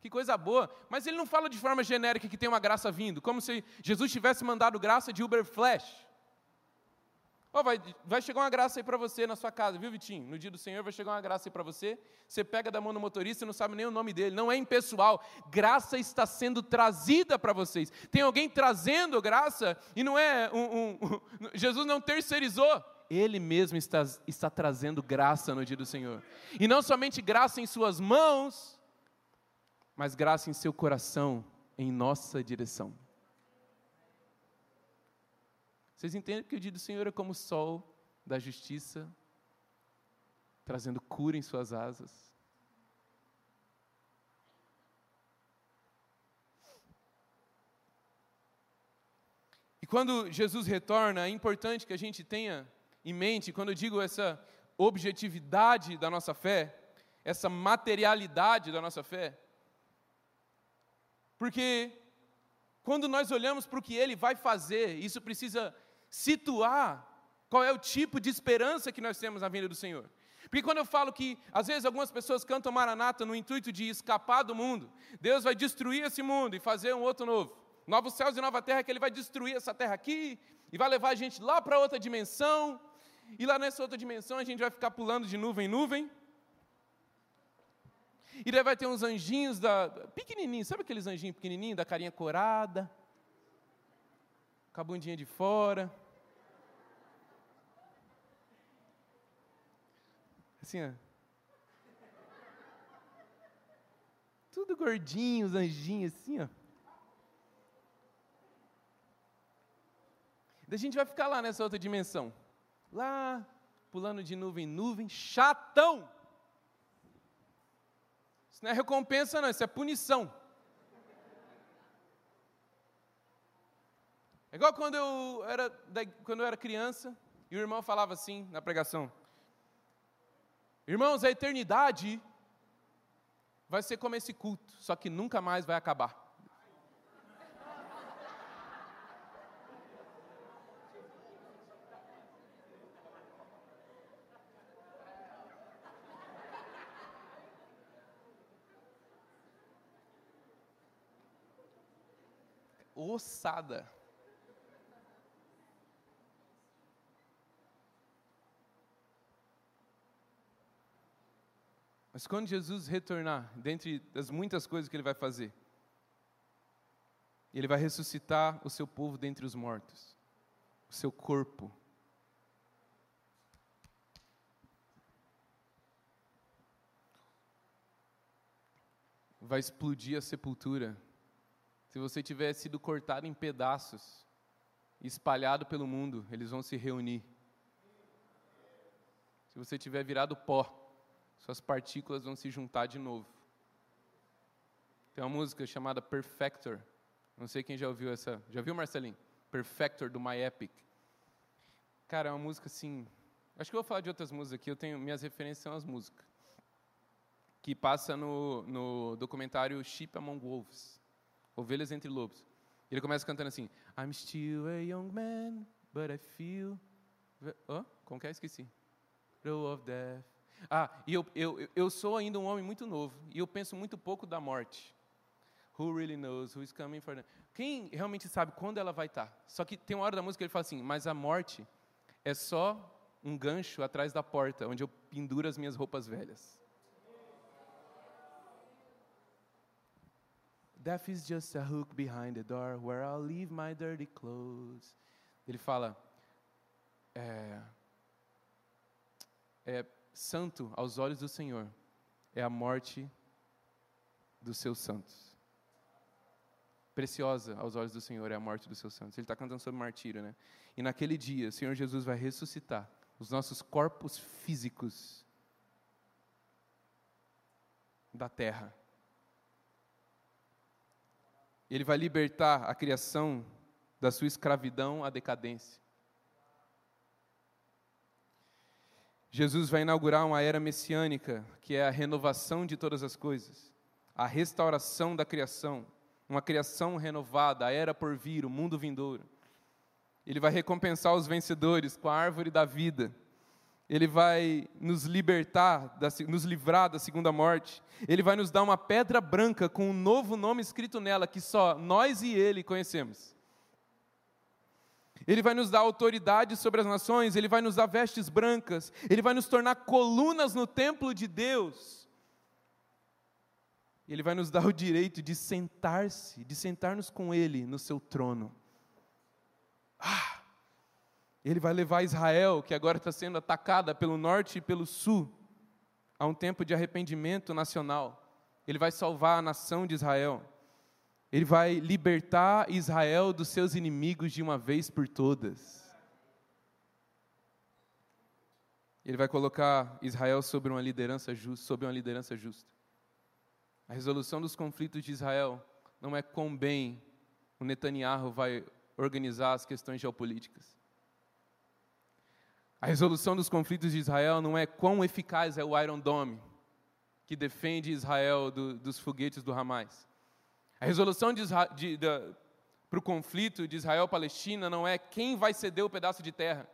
que 0.00 0.10
coisa 0.10 0.36
boa. 0.36 0.68
Mas 0.90 1.06
ele 1.06 1.16
não 1.16 1.24
fala 1.24 1.48
de 1.48 1.56
forma 1.56 1.84
genérica 1.84 2.26
que 2.26 2.36
tem 2.36 2.48
uma 2.48 2.58
graça 2.58 2.90
vindo, 2.90 3.22
como 3.22 3.40
se 3.40 3.62
Jesus 3.80 4.10
tivesse 4.10 4.42
mandado 4.42 4.76
graça 4.76 5.12
de 5.12 5.22
Uber 5.22 5.44
Flash. 5.44 6.04
Oh, 7.54 7.62
vai, 7.62 7.78
vai 8.06 8.22
chegar 8.22 8.40
uma 8.40 8.48
graça 8.48 8.80
aí 8.80 8.82
para 8.82 8.96
você 8.96 9.26
na 9.26 9.36
sua 9.36 9.52
casa, 9.52 9.78
viu, 9.78 9.90
Vitinho? 9.90 10.26
No 10.26 10.38
dia 10.38 10.50
do 10.50 10.56
Senhor 10.56 10.82
vai 10.82 10.90
chegar 10.90 11.10
uma 11.10 11.20
graça 11.20 11.48
aí 11.48 11.52
para 11.52 11.62
você. 11.62 11.98
Você 12.26 12.42
pega 12.42 12.70
da 12.70 12.80
mão 12.80 12.94
do 12.94 13.00
motorista 13.00 13.44
e 13.44 13.46
não 13.46 13.52
sabe 13.52 13.76
nem 13.76 13.84
o 13.84 13.90
nome 13.90 14.14
dele. 14.14 14.34
Não 14.34 14.50
é 14.50 14.56
impessoal. 14.56 15.22
Graça 15.50 15.98
está 15.98 16.24
sendo 16.24 16.62
trazida 16.62 17.38
para 17.38 17.52
vocês. 17.52 17.92
Tem 18.10 18.22
alguém 18.22 18.48
trazendo 18.48 19.20
graça 19.20 19.76
e 19.94 20.02
não 20.02 20.18
é 20.18 20.50
um, 20.50 20.60
um, 20.60 20.98
um, 21.02 21.20
Jesus 21.52 21.84
não 21.84 22.00
terceirizou. 22.00 22.82
Ele 23.10 23.38
mesmo 23.38 23.76
está, 23.76 24.02
está 24.26 24.48
trazendo 24.48 25.02
graça 25.02 25.54
no 25.54 25.62
dia 25.62 25.76
do 25.76 25.84
Senhor. 25.84 26.22
E 26.58 26.66
não 26.66 26.80
somente 26.80 27.20
graça 27.20 27.60
em 27.60 27.66
suas 27.66 28.00
mãos, 28.00 28.80
mas 29.94 30.14
graça 30.14 30.48
em 30.48 30.54
seu 30.54 30.72
coração, 30.72 31.44
em 31.76 31.92
nossa 31.92 32.42
direção. 32.42 32.94
Vocês 36.02 36.16
entendem 36.16 36.42
que 36.42 36.56
o 36.56 36.58
dia 36.58 36.72
do 36.72 36.80
Senhor 36.80 37.06
é 37.06 37.12
como 37.12 37.30
o 37.30 37.34
sol 37.50 37.96
da 38.26 38.36
justiça, 38.36 39.08
trazendo 40.64 41.00
cura 41.00 41.36
em 41.36 41.42
suas 41.42 41.72
asas? 41.72 42.34
E 49.80 49.86
quando 49.86 50.28
Jesus 50.32 50.66
retorna, 50.66 51.24
é 51.24 51.28
importante 51.28 51.86
que 51.86 51.92
a 51.92 51.96
gente 52.04 52.24
tenha 52.24 52.68
em 53.04 53.12
mente, 53.12 53.52
quando 53.52 53.68
eu 53.68 53.76
digo 53.76 54.00
essa 54.00 54.44
objetividade 54.76 55.96
da 55.96 56.10
nossa 56.10 56.34
fé, 56.34 56.76
essa 57.24 57.48
materialidade 57.48 58.72
da 58.72 58.80
nossa 58.80 59.04
fé, 59.04 59.38
porque 61.38 61.96
quando 62.82 63.06
nós 63.06 63.30
olhamos 63.30 63.66
para 63.66 63.78
o 63.78 63.82
que 63.82 63.94
ele 63.94 64.16
vai 64.16 64.34
fazer, 64.34 64.96
isso 64.96 65.20
precisa 65.20 65.72
situar 66.12 67.08
qual 67.48 67.64
é 67.64 67.72
o 67.72 67.78
tipo 67.78 68.20
de 68.20 68.28
esperança 68.28 68.92
que 68.92 69.00
nós 69.00 69.16
temos 69.18 69.40
na 69.40 69.48
vinda 69.48 69.66
do 69.66 69.74
Senhor. 69.74 70.04
Porque 70.42 70.62
quando 70.62 70.78
eu 70.78 70.84
falo 70.84 71.10
que, 71.10 71.38
às 71.50 71.66
vezes, 71.66 71.86
algumas 71.86 72.10
pessoas 72.10 72.44
cantam 72.44 72.70
Maranata 72.70 73.24
no 73.24 73.34
intuito 73.34 73.72
de 73.72 73.88
escapar 73.88 74.42
do 74.42 74.54
mundo, 74.54 74.92
Deus 75.18 75.42
vai 75.44 75.54
destruir 75.54 76.04
esse 76.04 76.22
mundo 76.22 76.54
e 76.54 76.60
fazer 76.60 76.94
um 76.94 77.00
outro 77.00 77.24
novo. 77.24 77.56
Novos 77.86 78.12
céus 78.12 78.36
e 78.36 78.40
nova 78.40 78.60
terra, 78.60 78.82
que 78.82 78.92
Ele 78.92 78.98
vai 78.98 79.10
destruir 79.10 79.56
essa 79.56 79.72
terra 79.72 79.94
aqui 79.94 80.38
e 80.70 80.76
vai 80.76 80.88
levar 80.90 81.10
a 81.10 81.14
gente 81.14 81.40
lá 81.40 81.62
para 81.62 81.78
outra 81.78 81.98
dimensão. 81.98 82.78
E 83.38 83.46
lá 83.46 83.58
nessa 83.58 83.82
outra 83.82 83.96
dimensão 83.96 84.36
a 84.36 84.44
gente 84.44 84.60
vai 84.60 84.70
ficar 84.70 84.90
pulando 84.90 85.26
de 85.26 85.38
nuvem 85.38 85.64
em 85.64 85.68
nuvem. 85.68 86.10
E 88.44 88.52
daí 88.52 88.62
vai 88.62 88.76
ter 88.76 88.86
uns 88.86 89.02
anjinhos 89.02 89.58
da 89.58 89.88
pequenininhos, 90.14 90.68
sabe 90.68 90.82
aqueles 90.82 91.06
anjinhos 91.06 91.36
pequenininhos 91.36 91.76
da 91.76 91.84
carinha 91.84 92.10
corada, 92.10 92.90
com 94.72 94.80
a 94.80 94.84
bundinha 94.84 95.16
de 95.16 95.24
fora. 95.24 95.90
Assim, 100.72 100.84
ó. 100.86 100.92
tudo 104.50 104.74
gordinhos, 104.74 105.54
anjinhos 105.54 106.14
assim, 106.14 106.40
ó. 106.40 106.48
Daí 110.66 110.76
a 110.76 110.78
gente 110.78 110.96
vai 110.96 111.04
ficar 111.04 111.26
lá 111.26 111.42
nessa 111.42 111.62
outra 111.62 111.78
dimensão. 111.78 112.32
Lá, 112.90 113.46
pulando 113.90 114.24
de 114.24 114.34
nuvem 114.34 114.64
em 114.64 114.68
nuvem, 114.68 115.10
chatão. 115.10 116.08
Isso 118.50 118.64
não 118.64 118.70
é 118.70 118.74
recompensa, 118.74 119.42
não, 119.42 119.50
isso 119.50 119.62
é 119.62 119.66
punição. 119.66 120.32
É 124.50 124.56
igual 124.56 124.72
quando 124.72 124.94
eu 124.94 125.44
era, 125.44 125.68
quando 126.24 126.40
eu 126.40 126.46
era 126.46 126.56
criança 126.56 127.14
e 127.50 127.56
o 127.56 127.60
irmão 127.60 127.82
falava 127.82 128.14
assim 128.14 128.48
na 128.50 128.62
pregação: 128.62 129.12
Irmãos, 130.86 131.22
a 131.22 131.30
eternidade 131.30 132.20
vai 133.68 133.82
ser 133.82 133.96
como 133.96 134.16
esse 134.16 134.34
culto, 134.34 134.74
só 134.80 134.96
que 134.96 135.08
nunca 135.08 135.40
mais 135.40 135.64
vai 135.64 135.76
acabar. 135.76 136.20
Ossada. 152.94 153.90
Mas 162.12 162.26
quando 162.26 162.46
Jesus 162.46 162.86
retornar, 162.86 163.50
dentre 163.56 163.98
das 164.12 164.28
muitas 164.28 164.66
coisas 164.66 164.88
que 164.88 164.94
ele 164.94 165.02
vai 165.02 165.14
fazer, 165.14 165.52
ele 167.54 167.66
vai 167.66 167.78
ressuscitar 167.78 168.60
o 168.64 168.68
seu 168.68 168.86
povo 168.86 169.16
dentre 169.16 169.46
os 169.46 169.54
mortos, 169.54 170.14
o 170.90 170.92
seu 170.92 171.10
corpo. 171.10 171.74
Vai 179.40 179.58
explodir 179.58 180.16
a 180.16 180.20
sepultura. 180.20 180.96
Se 181.88 181.98
você 181.98 182.22
tiver 182.22 182.52
sido 182.52 182.78
cortado 182.78 183.26
em 183.26 183.34
pedaços, 183.34 184.26
espalhado 185.00 185.66
pelo 185.66 185.86
mundo, 185.86 186.26
eles 186.30 186.50
vão 186.50 186.62
se 186.62 186.76
reunir. 186.76 187.22
Se 189.50 189.58
você 189.58 189.78
tiver 189.78 190.04
virado 190.04 190.36
pó, 190.36 190.81
suas 191.42 191.60
partículas 191.60 192.24
vão 192.24 192.36
se 192.36 192.50
juntar 192.50 192.86
de 192.86 192.98
novo. 192.98 193.28
Tem 195.12 195.22
uma 195.22 195.28
música 195.30 195.66
chamada 195.66 196.00
Perfector. 196.00 196.80
Não 197.36 197.48
sei 197.48 197.62
quem 197.62 197.76
já 197.76 197.88
ouviu 197.88 198.12
essa. 198.12 198.42
Já 198.48 198.60
viu, 198.60 198.74
Marcelinho? 198.74 199.16
Perfector, 199.50 200.08
do 200.08 200.20
My 200.20 200.36
Epic. 200.36 200.70
Cara, 202.06 202.28
é 202.28 202.32
uma 202.32 202.38
música 202.38 202.66
assim. 202.66 203.06
Acho 203.58 203.70
que 203.70 203.76
eu 203.76 203.82
vou 203.82 203.88
falar 203.88 204.00
de 204.00 204.08
outras 204.08 204.30
músicas 204.30 204.60
aqui. 204.60 204.70
Eu 204.70 204.76
tenho 204.76 204.98
minhas 204.98 205.20
referências 205.20 205.58
são 205.58 205.74
as 205.74 205.84
músicas 205.84 206.24
que 207.60 207.74
passa 207.74 208.16
no, 208.16 208.62
no 208.62 209.16
documentário 209.16 209.82
Sheep 209.84 210.16
Among 210.16 210.40
Wolves, 210.40 211.00
Ovelhas 211.56 211.92
entre 211.92 212.08
Lobos. 212.08 212.44
Ele 212.90 213.00
começa 213.00 213.26
cantando 213.26 213.48
assim: 213.48 213.68
I'm 213.98 214.12
still 214.12 214.66
a 214.68 214.80
young 214.80 215.10
man, 215.12 215.66
but 215.92 216.10
I 216.10 216.18
feel. 216.18 216.78
Oh, 217.66 217.84
como 218.04 218.20
que 218.20 218.28
é? 218.28 218.30
Esqueci. 218.30 218.68
Row 219.44 219.72
of 219.72 219.84
death. 219.84 220.31
Ah, 220.70 220.90
e 221.06 221.14
eu, 221.14 221.26
eu, 221.34 221.68
eu 221.74 221.90
sou 221.90 222.16
ainda 222.16 222.38
um 222.38 222.44
homem 222.44 222.64
muito 222.64 222.86
novo, 222.86 223.16
e 223.30 223.38
eu 223.38 223.46
penso 223.46 223.76
muito 223.76 223.98
pouco 223.98 224.26
da 224.26 224.40
morte. 224.40 224.94
Who 225.78 225.94
really 225.96 226.16
knows 226.16 226.54
who 226.54 226.62
is 226.62 226.72
coming 226.72 227.00
for 227.00 227.14
them? 227.14 227.24
Quem 227.54 227.88
realmente 227.88 228.28
sabe 228.28 228.52
quando 228.52 228.78
ela 228.78 228.92
vai 228.92 229.06
estar? 229.06 229.44
Só 229.46 229.64
que 229.64 229.76
tem 229.76 229.96
uma 229.96 230.04
hora 230.04 230.16
da 230.16 230.22
música 230.22 230.38
que 230.38 230.44
ele 230.44 230.52
fala 230.52 230.60
assim: 230.60 230.82
mas 230.82 231.06
a 231.06 231.14
morte 231.14 231.66
é 232.24 232.34
só 232.34 232.88
um 233.22 233.36
gancho 233.36 233.82
atrás 233.82 234.12
da 234.12 234.22
porta, 234.22 234.66
onde 234.66 234.82
eu 234.82 234.88
penduro 234.88 235.48
as 235.48 235.56
minhas 235.56 235.76
roupas 235.76 236.06
velhas. 236.06 236.60
Death 240.76 241.08
is 241.08 241.26
just 241.26 241.54
a 241.54 241.62
hook 241.62 241.94
behind 241.94 242.34
the 242.34 242.42
door 242.42 242.76
where 242.76 243.04
I'll 243.04 243.22
leave 243.22 243.52
my 243.52 243.72
dirty 243.72 244.06
clothes. 244.06 244.96
Ele 245.46 245.58
fala, 245.58 245.96
é, 247.14 247.60
é 249.64 249.86
santo 250.12 250.72
aos 250.76 250.98
olhos 250.98 251.18
do 251.18 251.28
Senhor 251.28 251.68
é 252.34 252.42
a 252.42 252.50
morte 252.50 253.10
dos 254.40 254.58
seus 254.58 254.78
santos. 254.78 255.36
Preciosa 256.94 257.56
aos 257.56 257.74
olhos 257.74 257.92
do 257.92 258.00
Senhor 258.00 258.30
é 258.30 258.34
a 258.34 258.40
morte 258.40 258.68
dos 258.68 258.78
seus 258.78 258.94
santos. 258.94 259.16
Ele 259.16 259.24
está 259.24 259.34
cantando 259.34 259.60
sobre 259.60 259.78
martírio, 259.78 260.22
né? 260.22 260.34
E 260.76 260.82
naquele 260.82 261.16
dia, 261.16 261.48
o 261.48 261.52
Senhor 261.52 261.74
Jesus 261.74 262.04
vai 262.04 262.16
ressuscitar 262.16 262.88
os 263.18 263.30
nossos 263.30 263.62
corpos 263.62 264.18
físicos 264.18 265.24
da 268.12 268.28
terra. 268.28 268.74
Ele 271.70 271.84
vai 271.84 271.96
libertar 271.96 272.64
a 272.64 272.74
criação 272.74 273.44
da 274.00 274.10
sua 274.10 274.26
escravidão 274.26 275.04
à 275.04 275.10
decadência. 275.10 275.81
Jesus 279.34 279.70
vai 279.70 279.80
inaugurar 279.80 280.26
uma 280.26 280.42
era 280.42 280.60
messiânica, 280.60 281.42
que 281.62 281.74
é 281.74 281.88
a 281.88 281.90
renovação 281.90 282.66
de 282.66 282.76
todas 282.76 283.02
as 283.02 283.16
coisas, 283.16 283.72
a 284.14 284.26
restauração 284.26 285.16
da 285.16 285.24
criação, 285.24 285.86
uma 286.28 286.42
criação 286.42 286.96
renovada, 286.96 287.64
a 287.64 287.72
era 287.72 287.94
por 287.94 288.14
vir, 288.14 288.44
o 288.44 288.50
mundo 288.50 288.78
vindouro. 288.78 289.24
Ele 290.26 290.38
vai 290.38 290.52
recompensar 290.52 291.14
os 291.14 291.26
vencedores 291.26 291.96
com 291.96 292.10
a 292.10 292.14
árvore 292.14 292.50
da 292.50 292.66
vida. 292.66 293.10
Ele 293.88 294.06
vai 294.06 294.68
nos 294.78 295.04
libertar, 295.04 295.98
nos 296.28 296.44
livrar 296.44 296.90
da 296.90 296.98
segunda 296.98 297.32
morte. 297.32 297.82
Ele 298.06 298.22
vai 298.22 298.36
nos 298.36 298.50
dar 298.50 298.62
uma 298.62 298.76
pedra 298.76 299.18
branca 299.18 299.66
com 299.66 299.88
um 299.88 299.94
novo 299.94 300.36
nome 300.36 300.60
escrito 300.60 301.00
nela, 301.00 301.26
que 301.26 301.40
só 301.40 301.74
nós 301.78 302.20
e 302.20 302.34
ele 302.34 302.62
conhecemos. 302.62 303.34
Ele 305.26 305.42
vai 305.42 305.54
nos 305.54 305.70
dar 305.70 305.80
autoridade 305.80 306.56
sobre 306.56 306.80
as 306.80 306.86
nações, 306.86 307.36
ele 307.36 307.48
vai 307.48 307.60
nos 307.60 307.76
dar 307.76 307.86
vestes 307.86 308.28
brancas, 308.28 308.92
ele 309.08 309.22
vai 309.22 309.34
nos 309.34 309.46
tornar 309.46 309.74
colunas 309.76 310.54
no 310.54 310.66
templo 310.66 311.14
de 311.14 311.26
Deus. 311.26 312.08
Ele 314.08 314.22
vai 314.22 314.34
nos 314.34 314.50
dar 314.50 314.64
o 314.66 314.72
direito 314.72 315.22
de 315.22 315.34
sentar-se, 315.34 316.44
de 316.44 316.54
sentar-nos 316.54 317.10
com 317.10 317.34
ele 317.34 317.66
no 317.66 317.78
seu 317.78 317.98
trono. 317.98 318.54
Ah! 319.98 320.40
Ele 321.44 321.58
vai 321.58 321.72
levar 321.72 322.02
Israel, 322.02 322.62
que 322.62 322.74
agora 322.74 322.98
está 322.98 323.10
sendo 323.10 323.38
atacada 323.38 323.94
pelo 323.94 324.16
norte 324.16 324.58
e 324.58 324.60
pelo 324.60 324.86
sul, 324.86 325.32
a 326.18 326.26
um 326.26 326.34
tempo 326.34 326.64
de 326.64 326.72
arrependimento 326.72 327.52
nacional. 327.52 328.22
Ele 328.66 328.78
vai 328.78 328.92
salvar 328.92 329.38
a 329.38 329.42
nação 329.42 329.86
de 329.86 329.94
Israel. 329.94 330.40
Ele 331.32 331.46
vai 331.46 331.76
libertar 331.80 332.70
Israel 332.70 333.32
dos 333.32 333.48
seus 333.48 333.74
inimigos 333.74 334.30
de 334.32 334.42
uma 334.42 334.58
vez 334.58 334.90
por 334.90 335.08
todas. 335.08 335.82
Ele 339.02 339.16
vai 339.16 339.26
colocar 339.26 339.98
Israel 340.02 340.42
sobre 340.42 340.70
uma 340.70 340.82
liderança 340.82 341.34
justa, 341.34 341.64
sobre 341.64 341.86
uma 341.86 341.92
liderança 341.92 342.36
justa. 342.36 342.70
A 343.88 343.94
resolução 343.94 344.42
dos 344.42 344.54
conflitos 344.54 345.02
de 345.02 345.10
Israel 345.10 345.64
não 346.00 346.14
é 346.14 346.20
quão 346.20 346.54
bem 346.54 347.02
o 347.58 347.64
Netanyahu 347.64 348.30
vai 348.30 348.64
organizar 348.96 349.54
as 349.54 349.64
questões 349.64 350.02
geopolíticas. 350.02 350.76
A 352.78 352.86
resolução 352.86 353.34
dos 353.34 353.48
conflitos 353.48 353.92
de 353.92 353.98
Israel 353.98 354.42
não 354.42 354.58
é 354.58 354.66
quão 354.66 355.02
eficaz 355.02 355.56
é 355.56 355.64
o 355.64 355.80
Iron 355.80 355.98
Dome, 355.98 356.42
que 357.26 357.36
defende 357.36 357.90
Israel 357.90 358.50
do, 358.50 358.76
dos 358.76 358.98
foguetes 358.98 359.42
do 359.42 359.52
Hamas. 359.52 360.11
A 360.82 360.84
resolução 360.84 361.32
para 362.90 362.98
o 362.98 363.02
conflito 363.02 363.68
de 363.68 363.76
Israel-Palestina 363.76 364.68
não 364.68 364.86
é 364.86 364.98
quem 364.98 365.36
vai 365.36 365.54
ceder 365.54 365.84
o 365.84 365.88
pedaço 365.88 366.24
de 366.24 366.32
terra. 366.32 366.68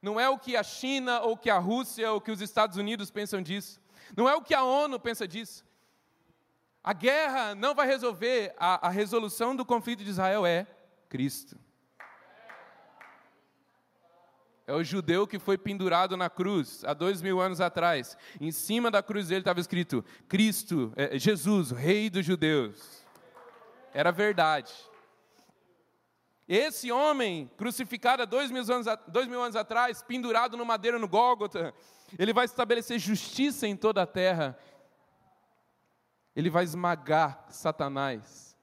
Não 0.00 0.18
é 0.18 0.30
o 0.30 0.38
que 0.38 0.56
a 0.56 0.62
China, 0.62 1.20
ou 1.20 1.36
que 1.36 1.50
a 1.50 1.58
Rússia, 1.58 2.10
ou 2.10 2.22
que 2.22 2.30
os 2.30 2.40
Estados 2.40 2.78
Unidos 2.78 3.10
pensam 3.10 3.42
disso. 3.42 3.78
Não 4.16 4.26
é 4.26 4.34
o 4.34 4.40
que 4.40 4.54
a 4.54 4.64
ONU 4.64 4.98
pensa 4.98 5.28
disso. 5.28 5.62
A 6.82 6.94
guerra 6.94 7.54
não 7.54 7.74
vai 7.74 7.86
resolver. 7.86 8.54
A, 8.56 8.86
a 8.86 8.90
resolução 8.90 9.54
do 9.54 9.66
conflito 9.66 10.02
de 10.02 10.08
Israel 10.08 10.46
é 10.46 10.66
Cristo. 11.10 11.58
É 14.66 14.72
o 14.72 14.82
judeu 14.82 15.26
que 15.26 15.38
foi 15.38 15.58
pendurado 15.58 16.16
na 16.16 16.30
cruz 16.30 16.82
há 16.86 16.94
dois 16.94 17.20
mil 17.20 17.38
anos 17.38 17.60
atrás. 17.60 18.16
Em 18.40 18.52
cima 18.52 18.90
da 18.90 19.02
cruz 19.02 19.28
dele 19.28 19.42
estava 19.42 19.60
escrito: 19.60 20.02
Cristo, 20.26 20.94
é, 20.96 21.18
Jesus, 21.18 21.72
Rei 21.72 22.08
dos 22.08 22.24
Judeus. 22.24 22.99
Era 23.92 24.10
verdade. 24.10 24.72
Esse 26.48 26.90
homem, 26.90 27.48
crucificado 27.56 28.22
há 28.22 28.24
dois 28.24 28.50
mil, 28.50 28.62
anos, 28.62 28.86
dois 29.06 29.28
mil 29.28 29.40
anos 29.40 29.54
atrás, 29.54 30.02
pendurado 30.02 30.56
no 30.56 30.66
madeiro 30.66 30.98
no 30.98 31.06
Gólgota, 31.06 31.72
ele 32.18 32.32
vai 32.32 32.44
estabelecer 32.44 32.98
justiça 32.98 33.68
em 33.68 33.76
toda 33.76 34.02
a 34.02 34.06
terra. 34.06 34.58
Ele 36.34 36.50
vai 36.50 36.64
esmagar 36.64 37.46
Satanás, 37.50 38.56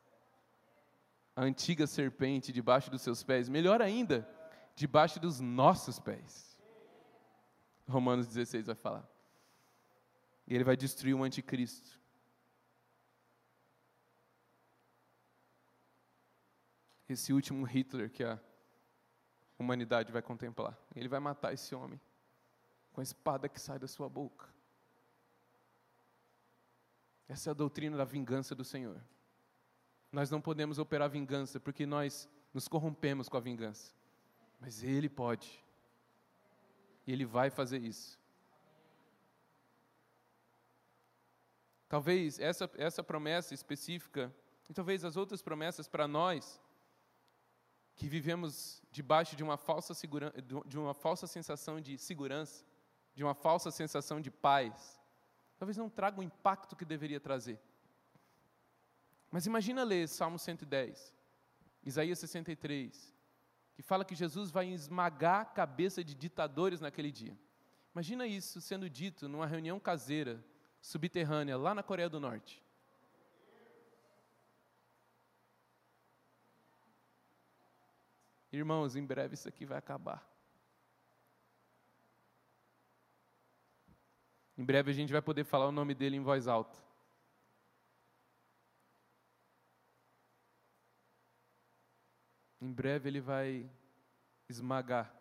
a 1.35 1.43
antiga 1.43 1.87
serpente, 1.87 2.51
debaixo 2.51 2.91
dos 2.91 3.01
seus 3.01 3.23
pés. 3.23 3.47
Melhor 3.47 3.81
ainda, 3.81 4.27
debaixo 4.75 5.19
dos 5.19 5.39
nossos 5.39 5.99
pés. 5.99 6.57
Romanos 7.87 8.27
16 8.27 8.65
vai 8.67 8.75
falar. 8.75 9.07
E 10.45 10.55
ele 10.55 10.63
vai 10.63 10.75
destruir 10.75 11.13
o 11.13 11.23
anticristo. 11.23 11.99
Esse 17.07 17.31
último 17.31 17.65
Hitler 17.65 18.09
que 18.09 18.23
a 18.23 18.39
humanidade 19.57 20.11
vai 20.11 20.21
contemplar. 20.21 20.77
Ele 20.95 21.07
vai 21.07 21.19
matar 21.19 21.53
esse 21.53 21.73
homem 21.73 21.99
com 22.91 23.01
a 23.01 23.03
espada 23.03 23.47
que 23.47 23.59
sai 23.59 23.79
da 23.79 23.87
sua 23.87 24.09
boca. 24.09 24.47
Essa 27.27 27.49
é 27.49 27.51
a 27.51 27.53
doutrina 27.53 27.97
da 27.97 28.05
vingança 28.05 28.55
do 28.55 28.63
Senhor. 28.63 29.01
Nós 30.11 30.31
não 30.31 30.41
podemos 30.41 30.79
operar 30.79 31.09
vingança 31.09 31.59
porque 31.59 31.85
nós 31.85 32.29
nos 32.53 32.67
corrompemos 32.67 33.27
com 33.27 33.37
a 33.37 33.41
vingança. 33.41 33.93
Mas 34.59 34.83
Ele 34.83 35.09
pode. 35.09 35.63
E 37.05 37.11
Ele 37.11 37.25
vai 37.25 37.49
fazer 37.49 37.81
isso. 37.81 38.17
Talvez 41.89 42.39
essa, 42.39 42.69
essa 42.75 43.03
promessa 43.03 43.53
específica, 43.53 44.33
e 44.69 44.73
talvez 44.73 45.05
as 45.05 45.15
outras 45.15 45.41
promessas 45.41 45.87
para 45.87 46.07
nós, 46.07 46.59
que 47.97 48.07
vivemos 48.07 48.81
debaixo 48.91 49.35
de 49.35 49.43
uma 49.43 49.57
falsa, 49.57 49.93
de 50.65 50.77
uma 50.77 50.93
falsa 50.93 51.25
sensação 51.25 51.81
de 51.81 51.97
segurança, 51.97 52.63
de 53.15 53.23
uma 53.23 53.33
falsa 53.33 53.71
sensação 53.71 54.21
de 54.21 54.29
paz, 54.29 55.01
talvez 55.57 55.75
não 55.75 55.89
traga 55.89 56.19
o 56.19 56.23
impacto 56.23 56.75
que 56.75 56.85
deveria 56.85 57.19
trazer. 57.19 57.59
Mas 59.31 59.47
imagina 59.47 59.83
ler 59.83 60.07
Salmo 60.07 60.37
110, 60.37 61.11
Isaías 61.83 62.19
63, 62.19 63.15
que 63.73 63.81
fala 63.81 64.05
que 64.05 64.15
Jesus 64.15 64.51
vai 64.51 64.67
esmagar 64.67 65.41
a 65.41 65.45
cabeça 65.45 66.03
de 66.03 66.13
ditadores 66.13 66.79
naquele 66.79 67.11
dia. 67.11 67.37
Imagina 67.93 68.27
isso 68.27 68.61
sendo 68.61 68.87
dito 68.87 69.27
numa 69.27 69.47
reunião 69.47 69.79
caseira, 69.79 70.43
subterrânea, 70.79 71.57
lá 71.57 71.73
na 71.73 71.81
Coreia 71.81 72.09
do 72.09 72.19
Norte. 72.19 72.63
Irmãos, 78.51 78.95
em 78.95 79.05
breve 79.05 79.33
isso 79.33 79.47
aqui 79.47 79.65
vai 79.65 79.77
acabar. 79.77 80.25
Em 84.57 84.63
breve 84.63 84.89
a 84.89 84.93
gente 84.93 85.11
vai 85.11 85.21
poder 85.21 85.43
falar 85.43 85.67
o 85.67 85.71
nome 85.71 85.93
dele 85.93 86.15
em 86.15 86.21
voz 86.21 86.47
alta. 86.47 86.77
Em 92.59 92.73
breve 92.73 93.07
ele 93.07 93.21
vai 93.21 93.69
esmagar 94.49 95.13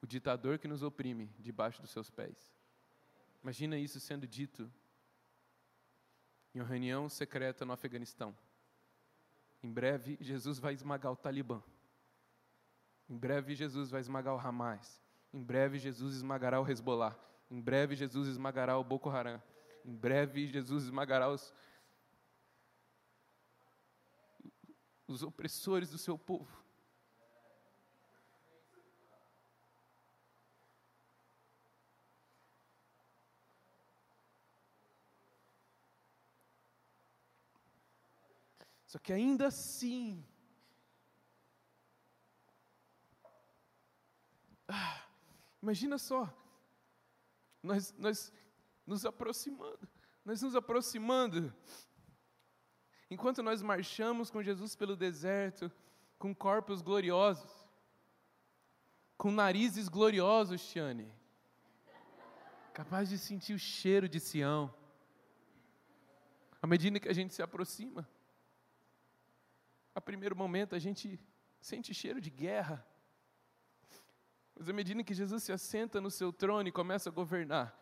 o 0.00 0.06
ditador 0.06 0.58
que 0.58 0.68
nos 0.68 0.82
oprime 0.82 1.26
debaixo 1.38 1.80
dos 1.82 1.90
seus 1.90 2.08
pés. 2.08 2.54
Imagina 3.42 3.76
isso 3.76 3.98
sendo 3.98 4.26
dito 4.26 4.70
em 6.54 6.60
uma 6.60 6.68
reunião 6.68 7.08
secreta 7.08 7.64
no 7.64 7.72
Afeganistão. 7.72 8.36
Em 9.60 9.72
breve 9.72 10.16
Jesus 10.20 10.60
vai 10.60 10.72
esmagar 10.72 11.12
o 11.12 11.16
Talibã. 11.16 11.60
Em 13.08 13.16
breve 13.16 13.54
Jesus 13.54 13.90
vai 13.90 14.00
esmagar 14.00 14.34
o 14.34 14.38
Hamas. 14.38 15.02
Em 15.32 15.42
breve 15.42 15.78
Jesus 15.78 16.16
esmagará 16.16 16.60
o 16.60 16.68
Hezbollah. 16.68 17.16
Em 17.50 17.60
breve 17.60 17.96
Jesus 17.96 18.28
esmagará 18.28 18.76
o 18.76 18.84
Boko 18.84 19.08
Haram. 19.08 19.42
Em 19.84 19.94
breve 19.94 20.46
Jesus 20.46 20.84
esmagará 20.84 21.30
os, 21.30 21.54
os 25.06 25.22
opressores 25.22 25.90
do 25.90 25.98
seu 25.98 26.18
povo. 26.18 26.58
Só 38.88 38.98
que 38.98 39.12
ainda 39.12 39.46
assim, 39.48 40.24
ah, 44.68 45.02
imagina 45.62 45.98
só, 45.98 46.32
nós, 47.62 47.94
nós 47.98 48.32
nos 48.86 49.04
aproximando, 49.04 49.88
nós 50.24 50.42
nos 50.42 50.54
aproximando. 50.54 51.52
Enquanto 53.10 53.42
nós 53.42 53.62
marchamos 53.62 54.30
com 54.30 54.42
Jesus 54.42 54.76
pelo 54.76 54.94
deserto, 54.94 55.72
com 56.18 56.34
corpos 56.34 56.82
gloriosos, 56.82 57.50
com 59.16 59.30
narizes 59.30 59.88
gloriosos, 59.88 60.62
Tiane, 60.70 61.10
capaz 62.74 63.08
de 63.08 63.18
sentir 63.18 63.54
o 63.54 63.58
cheiro 63.58 64.08
de 64.08 64.20
Sião, 64.20 64.72
à 66.60 66.66
medida 66.66 67.00
que 67.00 67.08
a 67.08 67.12
gente 67.12 67.34
se 67.34 67.42
aproxima, 67.42 68.08
a 69.94 70.00
primeiro 70.00 70.36
momento 70.36 70.74
a 70.74 70.78
gente 70.78 71.18
sente 71.60 71.92
cheiro 71.92 72.20
de 72.20 72.30
guerra, 72.30 72.86
mas 74.58 74.68
à 74.68 74.72
medida 74.72 75.04
que 75.04 75.14
Jesus 75.14 75.44
se 75.44 75.52
assenta 75.52 76.00
no 76.00 76.10
seu 76.10 76.32
trono 76.32 76.68
e 76.68 76.72
começa 76.72 77.08
a 77.08 77.12
governar, 77.12 77.72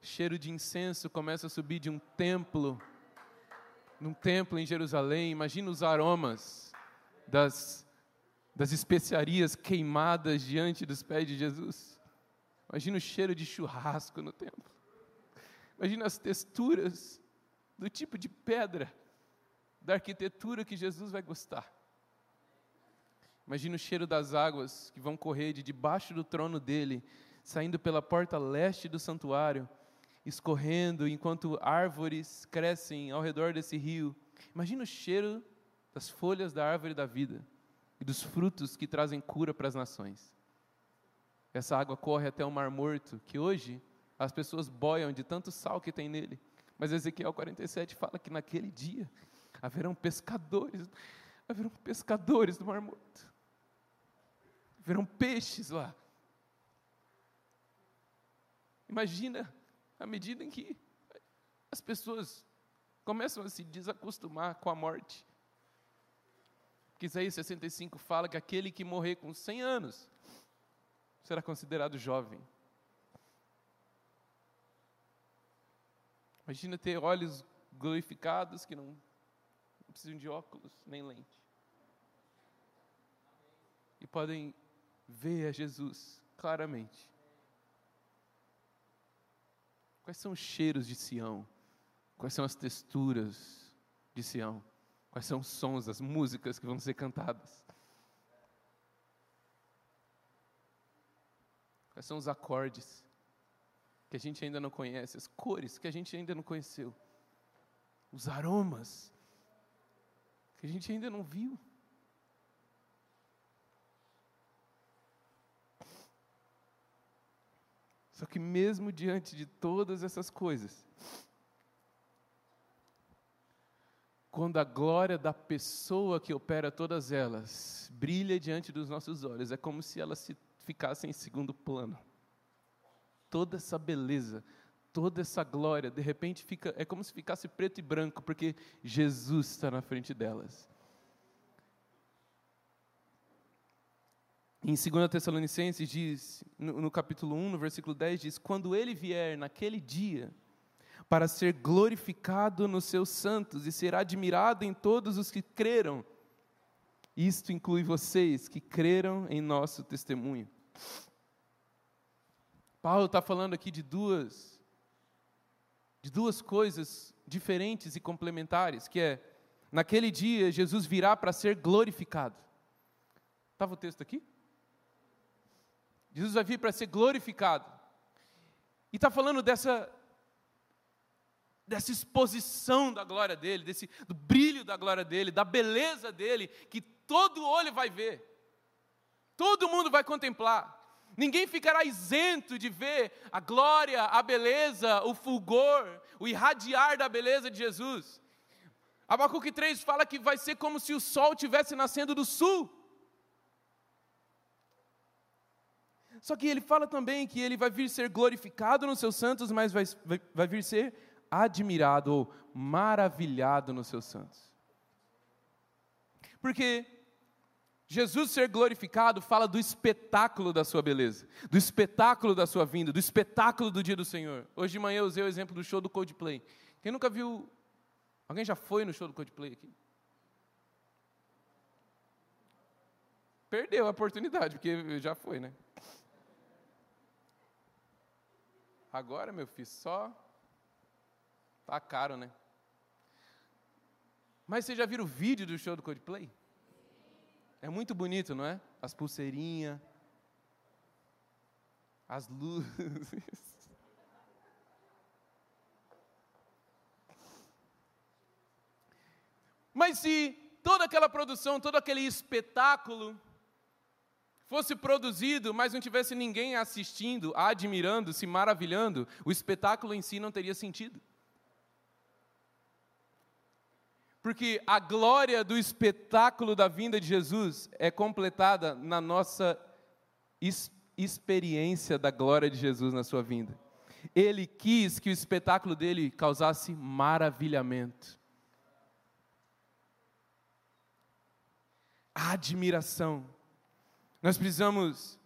cheiro 0.00 0.38
de 0.38 0.50
incenso 0.50 1.10
começa 1.10 1.48
a 1.48 1.50
subir 1.50 1.78
de 1.78 1.90
um 1.90 1.98
templo, 1.98 2.80
num 4.00 4.14
templo 4.14 4.58
em 4.58 4.64
Jerusalém. 4.64 5.30
Imagina 5.30 5.70
os 5.70 5.82
aromas 5.82 6.72
das, 7.28 7.86
das 8.56 8.72
especiarias 8.72 9.54
queimadas 9.54 10.42
diante 10.42 10.86
dos 10.86 11.02
pés 11.02 11.28
de 11.28 11.36
Jesus. 11.36 12.00
Imagina 12.70 12.96
o 12.96 13.00
cheiro 13.00 13.34
de 13.34 13.44
churrasco 13.44 14.22
no 14.22 14.32
templo. 14.32 14.72
Imagina 15.76 16.06
as 16.06 16.16
texturas 16.16 17.20
do 17.78 17.90
tipo 17.90 18.16
de 18.16 18.30
pedra 18.30 18.90
da 19.78 19.94
arquitetura 19.94 20.64
que 20.64 20.74
Jesus 20.74 21.10
vai 21.10 21.20
gostar. 21.20 21.70
Imagina 23.46 23.76
o 23.76 23.78
cheiro 23.78 24.06
das 24.06 24.32
águas 24.32 24.90
que 24.90 25.00
vão 25.00 25.16
correr 25.16 25.52
de 25.52 25.62
debaixo 25.62 26.14
do 26.14 26.24
trono 26.24 26.58
dele, 26.58 27.02
saindo 27.42 27.78
pela 27.78 28.00
porta 28.00 28.38
leste 28.38 28.88
do 28.88 28.98
santuário, 28.98 29.68
escorrendo 30.24 31.06
enquanto 31.06 31.58
árvores 31.60 32.46
crescem 32.46 33.10
ao 33.10 33.20
redor 33.20 33.52
desse 33.52 33.76
rio. 33.76 34.16
Imagina 34.54 34.82
o 34.82 34.86
cheiro 34.86 35.44
das 35.92 36.08
folhas 36.08 36.54
da 36.54 36.66
árvore 36.66 36.94
da 36.94 37.04
vida 37.04 37.46
e 38.00 38.04
dos 38.04 38.22
frutos 38.22 38.76
que 38.76 38.86
trazem 38.86 39.20
cura 39.20 39.52
para 39.52 39.68
as 39.68 39.74
nações. 39.74 40.34
Essa 41.52 41.76
água 41.76 41.96
corre 41.96 42.28
até 42.28 42.44
o 42.44 42.50
Mar 42.50 42.70
Morto, 42.70 43.20
que 43.26 43.38
hoje 43.38 43.80
as 44.18 44.32
pessoas 44.32 44.70
boiam 44.70 45.12
de 45.12 45.22
tanto 45.22 45.52
sal 45.52 45.80
que 45.80 45.92
tem 45.92 46.08
nele. 46.08 46.40
Mas 46.78 46.92
Ezequiel 46.92 47.32
47 47.32 47.94
fala 47.94 48.18
que 48.18 48.30
naquele 48.30 48.70
dia 48.70 49.08
haverão 49.60 49.94
pescadores, 49.94 50.90
haverão 51.46 51.70
pescadores 51.84 52.56
do 52.56 52.64
Mar 52.64 52.80
Morto 52.80 53.33
verão 54.84 55.04
peixes 55.04 55.70
lá. 55.70 55.94
Imagina 58.88 59.52
a 59.98 60.06
medida 60.06 60.44
em 60.44 60.50
que 60.50 60.76
as 61.72 61.80
pessoas 61.80 62.44
começam 63.04 63.42
a 63.42 63.48
se 63.48 63.64
desacostumar 63.64 64.56
com 64.56 64.70
a 64.70 64.74
morte. 64.74 65.26
Porque 66.92 67.06
Isaías 67.06 67.34
65 67.34 67.98
fala 67.98 68.28
que 68.28 68.36
aquele 68.36 68.70
que 68.70 68.84
morrer 68.84 69.16
com 69.16 69.34
100 69.34 69.62
anos 69.62 70.08
será 71.22 71.42
considerado 71.42 71.98
jovem. 71.98 72.40
Imagina 76.46 76.76
ter 76.76 76.98
olhos 76.98 77.42
glorificados 77.72 78.64
que 78.66 78.76
não, 78.76 78.86
não 78.86 79.90
precisam 79.90 80.18
de 80.18 80.28
óculos 80.28 80.72
nem 80.86 81.02
lente. 81.02 81.26
E 84.00 84.06
podem 84.06 84.54
Veja 85.06 85.52
Jesus 85.52 86.22
claramente. 86.36 87.10
Quais 90.02 90.18
são 90.18 90.32
os 90.32 90.38
cheiros 90.38 90.86
de 90.86 90.94
Sião? 90.94 91.46
Quais 92.16 92.34
são 92.34 92.44
as 92.44 92.54
texturas 92.54 93.74
de 94.14 94.22
Sião? 94.22 94.62
Quais 95.10 95.26
são 95.26 95.40
os 95.40 95.46
sons, 95.46 95.88
as 95.88 96.00
músicas 96.00 96.58
que 96.58 96.66
vão 96.66 96.78
ser 96.78 96.94
cantadas? 96.94 97.64
Quais 101.92 102.04
são 102.04 102.18
os 102.18 102.26
acordes 102.26 103.04
que 104.10 104.16
a 104.16 104.20
gente 104.20 104.44
ainda 104.44 104.60
não 104.60 104.70
conhece, 104.70 105.16
as 105.16 105.26
cores 105.26 105.78
que 105.78 105.86
a 105.86 105.90
gente 105.90 106.16
ainda 106.16 106.34
não 106.34 106.42
conheceu, 106.42 106.94
os 108.10 108.28
aromas 108.28 109.12
que 110.56 110.66
a 110.66 110.68
gente 110.68 110.90
ainda 110.90 111.08
não 111.08 111.22
viu? 111.22 111.58
Só 118.24 118.26
que 118.26 118.38
mesmo 118.38 118.90
diante 118.90 119.36
de 119.36 119.44
todas 119.44 120.02
essas 120.02 120.30
coisas, 120.30 120.82
quando 124.30 124.56
a 124.56 124.64
glória 124.64 125.18
da 125.18 125.34
pessoa 125.34 126.18
que 126.18 126.32
opera 126.32 126.70
todas 126.70 127.12
elas 127.12 127.92
brilha 127.92 128.40
diante 128.40 128.72
dos 128.72 128.88
nossos 128.88 129.24
olhos, 129.24 129.52
é 129.52 129.58
como 129.58 129.82
se 129.82 130.00
elas 130.00 130.20
se 130.20 130.34
ficassem 130.62 131.10
em 131.10 131.12
segundo 131.12 131.52
plano. 131.52 131.98
Toda 133.28 133.58
essa 133.58 133.78
beleza, 133.78 134.42
toda 134.90 135.20
essa 135.20 135.44
glória, 135.44 135.90
de 135.90 136.00
repente 136.00 136.42
fica, 136.42 136.72
é 136.78 136.84
como 136.86 137.04
se 137.04 137.12
ficasse 137.12 137.46
preto 137.46 137.78
e 137.78 137.82
branco, 137.82 138.22
porque 138.22 138.56
Jesus 138.82 139.50
está 139.50 139.70
na 139.70 139.82
frente 139.82 140.14
delas. 140.14 140.66
Em 144.66 144.74
2 144.74 145.10
Tessalonicenses 145.10 145.86
diz, 145.86 146.42
no, 146.58 146.80
no 146.80 146.90
capítulo 146.90 147.36
1, 147.36 147.50
no 147.50 147.58
versículo 147.58 147.94
10, 147.94 148.20
diz: 148.22 148.38
Quando 148.38 148.74
ele 148.74 148.94
vier 148.94 149.36
naquele 149.36 149.78
dia, 149.78 150.32
para 151.06 151.28
ser 151.28 151.52
glorificado 151.52 152.66
nos 152.66 152.86
seus 152.86 153.10
santos 153.10 153.66
e 153.66 153.72
ser 153.72 153.94
admirado 153.94 154.64
em 154.64 154.72
todos 154.72 155.18
os 155.18 155.30
que 155.30 155.42
creram. 155.42 156.02
Isto 157.14 157.52
inclui 157.52 157.82
vocês 157.82 158.48
que 158.48 158.58
creram 158.58 159.26
em 159.28 159.42
nosso 159.42 159.84
testemunho. 159.84 160.48
Paulo 162.80 163.04
está 163.04 163.20
falando 163.20 163.52
aqui 163.52 163.70
de 163.70 163.82
duas, 163.82 164.58
de 166.00 166.10
duas 166.10 166.40
coisas 166.40 167.14
diferentes 167.26 167.96
e 167.96 168.00
complementares, 168.00 168.88
que 168.88 168.98
é, 168.98 169.22
naquele 169.70 170.10
dia 170.10 170.50
Jesus 170.50 170.86
virá 170.86 171.14
para 171.14 171.34
ser 171.34 171.54
glorificado. 171.54 172.36
Estava 173.52 173.74
o 173.74 173.76
texto 173.76 174.00
aqui? 174.00 174.22
Jesus 176.14 176.34
vai 176.34 176.44
vir 176.44 176.58
para 176.58 176.70
ser 176.72 176.86
glorificado. 176.86 177.70
E 178.92 178.96
está 178.96 179.10
falando 179.10 179.42
dessa, 179.42 179.90
dessa 181.66 181.90
exposição 181.90 182.92
da 182.92 183.02
glória 183.02 183.34
dele, 183.34 183.64
desse, 183.64 183.90
do 184.06 184.14
brilho 184.14 184.64
da 184.64 184.76
glória 184.76 185.04
dele, 185.04 185.32
da 185.32 185.44
beleza 185.44 186.12
dele, 186.12 186.46
que 186.46 186.80
todo 186.80 187.44
olho 187.44 187.72
vai 187.72 187.90
ver, 187.90 188.22
todo 189.36 189.68
mundo 189.68 189.90
vai 189.90 190.04
contemplar. 190.04 190.82
Ninguém 191.16 191.46
ficará 191.46 191.84
isento 191.84 192.58
de 192.58 192.68
ver 192.68 193.12
a 193.30 193.40
glória, 193.40 194.02
a 194.02 194.22
beleza, 194.22 195.02
o 195.02 195.14
fulgor, 195.14 196.00
o 196.18 196.26
irradiar 196.28 196.96
da 196.96 197.08
beleza 197.08 197.50
de 197.50 197.58
Jesus. 197.58 198.20
Abacuque 199.06 199.52
3 199.52 199.82
fala 199.82 200.06
que 200.06 200.18
vai 200.18 200.38
ser 200.38 200.56
como 200.56 200.80
se 200.80 200.94
o 200.94 201.00
sol 201.00 201.32
estivesse 201.32 201.76
nascendo 201.76 202.14
do 202.14 202.24
sul. 202.24 202.72
Só 206.24 206.34
que 206.36 206.46
ele 206.46 206.62
fala 206.62 206.86
também 206.86 207.26
que 207.26 207.38
ele 207.38 207.54
vai 207.54 207.68
vir 207.68 207.86
ser 207.90 208.08
glorificado 208.08 208.86
nos 208.86 208.98
seus 208.98 209.14
santos, 209.14 209.52
mas 209.52 209.74
vai, 209.74 209.84
vai, 210.06 210.18
vai 210.32 210.46
vir 210.46 210.64
ser 210.64 210.94
admirado 211.30 212.14
ou 212.14 212.32
maravilhado 212.54 213.74
nos 213.74 213.88
seus 213.88 214.06
santos. 214.06 214.50
Porque 216.40 216.86
Jesus 217.86 218.30
ser 218.30 218.48
glorificado 218.48 219.20
fala 219.20 219.46
do 219.46 219.58
espetáculo 219.58 220.50
da 220.50 220.64
sua 220.64 220.80
beleza, 220.80 221.28
do 221.50 221.58
espetáculo 221.58 222.34
da 222.34 222.46
sua 222.46 222.64
vinda, 222.64 222.90
do 222.90 222.98
espetáculo 222.98 223.70
do 223.70 223.82
dia 223.82 223.94
do 223.94 224.02
Senhor. 224.02 224.48
Hoje 224.56 224.72
de 224.72 224.78
manhã 224.78 225.00
eu 225.00 225.04
usei 225.04 225.22
o 225.22 225.28
exemplo 225.28 225.54
do 225.54 225.62
show 225.62 225.78
do 225.78 225.90
Coldplay. 225.90 226.42
Quem 226.80 226.90
nunca 226.90 227.10
viu. 227.10 227.46
Alguém 228.26 228.46
já 228.46 228.56
foi 228.56 228.86
no 228.86 228.94
show 228.94 229.06
do 229.06 229.12
Coldplay 229.12 229.52
aqui? 229.52 229.70
Perdeu 233.50 233.86
a 233.86 233.90
oportunidade, 233.90 234.54
porque 234.54 234.98
já 235.00 235.14
foi, 235.14 235.38
né? 235.38 235.52
Agora, 238.94 239.32
meu 239.32 239.44
filho, 239.44 239.66
só 239.66 239.98
Tá 241.66 241.80
caro, 241.80 242.16
né? 242.16 242.30
Mas 244.46 244.64
vocês 244.64 244.78
já 244.78 244.86
viram 244.86 245.02
o 245.04 245.06
vídeo 245.08 245.44
do 245.46 245.58
show 245.58 245.74
do 245.74 245.82
Coldplay? 245.82 246.30
É 247.60 247.68
muito 247.68 247.92
bonito, 247.92 248.36
não 248.36 248.44
é? 248.44 248.60
As 248.80 248.94
pulseirinhas, 248.94 249.80
as 252.08 252.28
luzes. 252.28 252.68
Mas 259.74 259.98
se 259.98 260.32
toda 260.62 260.84
aquela 260.84 261.08
produção, 261.08 261.58
todo 261.58 261.74
aquele 261.76 262.02
espetáculo 262.02 263.20
fosse 264.48 264.76
produzido, 264.76 265.52
mas 265.52 265.72
não 265.72 265.80
tivesse 265.80 266.14
ninguém 266.14 266.56
assistindo, 266.56 267.32
admirando, 267.34 268.12
se 268.12 268.26
maravilhando, 268.26 269.08
o 269.24 269.30
espetáculo 269.30 269.94
em 269.94 270.02
si 270.02 270.20
não 270.20 270.30
teria 270.30 270.54
sentido. 270.54 271.00
Porque 274.22 274.62
a 274.66 274.78
glória 274.78 275.44
do 275.44 275.58
espetáculo 275.58 276.56
da 276.56 276.66
vinda 276.66 276.98
de 276.98 277.06
Jesus 277.06 277.68
é 277.78 277.90
completada 277.90 278.74
na 278.74 278.98
nossa 278.98 279.58
experiência 280.96 281.98
da 281.98 282.10
glória 282.10 282.48
de 282.48 282.56
Jesus 282.56 282.94
na 282.94 283.04
sua 283.04 283.22
vinda. 283.22 283.58
Ele 284.14 284.46
quis 284.46 284.98
que 284.98 285.10
o 285.10 285.12
espetáculo 285.12 285.76
dele 285.76 286.10
causasse 286.10 286.72
maravilhamento, 286.72 288.18
admiração. 292.14 293.33
Nós 294.24 294.38
precisamos 294.38 295.20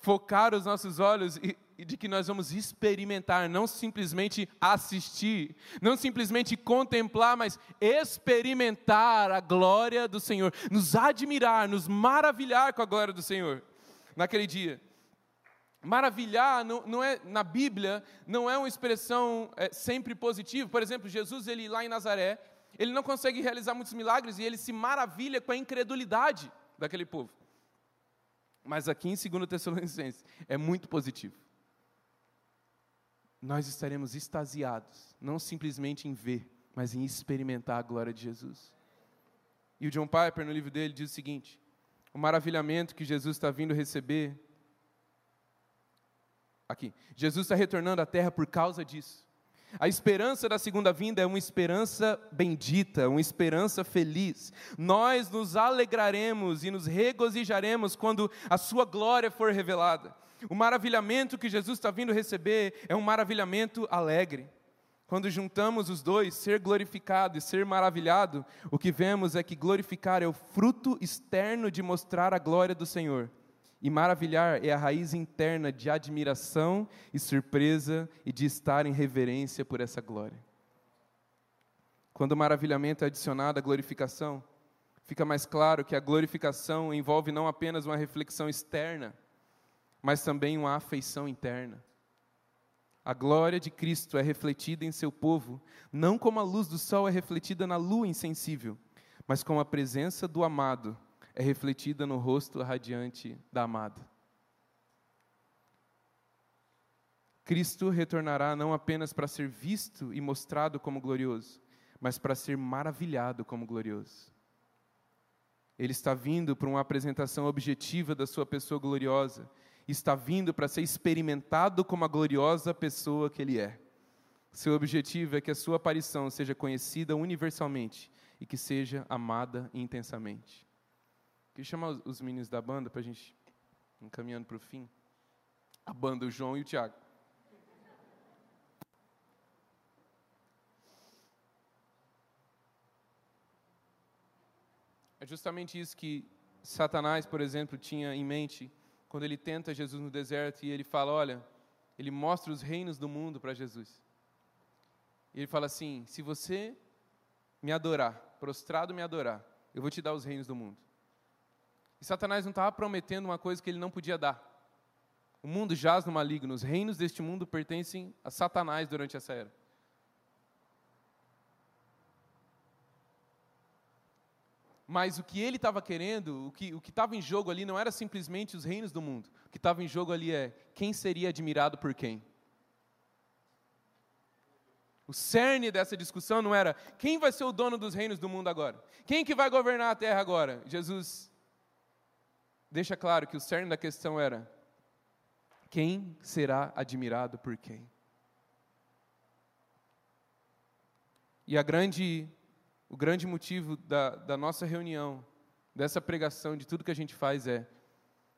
focar 0.00 0.52
os 0.52 0.64
nossos 0.64 0.98
olhos 0.98 1.36
e, 1.36 1.56
e 1.78 1.84
de 1.84 1.96
que 1.96 2.08
nós 2.08 2.26
vamos 2.26 2.50
experimentar, 2.50 3.48
não 3.48 3.68
simplesmente 3.68 4.48
assistir, 4.60 5.54
não 5.80 5.96
simplesmente 5.96 6.56
contemplar, 6.56 7.36
mas 7.36 7.56
experimentar 7.80 9.30
a 9.30 9.38
glória 9.38 10.08
do 10.08 10.18
Senhor, 10.18 10.52
nos 10.72 10.96
admirar, 10.96 11.68
nos 11.68 11.86
maravilhar 11.86 12.72
com 12.72 12.82
a 12.82 12.84
glória 12.84 13.14
do 13.14 13.22
Senhor 13.22 13.62
naquele 14.16 14.48
dia. 14.48 14.80
Maravilhar 15.84 16.64
não, 16.64 16.84
não 16.84 17.04
é 17.04 17.20
na 17.22 17.44
Bíblia 17.44 18.02
não 18.26 18.50
é 18.50 18.58
uma 18.58 18.66
expressão 18.66 19.52
é, 19.56 19.72
sempre 19.72 20.16
positiva. 20.16 20.68
Por 20.68 20.82
exemplo, 20.82 21.08
Jesus 21.08 21.46
ele 21.46 21.68
lá 21.68 21.84
em 21.84 21.88
Nazaré, 21.88 22.42
ele 22.76 22.92
não 22.92 23.04
consegue 23.04 23.40
realizar 23.40 23.72
muitos 23.72 23.94
milagres 23.94 24.36
e 24.40 24.42
ele 24.42 24.56
se 24.56 24.72
maravilha 24.72 25.40
com 25.40 25.52
a 25.52 25.56
incredulidade 25.56 26.50
daquele 26.76 27.06
povo. 27.06 27.30
Mas 28.66 28.88
aqui 28.88 29.08
em 29.08 29.14
2 29.14 29.46
Tessalonicenses 29.48 30.24
é 30.48 30.56
muito 30.56 30.88
positivo 30.88 31.46
nós 33.40 33.68
estaremos 33.68 34.14
extasiados, 34.14 35.14
não 35.20 35.38
simplesmente 35.38 36.08
em 36.08 36.14
ver, 36.14 36.50
mas 36.74 36.94
em 36.94 37.04
experimentar 37.04 37.78
a 37.78 37.82
glória 37.82 38.12
de 38.12 38.22
Jesus. 38.22 38.72
E 39.80 39.86
o 39.86 39.90
John 39.90 40.06
Piper, 40.06 40.44
no 40.44 40.52
livro 40.52 40.70
dele, 40.70 40.92
diz 40.92 41.10
o 41.10 41.14
seguinte: 41.14 41.60
o 42.12 42.18
maravilhamento 42.18 42.94
que 42.94 43.04
Jesus 43.04 43.36
está 43.36 43.50
vindo 43.50 43.74
receber. 43.74 44.38
Aqui, 46.68 46.92
Jesus 47.14 47.46
está 47.46 47.54
retornando 47.54 48.02
à 48.02 48.06
terra 48.06 48.30
por 48.30 48.46
causa 48.46 48.84
disso. 48.84 49.25
A 49.78 49.88
esperança 49.88 50.48
da 50.48 50.58
segunda 50.58 50.92
vinda 50.92 51.20
é 51.20 51.26
uma 51.26 51.38
esperança 51.38 52.18
bendita, 52.32 53.08
uma 53.08 53.20
esperança 53.20 53.84
feliz. 53.84 54.52
Nós 54.78 55.30
nos 55.30 55.56
alegraremos 55.56 56.64
e 56.64 56.70
nos 56.70 56.86
regozijaremos 56.86 57.94
quando 57.94 58.30
a 58.48 58.56
sua 58.56 58.84
glória 58.84 59.30
for 59.30 59.52
revelada. 59.52 60.14
O 60.48 60.54
maravilhamento 60.54 61.38
que 61.38 61.48
Jesus 61.48 61.78
está 61.78 61.90
vindo 61.90 62.12
receber 62.12 62.74
é 62.88 62.94
um 62.94 63.00
maravilhamento 63.00 63.86
alegre. 63.90 64.48
Quando 65.06 65.30
juntamos 65.30 65.88
os 65.88 66.02
dois, 66.02 66.34
ser 66.34 66.58
glorificado 66.58 67.38
e 67.38 67.40
ser 67.40 67.64
maravilhado, 67.64 68.44
o 68.70 68.78
que 68.78 68.90
vemos 68.90 69.36
é 69.36 69.42
que 69.42 69.54
glorificar 69.54 70.22
é 70.22 70.26
o 70.26 70.32
fruto 70.32 70.98
externo 71.00 71.70
de 71.70 71.82
mostrar 71.82 72.34
a 72.34 72.38
glória 72.38 72.74
do 72.74 72.84
Senhor. 72.84 73.30
E 73.80 73.90
maravilhar 73.90 74.64
é 74.64 74.72
a 74.72 74.76
raiz 74.76 75.12
interna 75.12 75.70
de 75.70 75.90
admiração 75.90 76.88
e 77.12 77.18
surpresa 77.18 78.08
e 78.24 78.32
de 78.32 78.46
estar 78.46 78.86
em 78.86 78.92
reverência 78.92 79.64
por 79.64 79.80
essa 79.80 80.00
glória. 80.00 80.38
Quando 82.12 82.32
o 82.32 82.36
maravilhamento 82.36 83.04
é 83.04 83.08
adicionado 83.08 83.58
à 83.58 83.62
glorificação, 83.62 84.42
fica 85.04 85.24
mais 85.24 85.44
claro 85.44 85.84
que 85.84 85.94
a 85.94 86.00
glorificação 86.00 86.92
envolve 86.94 87.30
não 87.30 87.46
apenas 87.46 87.84
uma 87.84 87.96
reflexão 87.96 88.48
externa, 88.48 89.14
mas 90.00 90.24
também 90.24 90.56
uma 90.56 90.74
afeição 90.74 91.28
interna. 91.28 91.84
A 93.04 93.12
glória 93.12 93.60
de 93.60 93.70
Cristo 93.70 94.16
é 94.16 94.22
refletida 94.22 94.84
em 94.84 94.90
seu 94.90 95.12
povo, 95.12 95.62
não 95.92 96.18
como 96.18 96.40
a 96.40 96.42
luz 96.42 96.66
do 96.66 96.78
sol 96.78 97.06
é 97.06 97.10
refletida 97.10 97.66
na 97.66 97.76
lua 97.76 98.08
insensível, 98.08 98.78
mas 99.28 99.42
como 99.42 99.60
a 99.60 99.64
presença 99.64 100.26
do 100.26 100.42
amado 100.42 100.96
é 101.36 101.42
refletida 101.42 102.06
no 102.06 102.16
rosto 102.16 102.62
radiante 102.62 103.38
da 103.52 103.62
amada. 103.62 104.04
Cristo 107.44 107.90
retornará 107.90 108.56
não 108.56 108.72
apenas 108.72 109.12
para 109.12 109.28
ser 109.28 109.46
visto 109.46 110.12
e 110.12 110.20
mostrado 110.20 110.80
como 110.80 111.00
glorioso, 111.00 111.62
mas 112.00 112.18
para 112.18 112.34
ser 112.34 112.56
maravilhado 112.56 113.44
como 113.44 113.64
glorioso. 113.64 114.34
Ele 115.78 115.92
está 115.92 116.14
vindo 116.14 116.56
para 116.56 116.68
uma 116.68 116.80
apresentação 116.80 117.46
objetiva 117.46 118.14
da 118.14 118.26
sua 118.26 118.44
pessoa 118.44 118.80
gloriosa 118.80 119.48
está 119.88 120.14
vindo 120.14 120.52
para 120.52 120.68
ser 120.68 120.82
experimentado 120.82 121.84
como 121.84 122.04
a 122.04 122.08
gloriosa 122.08 122.74
pessoa 122.74 123.30
que 123.30 123.40
Ele 123.40 123.60
é. 123.60 123.78
Seu 124.50 124.74
objetivo 124.74 125.36
é 125.36 125.40
que 125.40 125.50
a 125.50 125.54
sua 125.54 125.76
aparição 125.76 126.30
seja 126.30 126.54
conhecida 126.54 127.14
universalmente 127.14 128.10
e 128.40 128.46
que 128.46 128.56
seja 128.56 129.06
amada 129.08 129.70
intensamente. 129.72 130.65
Queria 131.56 131.70
chamar 131.70 132.02
os 132.04 132.20
meninos 132.20 132.50
da 132.50 132.60
banda 132.60 132.90
para 132.90 133.00
a 133.00 133.02
gente 133.02 133.34
encaminhando 133.98 134.44
para 134.44 134.58
o 134.58 134.60
fim. 134.60 134.86
A 135.86 135.94
banda, 135.94 136.26
o 136.26 136.30
João 136.30 136.54
e 136.54 136.60
o 136.60 136.64
Tiago. 136.64 136.94
É 145.18 145.24
justamente 145.24 145.80
isso 145.80 145.96
que 145.96 146.30
Satanás, 146.62 147.24
por 147.24 147.40
exemplo, 147.40 147.78
tinha 147.78 148.14
em 148.14 148.22
mente 148.22 148.70
quando 149.08 149.22
ele 149.22 149.38
tenta 149.38 149.72
Jesus 149.72 150.02
no 150.02 150.10
deserto 150.10 150.62
e 150.62 150.68
ele 150.68 150.84
fala: 150.84 151.10
Olha, 151.10 151.42
ele 151.98 152.10
mostra 152.10 152.52
os 152.52 152.60
reinos 152.60 152.98
do 152.98 153.08
mundo 153.08 153.40
para 153.40 153.54
Jesus. 153.54 154.04
E 155.32 155.38
ele 155.38 155.46
fala 155.46 155.64
assim: 155.64 156.04
Se 156.04 156.20
você 156.20 156.76
me 157.62 157.72
adorar, 157.72 158.12
prostrado 158.38 158.92
me 158.92 159.00
adorar, 159.00 159.42
eu 159.72 159.80
vou 159.80 159.90
te 159.90 160.02
dar 160.02 160.12
os 160.12 160.26
reinos 160.26 160.46
do 160.46 160.54
mundo. 160.54 160.85
E 162.00 162.04
Satanás 162.04 162.44
não 162.44 162.50
estava 162.50 162.70
prometendo 162.72 163.26
uma 163.26 163.38
coisa 163.38 163.62
que 163.62 163.70
ele 163.70 163.78
não 163.78 163.90
podia 163.90 164.18
dar. 164.18 164.54
O 165.42 165.48
mundo 165.48 165.74
jaz 165.74 166.04
no 166.04 166.12
maligno, 166.12 166.52
os 166.52 166.62
reinos 166.62 166.96
deste 166.96 167.22
mundo 167.22 167.46
pertencem 167.46 168.14
a 168.24 168.30
Satanás 168.30 168.88
durante 168.88 169.16
essa 169.16 169.32
era. 169.32 169.52
Mas 174.86 175.18
o 175.18 175.24
que 175.24 175.40
ele 175.40 175.56
estava 175.56 175.82
querendo, 175.82 176.46
o 176.46 176.52
que 176.52 176.72
o 176.72 176.78
estava 176.78 177.16
em 177.16 177.22
jogo 177.22 177.50
ali 177.50 177.64
não 177.64 177.78
era 177.78 177.90
simplesmente 177.90 178.56
os 178.56 178.64
reinos 178.64 178.92
do 178.92 179.02
mundo. 179.02 179.28
O 179.46 179.50
que 179.50 179.56
estava 179.56 179.82
em 179.82 179.88
jogo 179.88 180.12
ali 180.12 180.32
é 180.32 180.56
quem 180.74 180.92
seria 180.92 181.28
admirado 181.28 181.76
por 181.76 181.92
quem. 181.92 182.22
O 185.08 185.12
cerne 185.12 185.70
dessa 185.70 185.96
discussão 185.96 186.42
não 186.42 186.54
era 186.54 186.74
quem 186.98 187.18
vai 187.18 187.32
ser 187.32 187.44
o 187.44 187.52
dono 187.52 187.78
dos 187.78 187.94
reinos 187.94 188.18
do 188.18 188.28
mundo 188.28 188.48
agora? 188.48 188.82
Quem 189.04 189.24
que 189.24 189.34
vai 189.34 189.50
governar 189.50 189.90
a 189.90 189.96
terra 189.96 190.20
agora? 190.20 190.62
Jesus 190.66 191.30
deixa 192.76 192.94
claro 192.94 193.26
que 193.26 193.38
o 193.38 193.40
cerne 193.40 193.70
da 193.70 193.76
questão 193.78 194.20
era 194.20 194.46
quem 195.70 196.14
será 196.20 196.74
admirado 196.76 197.38
por 197.38 197.56
quem? 197.56 197.88
E 201.46 201.56
a 201.56 201.62
grande 201.62 202.28
o 202.90 202.96
grande 202.96 203.26
motivo 203.26 203.78
da, 203.78 204.14
da 204.14 204.36
nossa 204.36 204.66
reunião, 204.66 205.24
dessa 205.74 206.02
pregação, 206.02 206.54
de 206.54 206.66
tudo 206.66 206.84
que 206.84 206.90
a 206.90 206.94
gente 206.94 207.14
faz 207.14 207.46
é 207.46 207.66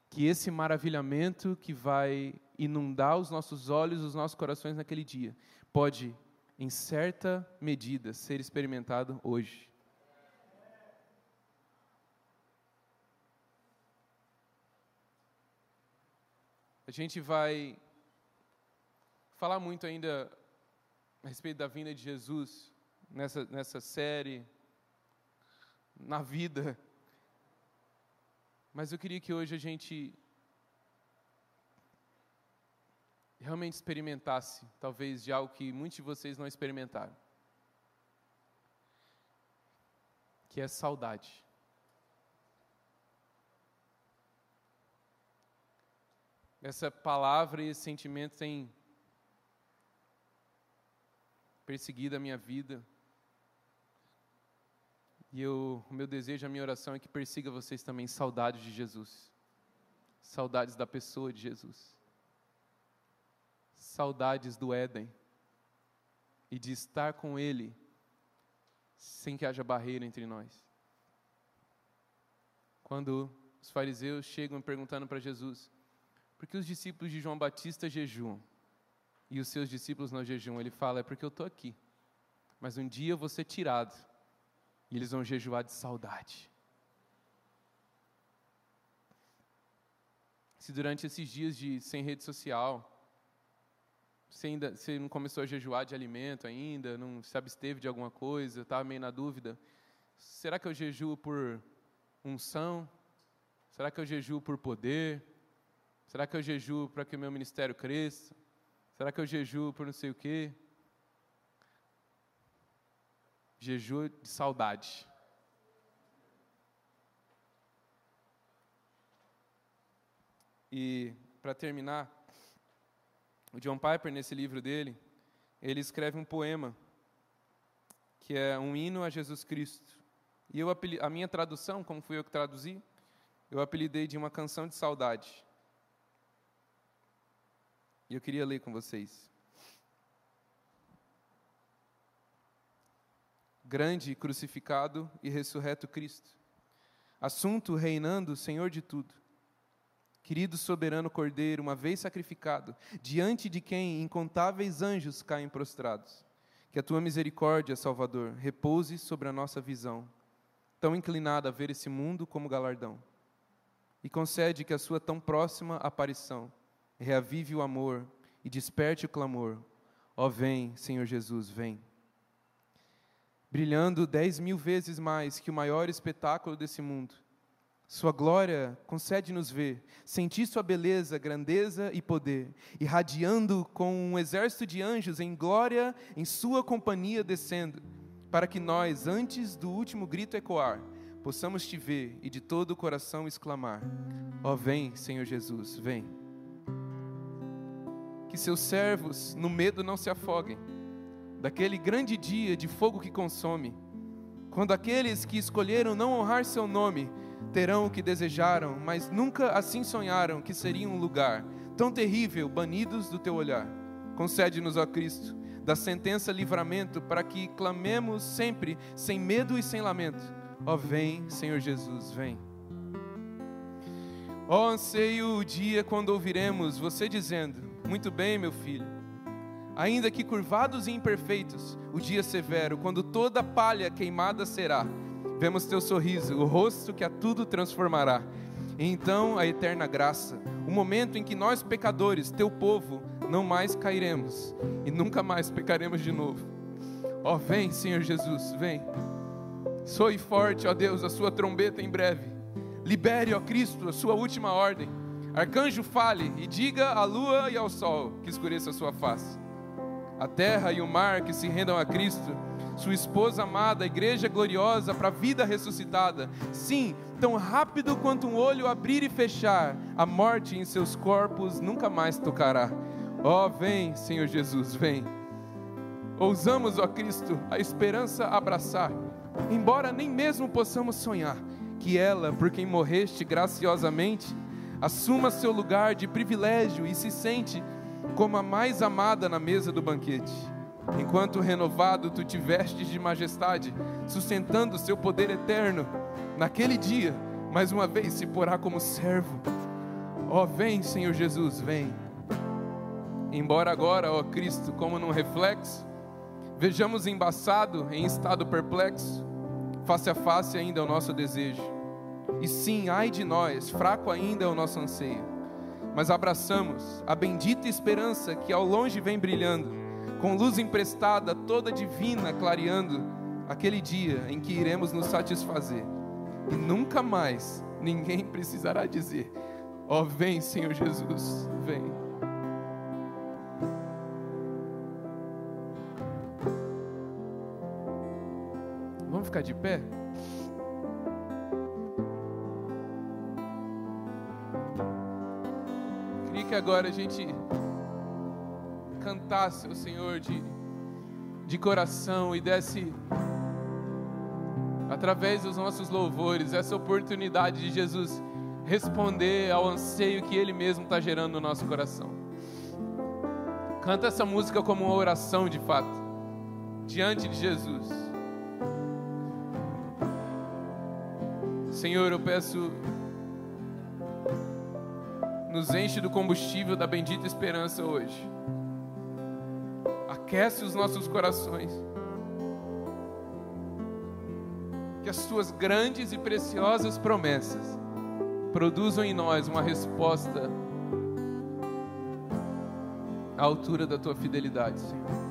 que 0.08 0.24
esse 0.24 0.52
maravilhamento 0.52 1.58
que 1.60 1.72
vai 1.72 2.32
inundar 2.56 3.18
os 3.18 3.30
nossos 3.30 3.68
olhos, 3.68 4.04
os 4.04 4.14
nossos 4.14 4.36
corações 4.36 4.76
naquele 4.76 5.02
dia, 5.02 5.36
pode, 5.72 6.16
em 6.56 6.70
certa 6.70 7.44
medida, 7.60 8.12
ser 8.12 8.38
experimentado 8.38 9.20
hoje. 9.24 9.68
A 16.88 16.90
gente 16.90 17.20
vai 17.20 17.78
falar 19.36 19.60
muito 19.60 19.86
ainda 19.86 20.32
a 21.22 21.28
respeito 21.28 21.58
da 21.58 21.66
vinda 21.66 21.94
de 21.94 22.02
Jesus, 22.02 22.72
nessa, 23.10 23.44
nessa 23.44 23.78
série, 23.78 24.42
na 25.94 26.22
vida. 26.22 26.78
Mas 28.72 28.90
eu 28.90 28.98
queria 28.98 29.20
que 29.20 29.34
hoje 29.34 29.54
a 29.54 29.58
gente 29.58 30.18
realmente 33.38 33.74
experimentasse, 33.74 34.66
talvez, 34.80 35.22
de 35.22 35.30
algo 35.30 35.52
que 35.52 35.70
muitos 35.70 35.96
de 35.96 36.00
vocês 36.00 36.38
não 36.38 36.46
experimentaram. 36.46 37.14
Que 40.48 40.62
é 40.62 40.68
saudade. 40.68 41.44
Essa 46.60 46.90
palavra 46.90 47.62
e 47.62 47.68
esse 47.68 47.82
sentimento 47.82 48.36
têm 48.36 48.72
perseguido 51.64 52.16
a 52.16 52.18
minha 52.18 52.36
vida. 52.36 52.84
E 55.30 55.40
eu, 55.40 55.84
o 55.88 55.94
meu 55.94 56.06
desejo, 56.06 56.46
a 56.46 56.48
minha 56.48 56.62
oração 56.62 56.94
é 56.94 56.98
que 56.98 57.08
persiga 57.08 57.50
vocês 57.50 57.82
também 57.82 58.06
saudades 58.06 58.62
de 58.62 58.72
Jesus. 58.72 59.30
Saudades 60.20 60.74
da 60.74 60.86
pessoa 60.86 61.32
de 61.32 61.40
Jesus. 61.40 61.96
Saudades 63.74 64.56
do 64.56 64.72
Éden. 64.72 65.12
E 66.50 66.58
de 66.58 66.72
estar 66.72 67.12
com 67.12 67.38
Ele 67.38 67.76
sem 68.96 69.36
que 69.36 69.46
haja 69.46 69.62
barreira 69.62 70.04
entre 70.04 70.26
nós. 70.26 70.66
Quando 72.82 73.30
os 73.60 73.70
fariseus 73.70 74.24
chegam 74.24 74.62
perguntando 74.62 75.06
para 75.06 75.20
Jesus, 75.20 75.70
por 76.38 76.46
que 76.46 76.56
os 76.56 76.64
discípulos 76.64 77.10
de 77.12 77.20
João 77.20 77.36
Batista 77.36 77.90
jejuam 77.90 78.40
e 79.28 79.40
os 79.40 79.48
seus 79.48 79.68
discípulos 79.68 80.12
não 80.12 80.24
jejuam? 80.24 80.60
Ele 80.60 80.70
fala, 80.70 81.00
é 81.00 81.02
porque 81.02 81.24
eu 81.24 81.28
estou 81.28 81.44
aqui. 81.44 81.74
Mas 82.60 82.78
um 82.78 82.86
dia 82.86 83.12
eu 83.12 83.18
vou 83.18 83.28
ser 83.28 83.44
tirado 83.44 83.92
e 84.88 84.96
eles 84.96 85.10
vão 85.10 85.24
jejuar 85.24 85.64
de 85.64 85.72
saudade. 85.72 86.48
Se 90.56 90.72
durante 90.72 91.06
esses 91.06 91.28
dias 91.28 91.56
de 91.56 91.80
sem 91.80 92.04
rede 92.04 92.22
social, 92.22 92.72
você, 94.30 94.46
ainda, 94.46 94.76
você 94.76 94.98
não 94.98 95.08
começou 95.08 95.42
a 95.42 95.46
jejuar 95.46 95.84
de 95.84 95.94
alimento 95.94 96.46
ainda, 96.46 96.96
não 96.96 97.22
se 97.22 97.36
absteve 97.36 97.80
de 97.80 97.88
alguma 97.88 98.10
coisa, 98.10 98.62
estava 98.62 98.84
meio 98.84 99.00
na 99.00 99.10
dúvida, 99.10 99.58
será 100.16 100.58
que 100.58 100.68
eu 100.68 100.74
jejuo 100.74 101.16
por 101.16 101.60
unção? 102.24 102.88
Será 103.70 103.90
que 103.90 103.98
eu 103.98 104.06
jejuo 104.06 104.40
por 104.40 104.58
poder? 104.58 105.22
Será 106.08 106.26
que 106.26 106.34
eu 106.34 106.40
jejuo 106.40 106.88
para 106.88 107.04
que 107.04 107.14
o 107.16 107.18
meu 107.18 107.30
ministério 107.30 107.74
cresça? 107.74 108.34
Será 108.96 109.12
que 109.12 109.20
eu 109.20 109.26
jejuo 109.26 109.74
por 109.74 109.84
não 109.84 109.92
sei 109.92 110.08
o 110.08 110.14
quê? 110.14 110.50
Jejum 113.58 114.08
de 114.08 114.26
saudade. 114.26 115.06
E, 120.72 121.12
para 121.42 121.54
terminar, 121.54 122.10
o 123.52 123.60
John 123.60 123.76
Piper, 123.76 124.10
nesse 124.10 124.34
livro 124.34 124.62
dele, 124.62 124.96
ele 125.60 125.80
escreve 125.80 126.16
um 126.18 126.24
poema 126.24 126.74
que 128.20 128.34
é 128.34 128.58
um 128.58 128.74
hino 128.74 129.04
a 129.04 129.10
Jesus 129.10 129.44
Cristo. 129.44 129.94
E 130.48 130.58
eu 130.58 130.70
a 130.70 131.10
minha 131.10 131.28
tradução, 131.28 131.84
como 131.84 132.00
fui 132.00 132.16
eu 132.16 132.24
que 132.24 132.30
traduzi, 132.30 132.82
eu 133.50 133.60
apelidei 133.60 134.06
de 134.06 134.16
uma 134.16 134.30
canção 134.30 134.66
de 134.66 134.74
saudade. 134.74 135.46
E 138.08 138.14
eu 138.14 138.20
queria 138.20 138.46
ler 138.46 138.60
com 138.60 138.72
vocês. 138.72 139.28
grande 143.68 144.14
crucificado 144.14 145.10
e 145.22 145.28
ressurreto 145.28 145.86
Cristo. 145.86 146.30
Assunto 147.20 147.74
reinando, 147.74 148.34
Senhor 148.34 148.70
de 148.70 148.80
tudo. 148.80 149.14
Querido 150.22 150.56
soberano 150.56 151.10
Cordeiro, 151.10 151.62
uma 151.62 151.74
vez 151.74 152.00
sacrificado, 152.00 152.74
diante 153.02 153.48
de 153.48 153.60
quem 153.60 154.02
incontáveis 154.02 154.80
anjos 154.80 155.22
caem 155.22 155.48
prostrados. 155.48 156.24
Que 156.72 156.78
a 156.78 156.82
tua 156.82 157.00
misericórdia, 157.00 157.76
Salvador, 157.76 158.32
repouse 158.34 158.96
sobre 158.96 159.28
a 159.28 159.32
nossa 159.32 159.60
visão, 159.60 160.08
tão 160.80 160.96
inclinada 160.96 161.48
a 161.48 161.52
ver 161.52 161.70
esse 161.70 161.88
mundo 161.88 162.26
como 162.26 162.48
galardão. 162.48 163.02
E 164.02 164.08
concede 164.08 164.64
que 164.64 164.72
a 164.72 164.78
sua 164.78 164.98
tão 164.98 165.20
próxima 165.20 165.76
aparição 165.76 166.50
reavive 166.98 167.54
o 167.54 167.62
amor 167.62 168.06
e 168.44 168.50
desperte 168.50 169.06
o 169.06 169.08
clamor. 169.08 169.58
Ó, 170.16 170.28
vem, 170.28 170.74
Senhor 170.76 171.06
Jesus, 171.06 171.48
vem 171.48 171.80
brilhando 173.50 174.06
dez 174.06 174.38
mil 174.38 174.58
vezes 174.58 174.98
mais 174.98 175.40
que 175.40 175.50
o 175.50 175.54
maior 175.54 175.88
espetáculo 175.88 176.56
desse 176.56 176.82
mundo. 176.82 177.14
Sua 177.86 178.12
glória 178.12 178.78
concede-nos 178.86 179.50
ver, 179.50 179.82
sentir 180.04 180.46
sua 180.46 180.62
beleza, 180.62 181.16
grandeza 181.16 181.90
e 181.94 182.02
poder, 182.02 182.54
irradiando 182.78 183.66
com 183.72 184.12
um 184.12 184.18
exército 184.18 184.66
de 184.66 184.82
anjos 184.82 185.20
em 185.20 185.34
glória, 185.34 185.94
em 186.14 186.24
sua 186.24 186.62
companhia 186.62 187.24
descendo, 187.24 187.82
para 188.30 188.46
que 188.46 188.60
nós, 188.60 189.06
antes 189.06 189.56
do 189.56 189.70
último 189.70 190.06
grito 190.06 190.36
ecoar, 190.36 190.82
possamos 191.22 191.66
te 191.66 191.78
ver 191.78 192.18
e 192.22 192.28
de 192.28 192.42
todo 192.42 192.72
o 192.72 192.76
coração 192.76 193.26
exclamar: 193.26 193.80
Ó, 194.44 194.52
oh, 194.52 194.56
vem, 194.56 194.94
Senhor 194.94 195.24
Jesus, 195.24 195.78
vem. 195.78 196.04
Que 198.28 198.36
seus 198.36 198.60
servos 198.60 199.34
no 199.34 199.48
medo 199.48 199.82
não 199.82 199.96
se 199.96 200.10
afoguem 200.10 200.58
daquele 201.40 201.78
grande 201.78 202.16
dia 202.16 202.56
de 202.56 202.66
fogo 202.66 202.98
que 202.98 203.10
consome, 203.10 203.74
quando 204.50 204.72
aqueles 204.72 205.24
que 205.24 205.38
escolheram 205.38 205.94
não 205.94 206.12
honrar 206.12 206.44
seu 206.44 206.66
nome 206.66 207.08
terão 207.52 207.86
o 207.86 207.90
que 207.90 208.02
desejaram, 208.02 208.76
mas 208.84 209.10
nunca 209.10 209.50
assim 209.50 209.84
sonharam 209.84 210.42
que 210.42 210.52
seria 210.52 210.88
um 210.88 210.98
lugar 210.98 211.44
tão 211.76 211.92
terrível 211.92 212.48
banidos 212.48 213.08
do 213.08 213.18
teu 213.18 213.34
olhar. 213.34 213.68
Concede-nos, 214.16 214.76
ó 214.76 214.84
Cristo, 214.84 215.36
da 215.62 215.76
sentença 215.76 216.32
livramento, 216.32 217.00
para 217.00 217.22
que 217.22 217.46
clamemos 217.48 218.22
sempre 218.22 218.76
sem 218.96 219.20
medo 219.20 219.56
e 219.56 219.62
sem 219.62 219.80
lamento. 219.80 220.20
Ó, 220.66 220.76
vem, 220.76 221.30
Senhor 221.30 221.60
Jesus, 221.60 222.10
vem. 222.10 222.36
Ó, 224.48 224.70
anseio 224.70 225.36
o 225.36 225.44
dia 225.44 225.84
quando 225.84 226.08
ouviremos 226.08 226.78
você 226.78 227.08
dizendo: 227.08 227.67
Muito 227.88 228.10
bem, 228.10 228.36
meu 228.36 228.52
filho. 228.52 228.86
Ainda 229.74 230.10
que 230.10 230.22
curvados 230.22 230.86
e 230.86 230.90
imperfeitos, 230.90 231.78
o 231.90 231.98
dia 231.98 232.22
severo, 232.22 232.76
quando 232.76 233.02
toda 233.02 233.42
palha 233.42 233.90
queimada 233.90 234.44
será, 234.44 234.86
vemos 235.40 235.64
teu 235.64 235.80
sorriso, 235.80 236.36
o 236.36 236.44
rosto 236.44 236.92
que 236.92 237.02
a 237.02 237.08
tudo 237.08 237.46
transformará. 237.46 238.22
E 238.78 238.84
então 238.84 239.38
a 239.38 239.46
eterna 239.46 239.86
graça, 239.86 240.38
o 240.66 240.70
momento 240.70 241.16
em 241.16 241.24
que 241.24 241.34
nós 241.34 241.62
pecadores, 241.62 242.30
teu 242.30 242.50
povo, 242.50 243.02
não 243.30 243.42
mais 243.42 243.74
cairemos 243.74 244.54
e 244.84 244.90
nunca 244.90 245.22
mais 245.22 245.50
pecaremos 245.50 246.02
de 246.02 246.12
novo. 246.12 246.46
Ó, 247.24 247.36
oh, 247.36 247.38
vem, 247.38 247.70
Senhor 247.70 248.02
Jesus, 248.02 248.52
vem. 248.58 248.82
Soe 249.86 250.18
forte, 250.18 250.68
ó 250.68 250.74
Deus, 250.74 251.02
a 251.02 251.08
sua 251.08 251.30
trombeta 251.30 251.80
em 251.80 251.88
breve. 251.88 252.30
Libere, 252.84 253.32
ó 253.32 253.40
Cristo, 253.40 253.88
a 253.88 253.92
sua 253.94 254.12
última 254.12 254.52
ordem. 254.52 254.97
Arcanjo 255.38 255.84
fale 255.84 256.32
e 256.36 256.48
diga 256.48 256.88
à 256.88 257.04
lua 257.04 257.48
e 257.48 257.56
ao 257.56 257.68
sol 257.68 258.18
que 258.24 258.28
escureça 258.28 258.70
a 258.70 258.72
sua 258.72 258.92
face. 258.92 259.38
A 260.18 260.26
terra 260.26 260.72
e 260.72 260.80
o 260.80 260.86
mar 260.86 261.20
que 261.20 261.32
se 261.32 261.46
rendam 261.46 261.78
a 261.78 261.84
Cristo, 261.84 262.36
sua 262.76 262.92
esposa 262.92 263.44
amada, 263.44 263.84
a 263.84 263.86
igreja 263.86 264.26
gloriosa 264.26 264.92
para 264.92 265.06
a 265.06 265.12
vida 265.12 265.44
ressuscitada. 265.44 266.28
Sim, 266.50 266.96
tão 267.20 267.36
rápido 267.36 267.96
quanto 267.96 268.26
um 268.26 268.34
olho 268.34 268.66
abrir 268.66 269.04
e 269.04 269.08
fechar, 269.08 269.76
a 269.96 270.04
morte 270.04 270.58
em 270.58 270.64
seus 270.64 270.96
corpos 270.96 271.60
nunca 271.60 271.88
mais 271.88 272.18
tocará. 272.18 272.68
Ó, 273.22 273.46
oh, 273.46 273.48
vem, 273.48 273.94
Senhor 273.94 274.26
Jesus, 274.26 274.74
vem. 274.74 275.04
Ousamos, 276.18 276.80
ó 276.80 276.88
Cristo, 276.88 277.38
a 277.48 277.60
esperança 277.60 278.24
abraçar, 278.24 278.90
embora 279.52 279.92
nem 279.92 280.10
mesmo 280.10 280.48
possamos 280.48 280.96
sonhar 280.96 281.36
que 281.78 281.96
ela, 281.96 282.32
por 282.32 282.50
quem 282.50 282.66
morreste 282.66 283.22
graciosamente, 283.22 284.34
assuma 284.80 285.30
seu 285.30 285.52
lugar 285.52 285.94
de 285.94 286.06
privilégio 286.06 286.86
e 286.86 286.94
se 286.94 287.10
sente 287.10 287.62
como 288.14 288.36
a 288.36 288.42
mais 288.42 288.82
amada 288.82 289.28
na 289.28 289.38
mesa 289.38 289.72
do 289.72 289.82
banquete. 289.82 290.32
Enquanto 290.98 291.40
renovado 291.40 292.10
tu 292.10 292.24
te 292.24 292.38
vestes 292.38 292.88
de 292.88 292.98
majestade, 292.98 293.74
sustentando 294.06 294.78
seu 294.78 294.96
poder 294.96 295.30
eterno, 295.30 295.86
naquele 296.36 296.78
dia, 296.78 297.14
mais 297.52 297.72
uma 297.72 297.86
vez 297.86 298.14
se 298.14 298.26
porá 298.26 298.56
como 298.56 298.80
servo. 298.80 299.40
Ó, 300.30 300.42
oh, 300.42 300.46
vem, 300.46 300.82
Senhor 300.82 301.12
Jesus, 301.12 301.60
vem. 301.60 301.92
Embora 303.32 303.70
agora, 303.70 304.10
ó 304.10 304.22
Cristo, 304.22 304.72
como 304.72 304.98
num 304.98 305.10
reflexo, 305.10 305.86
vejamos 306.56 307.06
embaçado 307.06 307.86
em 307.90 308.06
estado 308.06 308.46
perplexo, 308.46 309.24
face 309.84 310.08
a 310.08 310.14
face 310.14 310.56
ainda 310.56 310.80
é 310.80 310.82
o 310.82 310.86
nosso 310.86 311.12
desejo. 311.12 311.77
E 312.40 312.46
sim, 312.46 312.88
ai 312.88 313.10
de 313.10 313.24
nós, 313.24 313.70
fraco 313.70 314.10
ainda 314.10 314.44
é 314.44 314.48
o 314.48 314.54
nosso 314.54 314.78
anseio. 314.78 315.24
Mas 315.94 316.10
abraçamos 316.10 317.02
a 317.06 317.14
bendita 317.14 317.68
esperança 317.68 318.36
que 318.36 318.52
ao 318.52 318.64
longe 318.64 319.00
vem 319.00 319.18
brilhando, 319.18 319.70
com 320.20 320.36
luz 320.36 320.58
emprestada 320.58 321.34
toda 321.34 321.72
divina 321.72 322.32
clareando 322.32 323.02
aquele 323.48 323.80
dia 323.80 324.26
em 324.28 324.38
que 324.38 324.52
iremos 324.52 324.92
nos 324.92 325.06
satisfazer. 325.06 325.84
E 326.50 326.54
nunca 326.54 327.02
mais 327.02 327.64
ninguém 327.80 328.24
precisará 328.24 328.86
dizer: 328.86 329.32
Ó, 329.88 330.02
oh, 330.02 330.04
vem, 330.04 330.40
Senhor 330.40 330.72
Jesus, 330.72 331.48
vem. 331.62 331.82
Vamos 339.10 339.26
ficar 339.26 339.42
de 339.42 339.54
pé? 339.54 339.80
Que 346.48 346.54
agora 346.54 346.88
a 346.88 346.90
gente 346.90 347.28
cantasse 349.00 349.68
o 349.68 349.74
Senhor 349.74 350.18
de, 350.18 350.42
de 351.46 351.58
coração 351.58 352.34
e 352.34 352.40
desse, 352.40 352.90
através 354.88 355.42
dos 355.42 355.58
nossos 355.58 355.90
louvores, 355.90 356.54
essa 356.54 356.74
oportunidade 356.74 357.60
de 357.60 357.70
Jesus 357.70 358.22
responder 358.64 359.50
ao 359.50 359.68
anseio 359.68 360.22
que 360.22 360.34
Ele 360.34 360.54
mesmo 360.54 360.84
está 360.84 360.98
gerando 360.98 361.34
no 361.34 361.40
nosso 361.40 361.66
coração. 361.66 362.10
Canta 363.82 364.06
essa 364.06 364.24
música 364.24 364.62
como 364.62 364.86
uma 364.86 364.94
oração 364.94 365.50
de 365.50 365.58
fato, 365.58 366.00
diante 366.86 367.28
de 367.28 367.36
Jesus. 367.36 367.86
Senhor, 371.70 372.10
eu 372.10 372.18
peço, 372.18 372.70
nos 375.50 375.74
enche 375.74 376.00
do 376.00 376.10
combustível 376.10 376.76
da 376.76 376.86
bendita 376.86 377.26
esperança 377.26 377.82
hoje. 377.82 378.28
Aquece 380.08 380.64
os 380.64 380.74
nossos 380.74 381.08
corações. 381.08 381.72
Que 385.02 385.10
as 385.10 385.26
tuas 385.26 385.50
grandes 385.50 386.12
e 386.12 386.18
preciosas 386.18 386.98
promessas 386.98 387.78
produzam 388.52 389.04
em 389.04 389.14
nós 389.14 389.48
uma 389.48 389.62
resposta 389.62 390.50
à 393.36 393.42
altura 393.42 393.86
da 393.86 393.98
tua 393.98 394.14
fidelidade, 394.14 394.80
Senhor. 394.80 395.27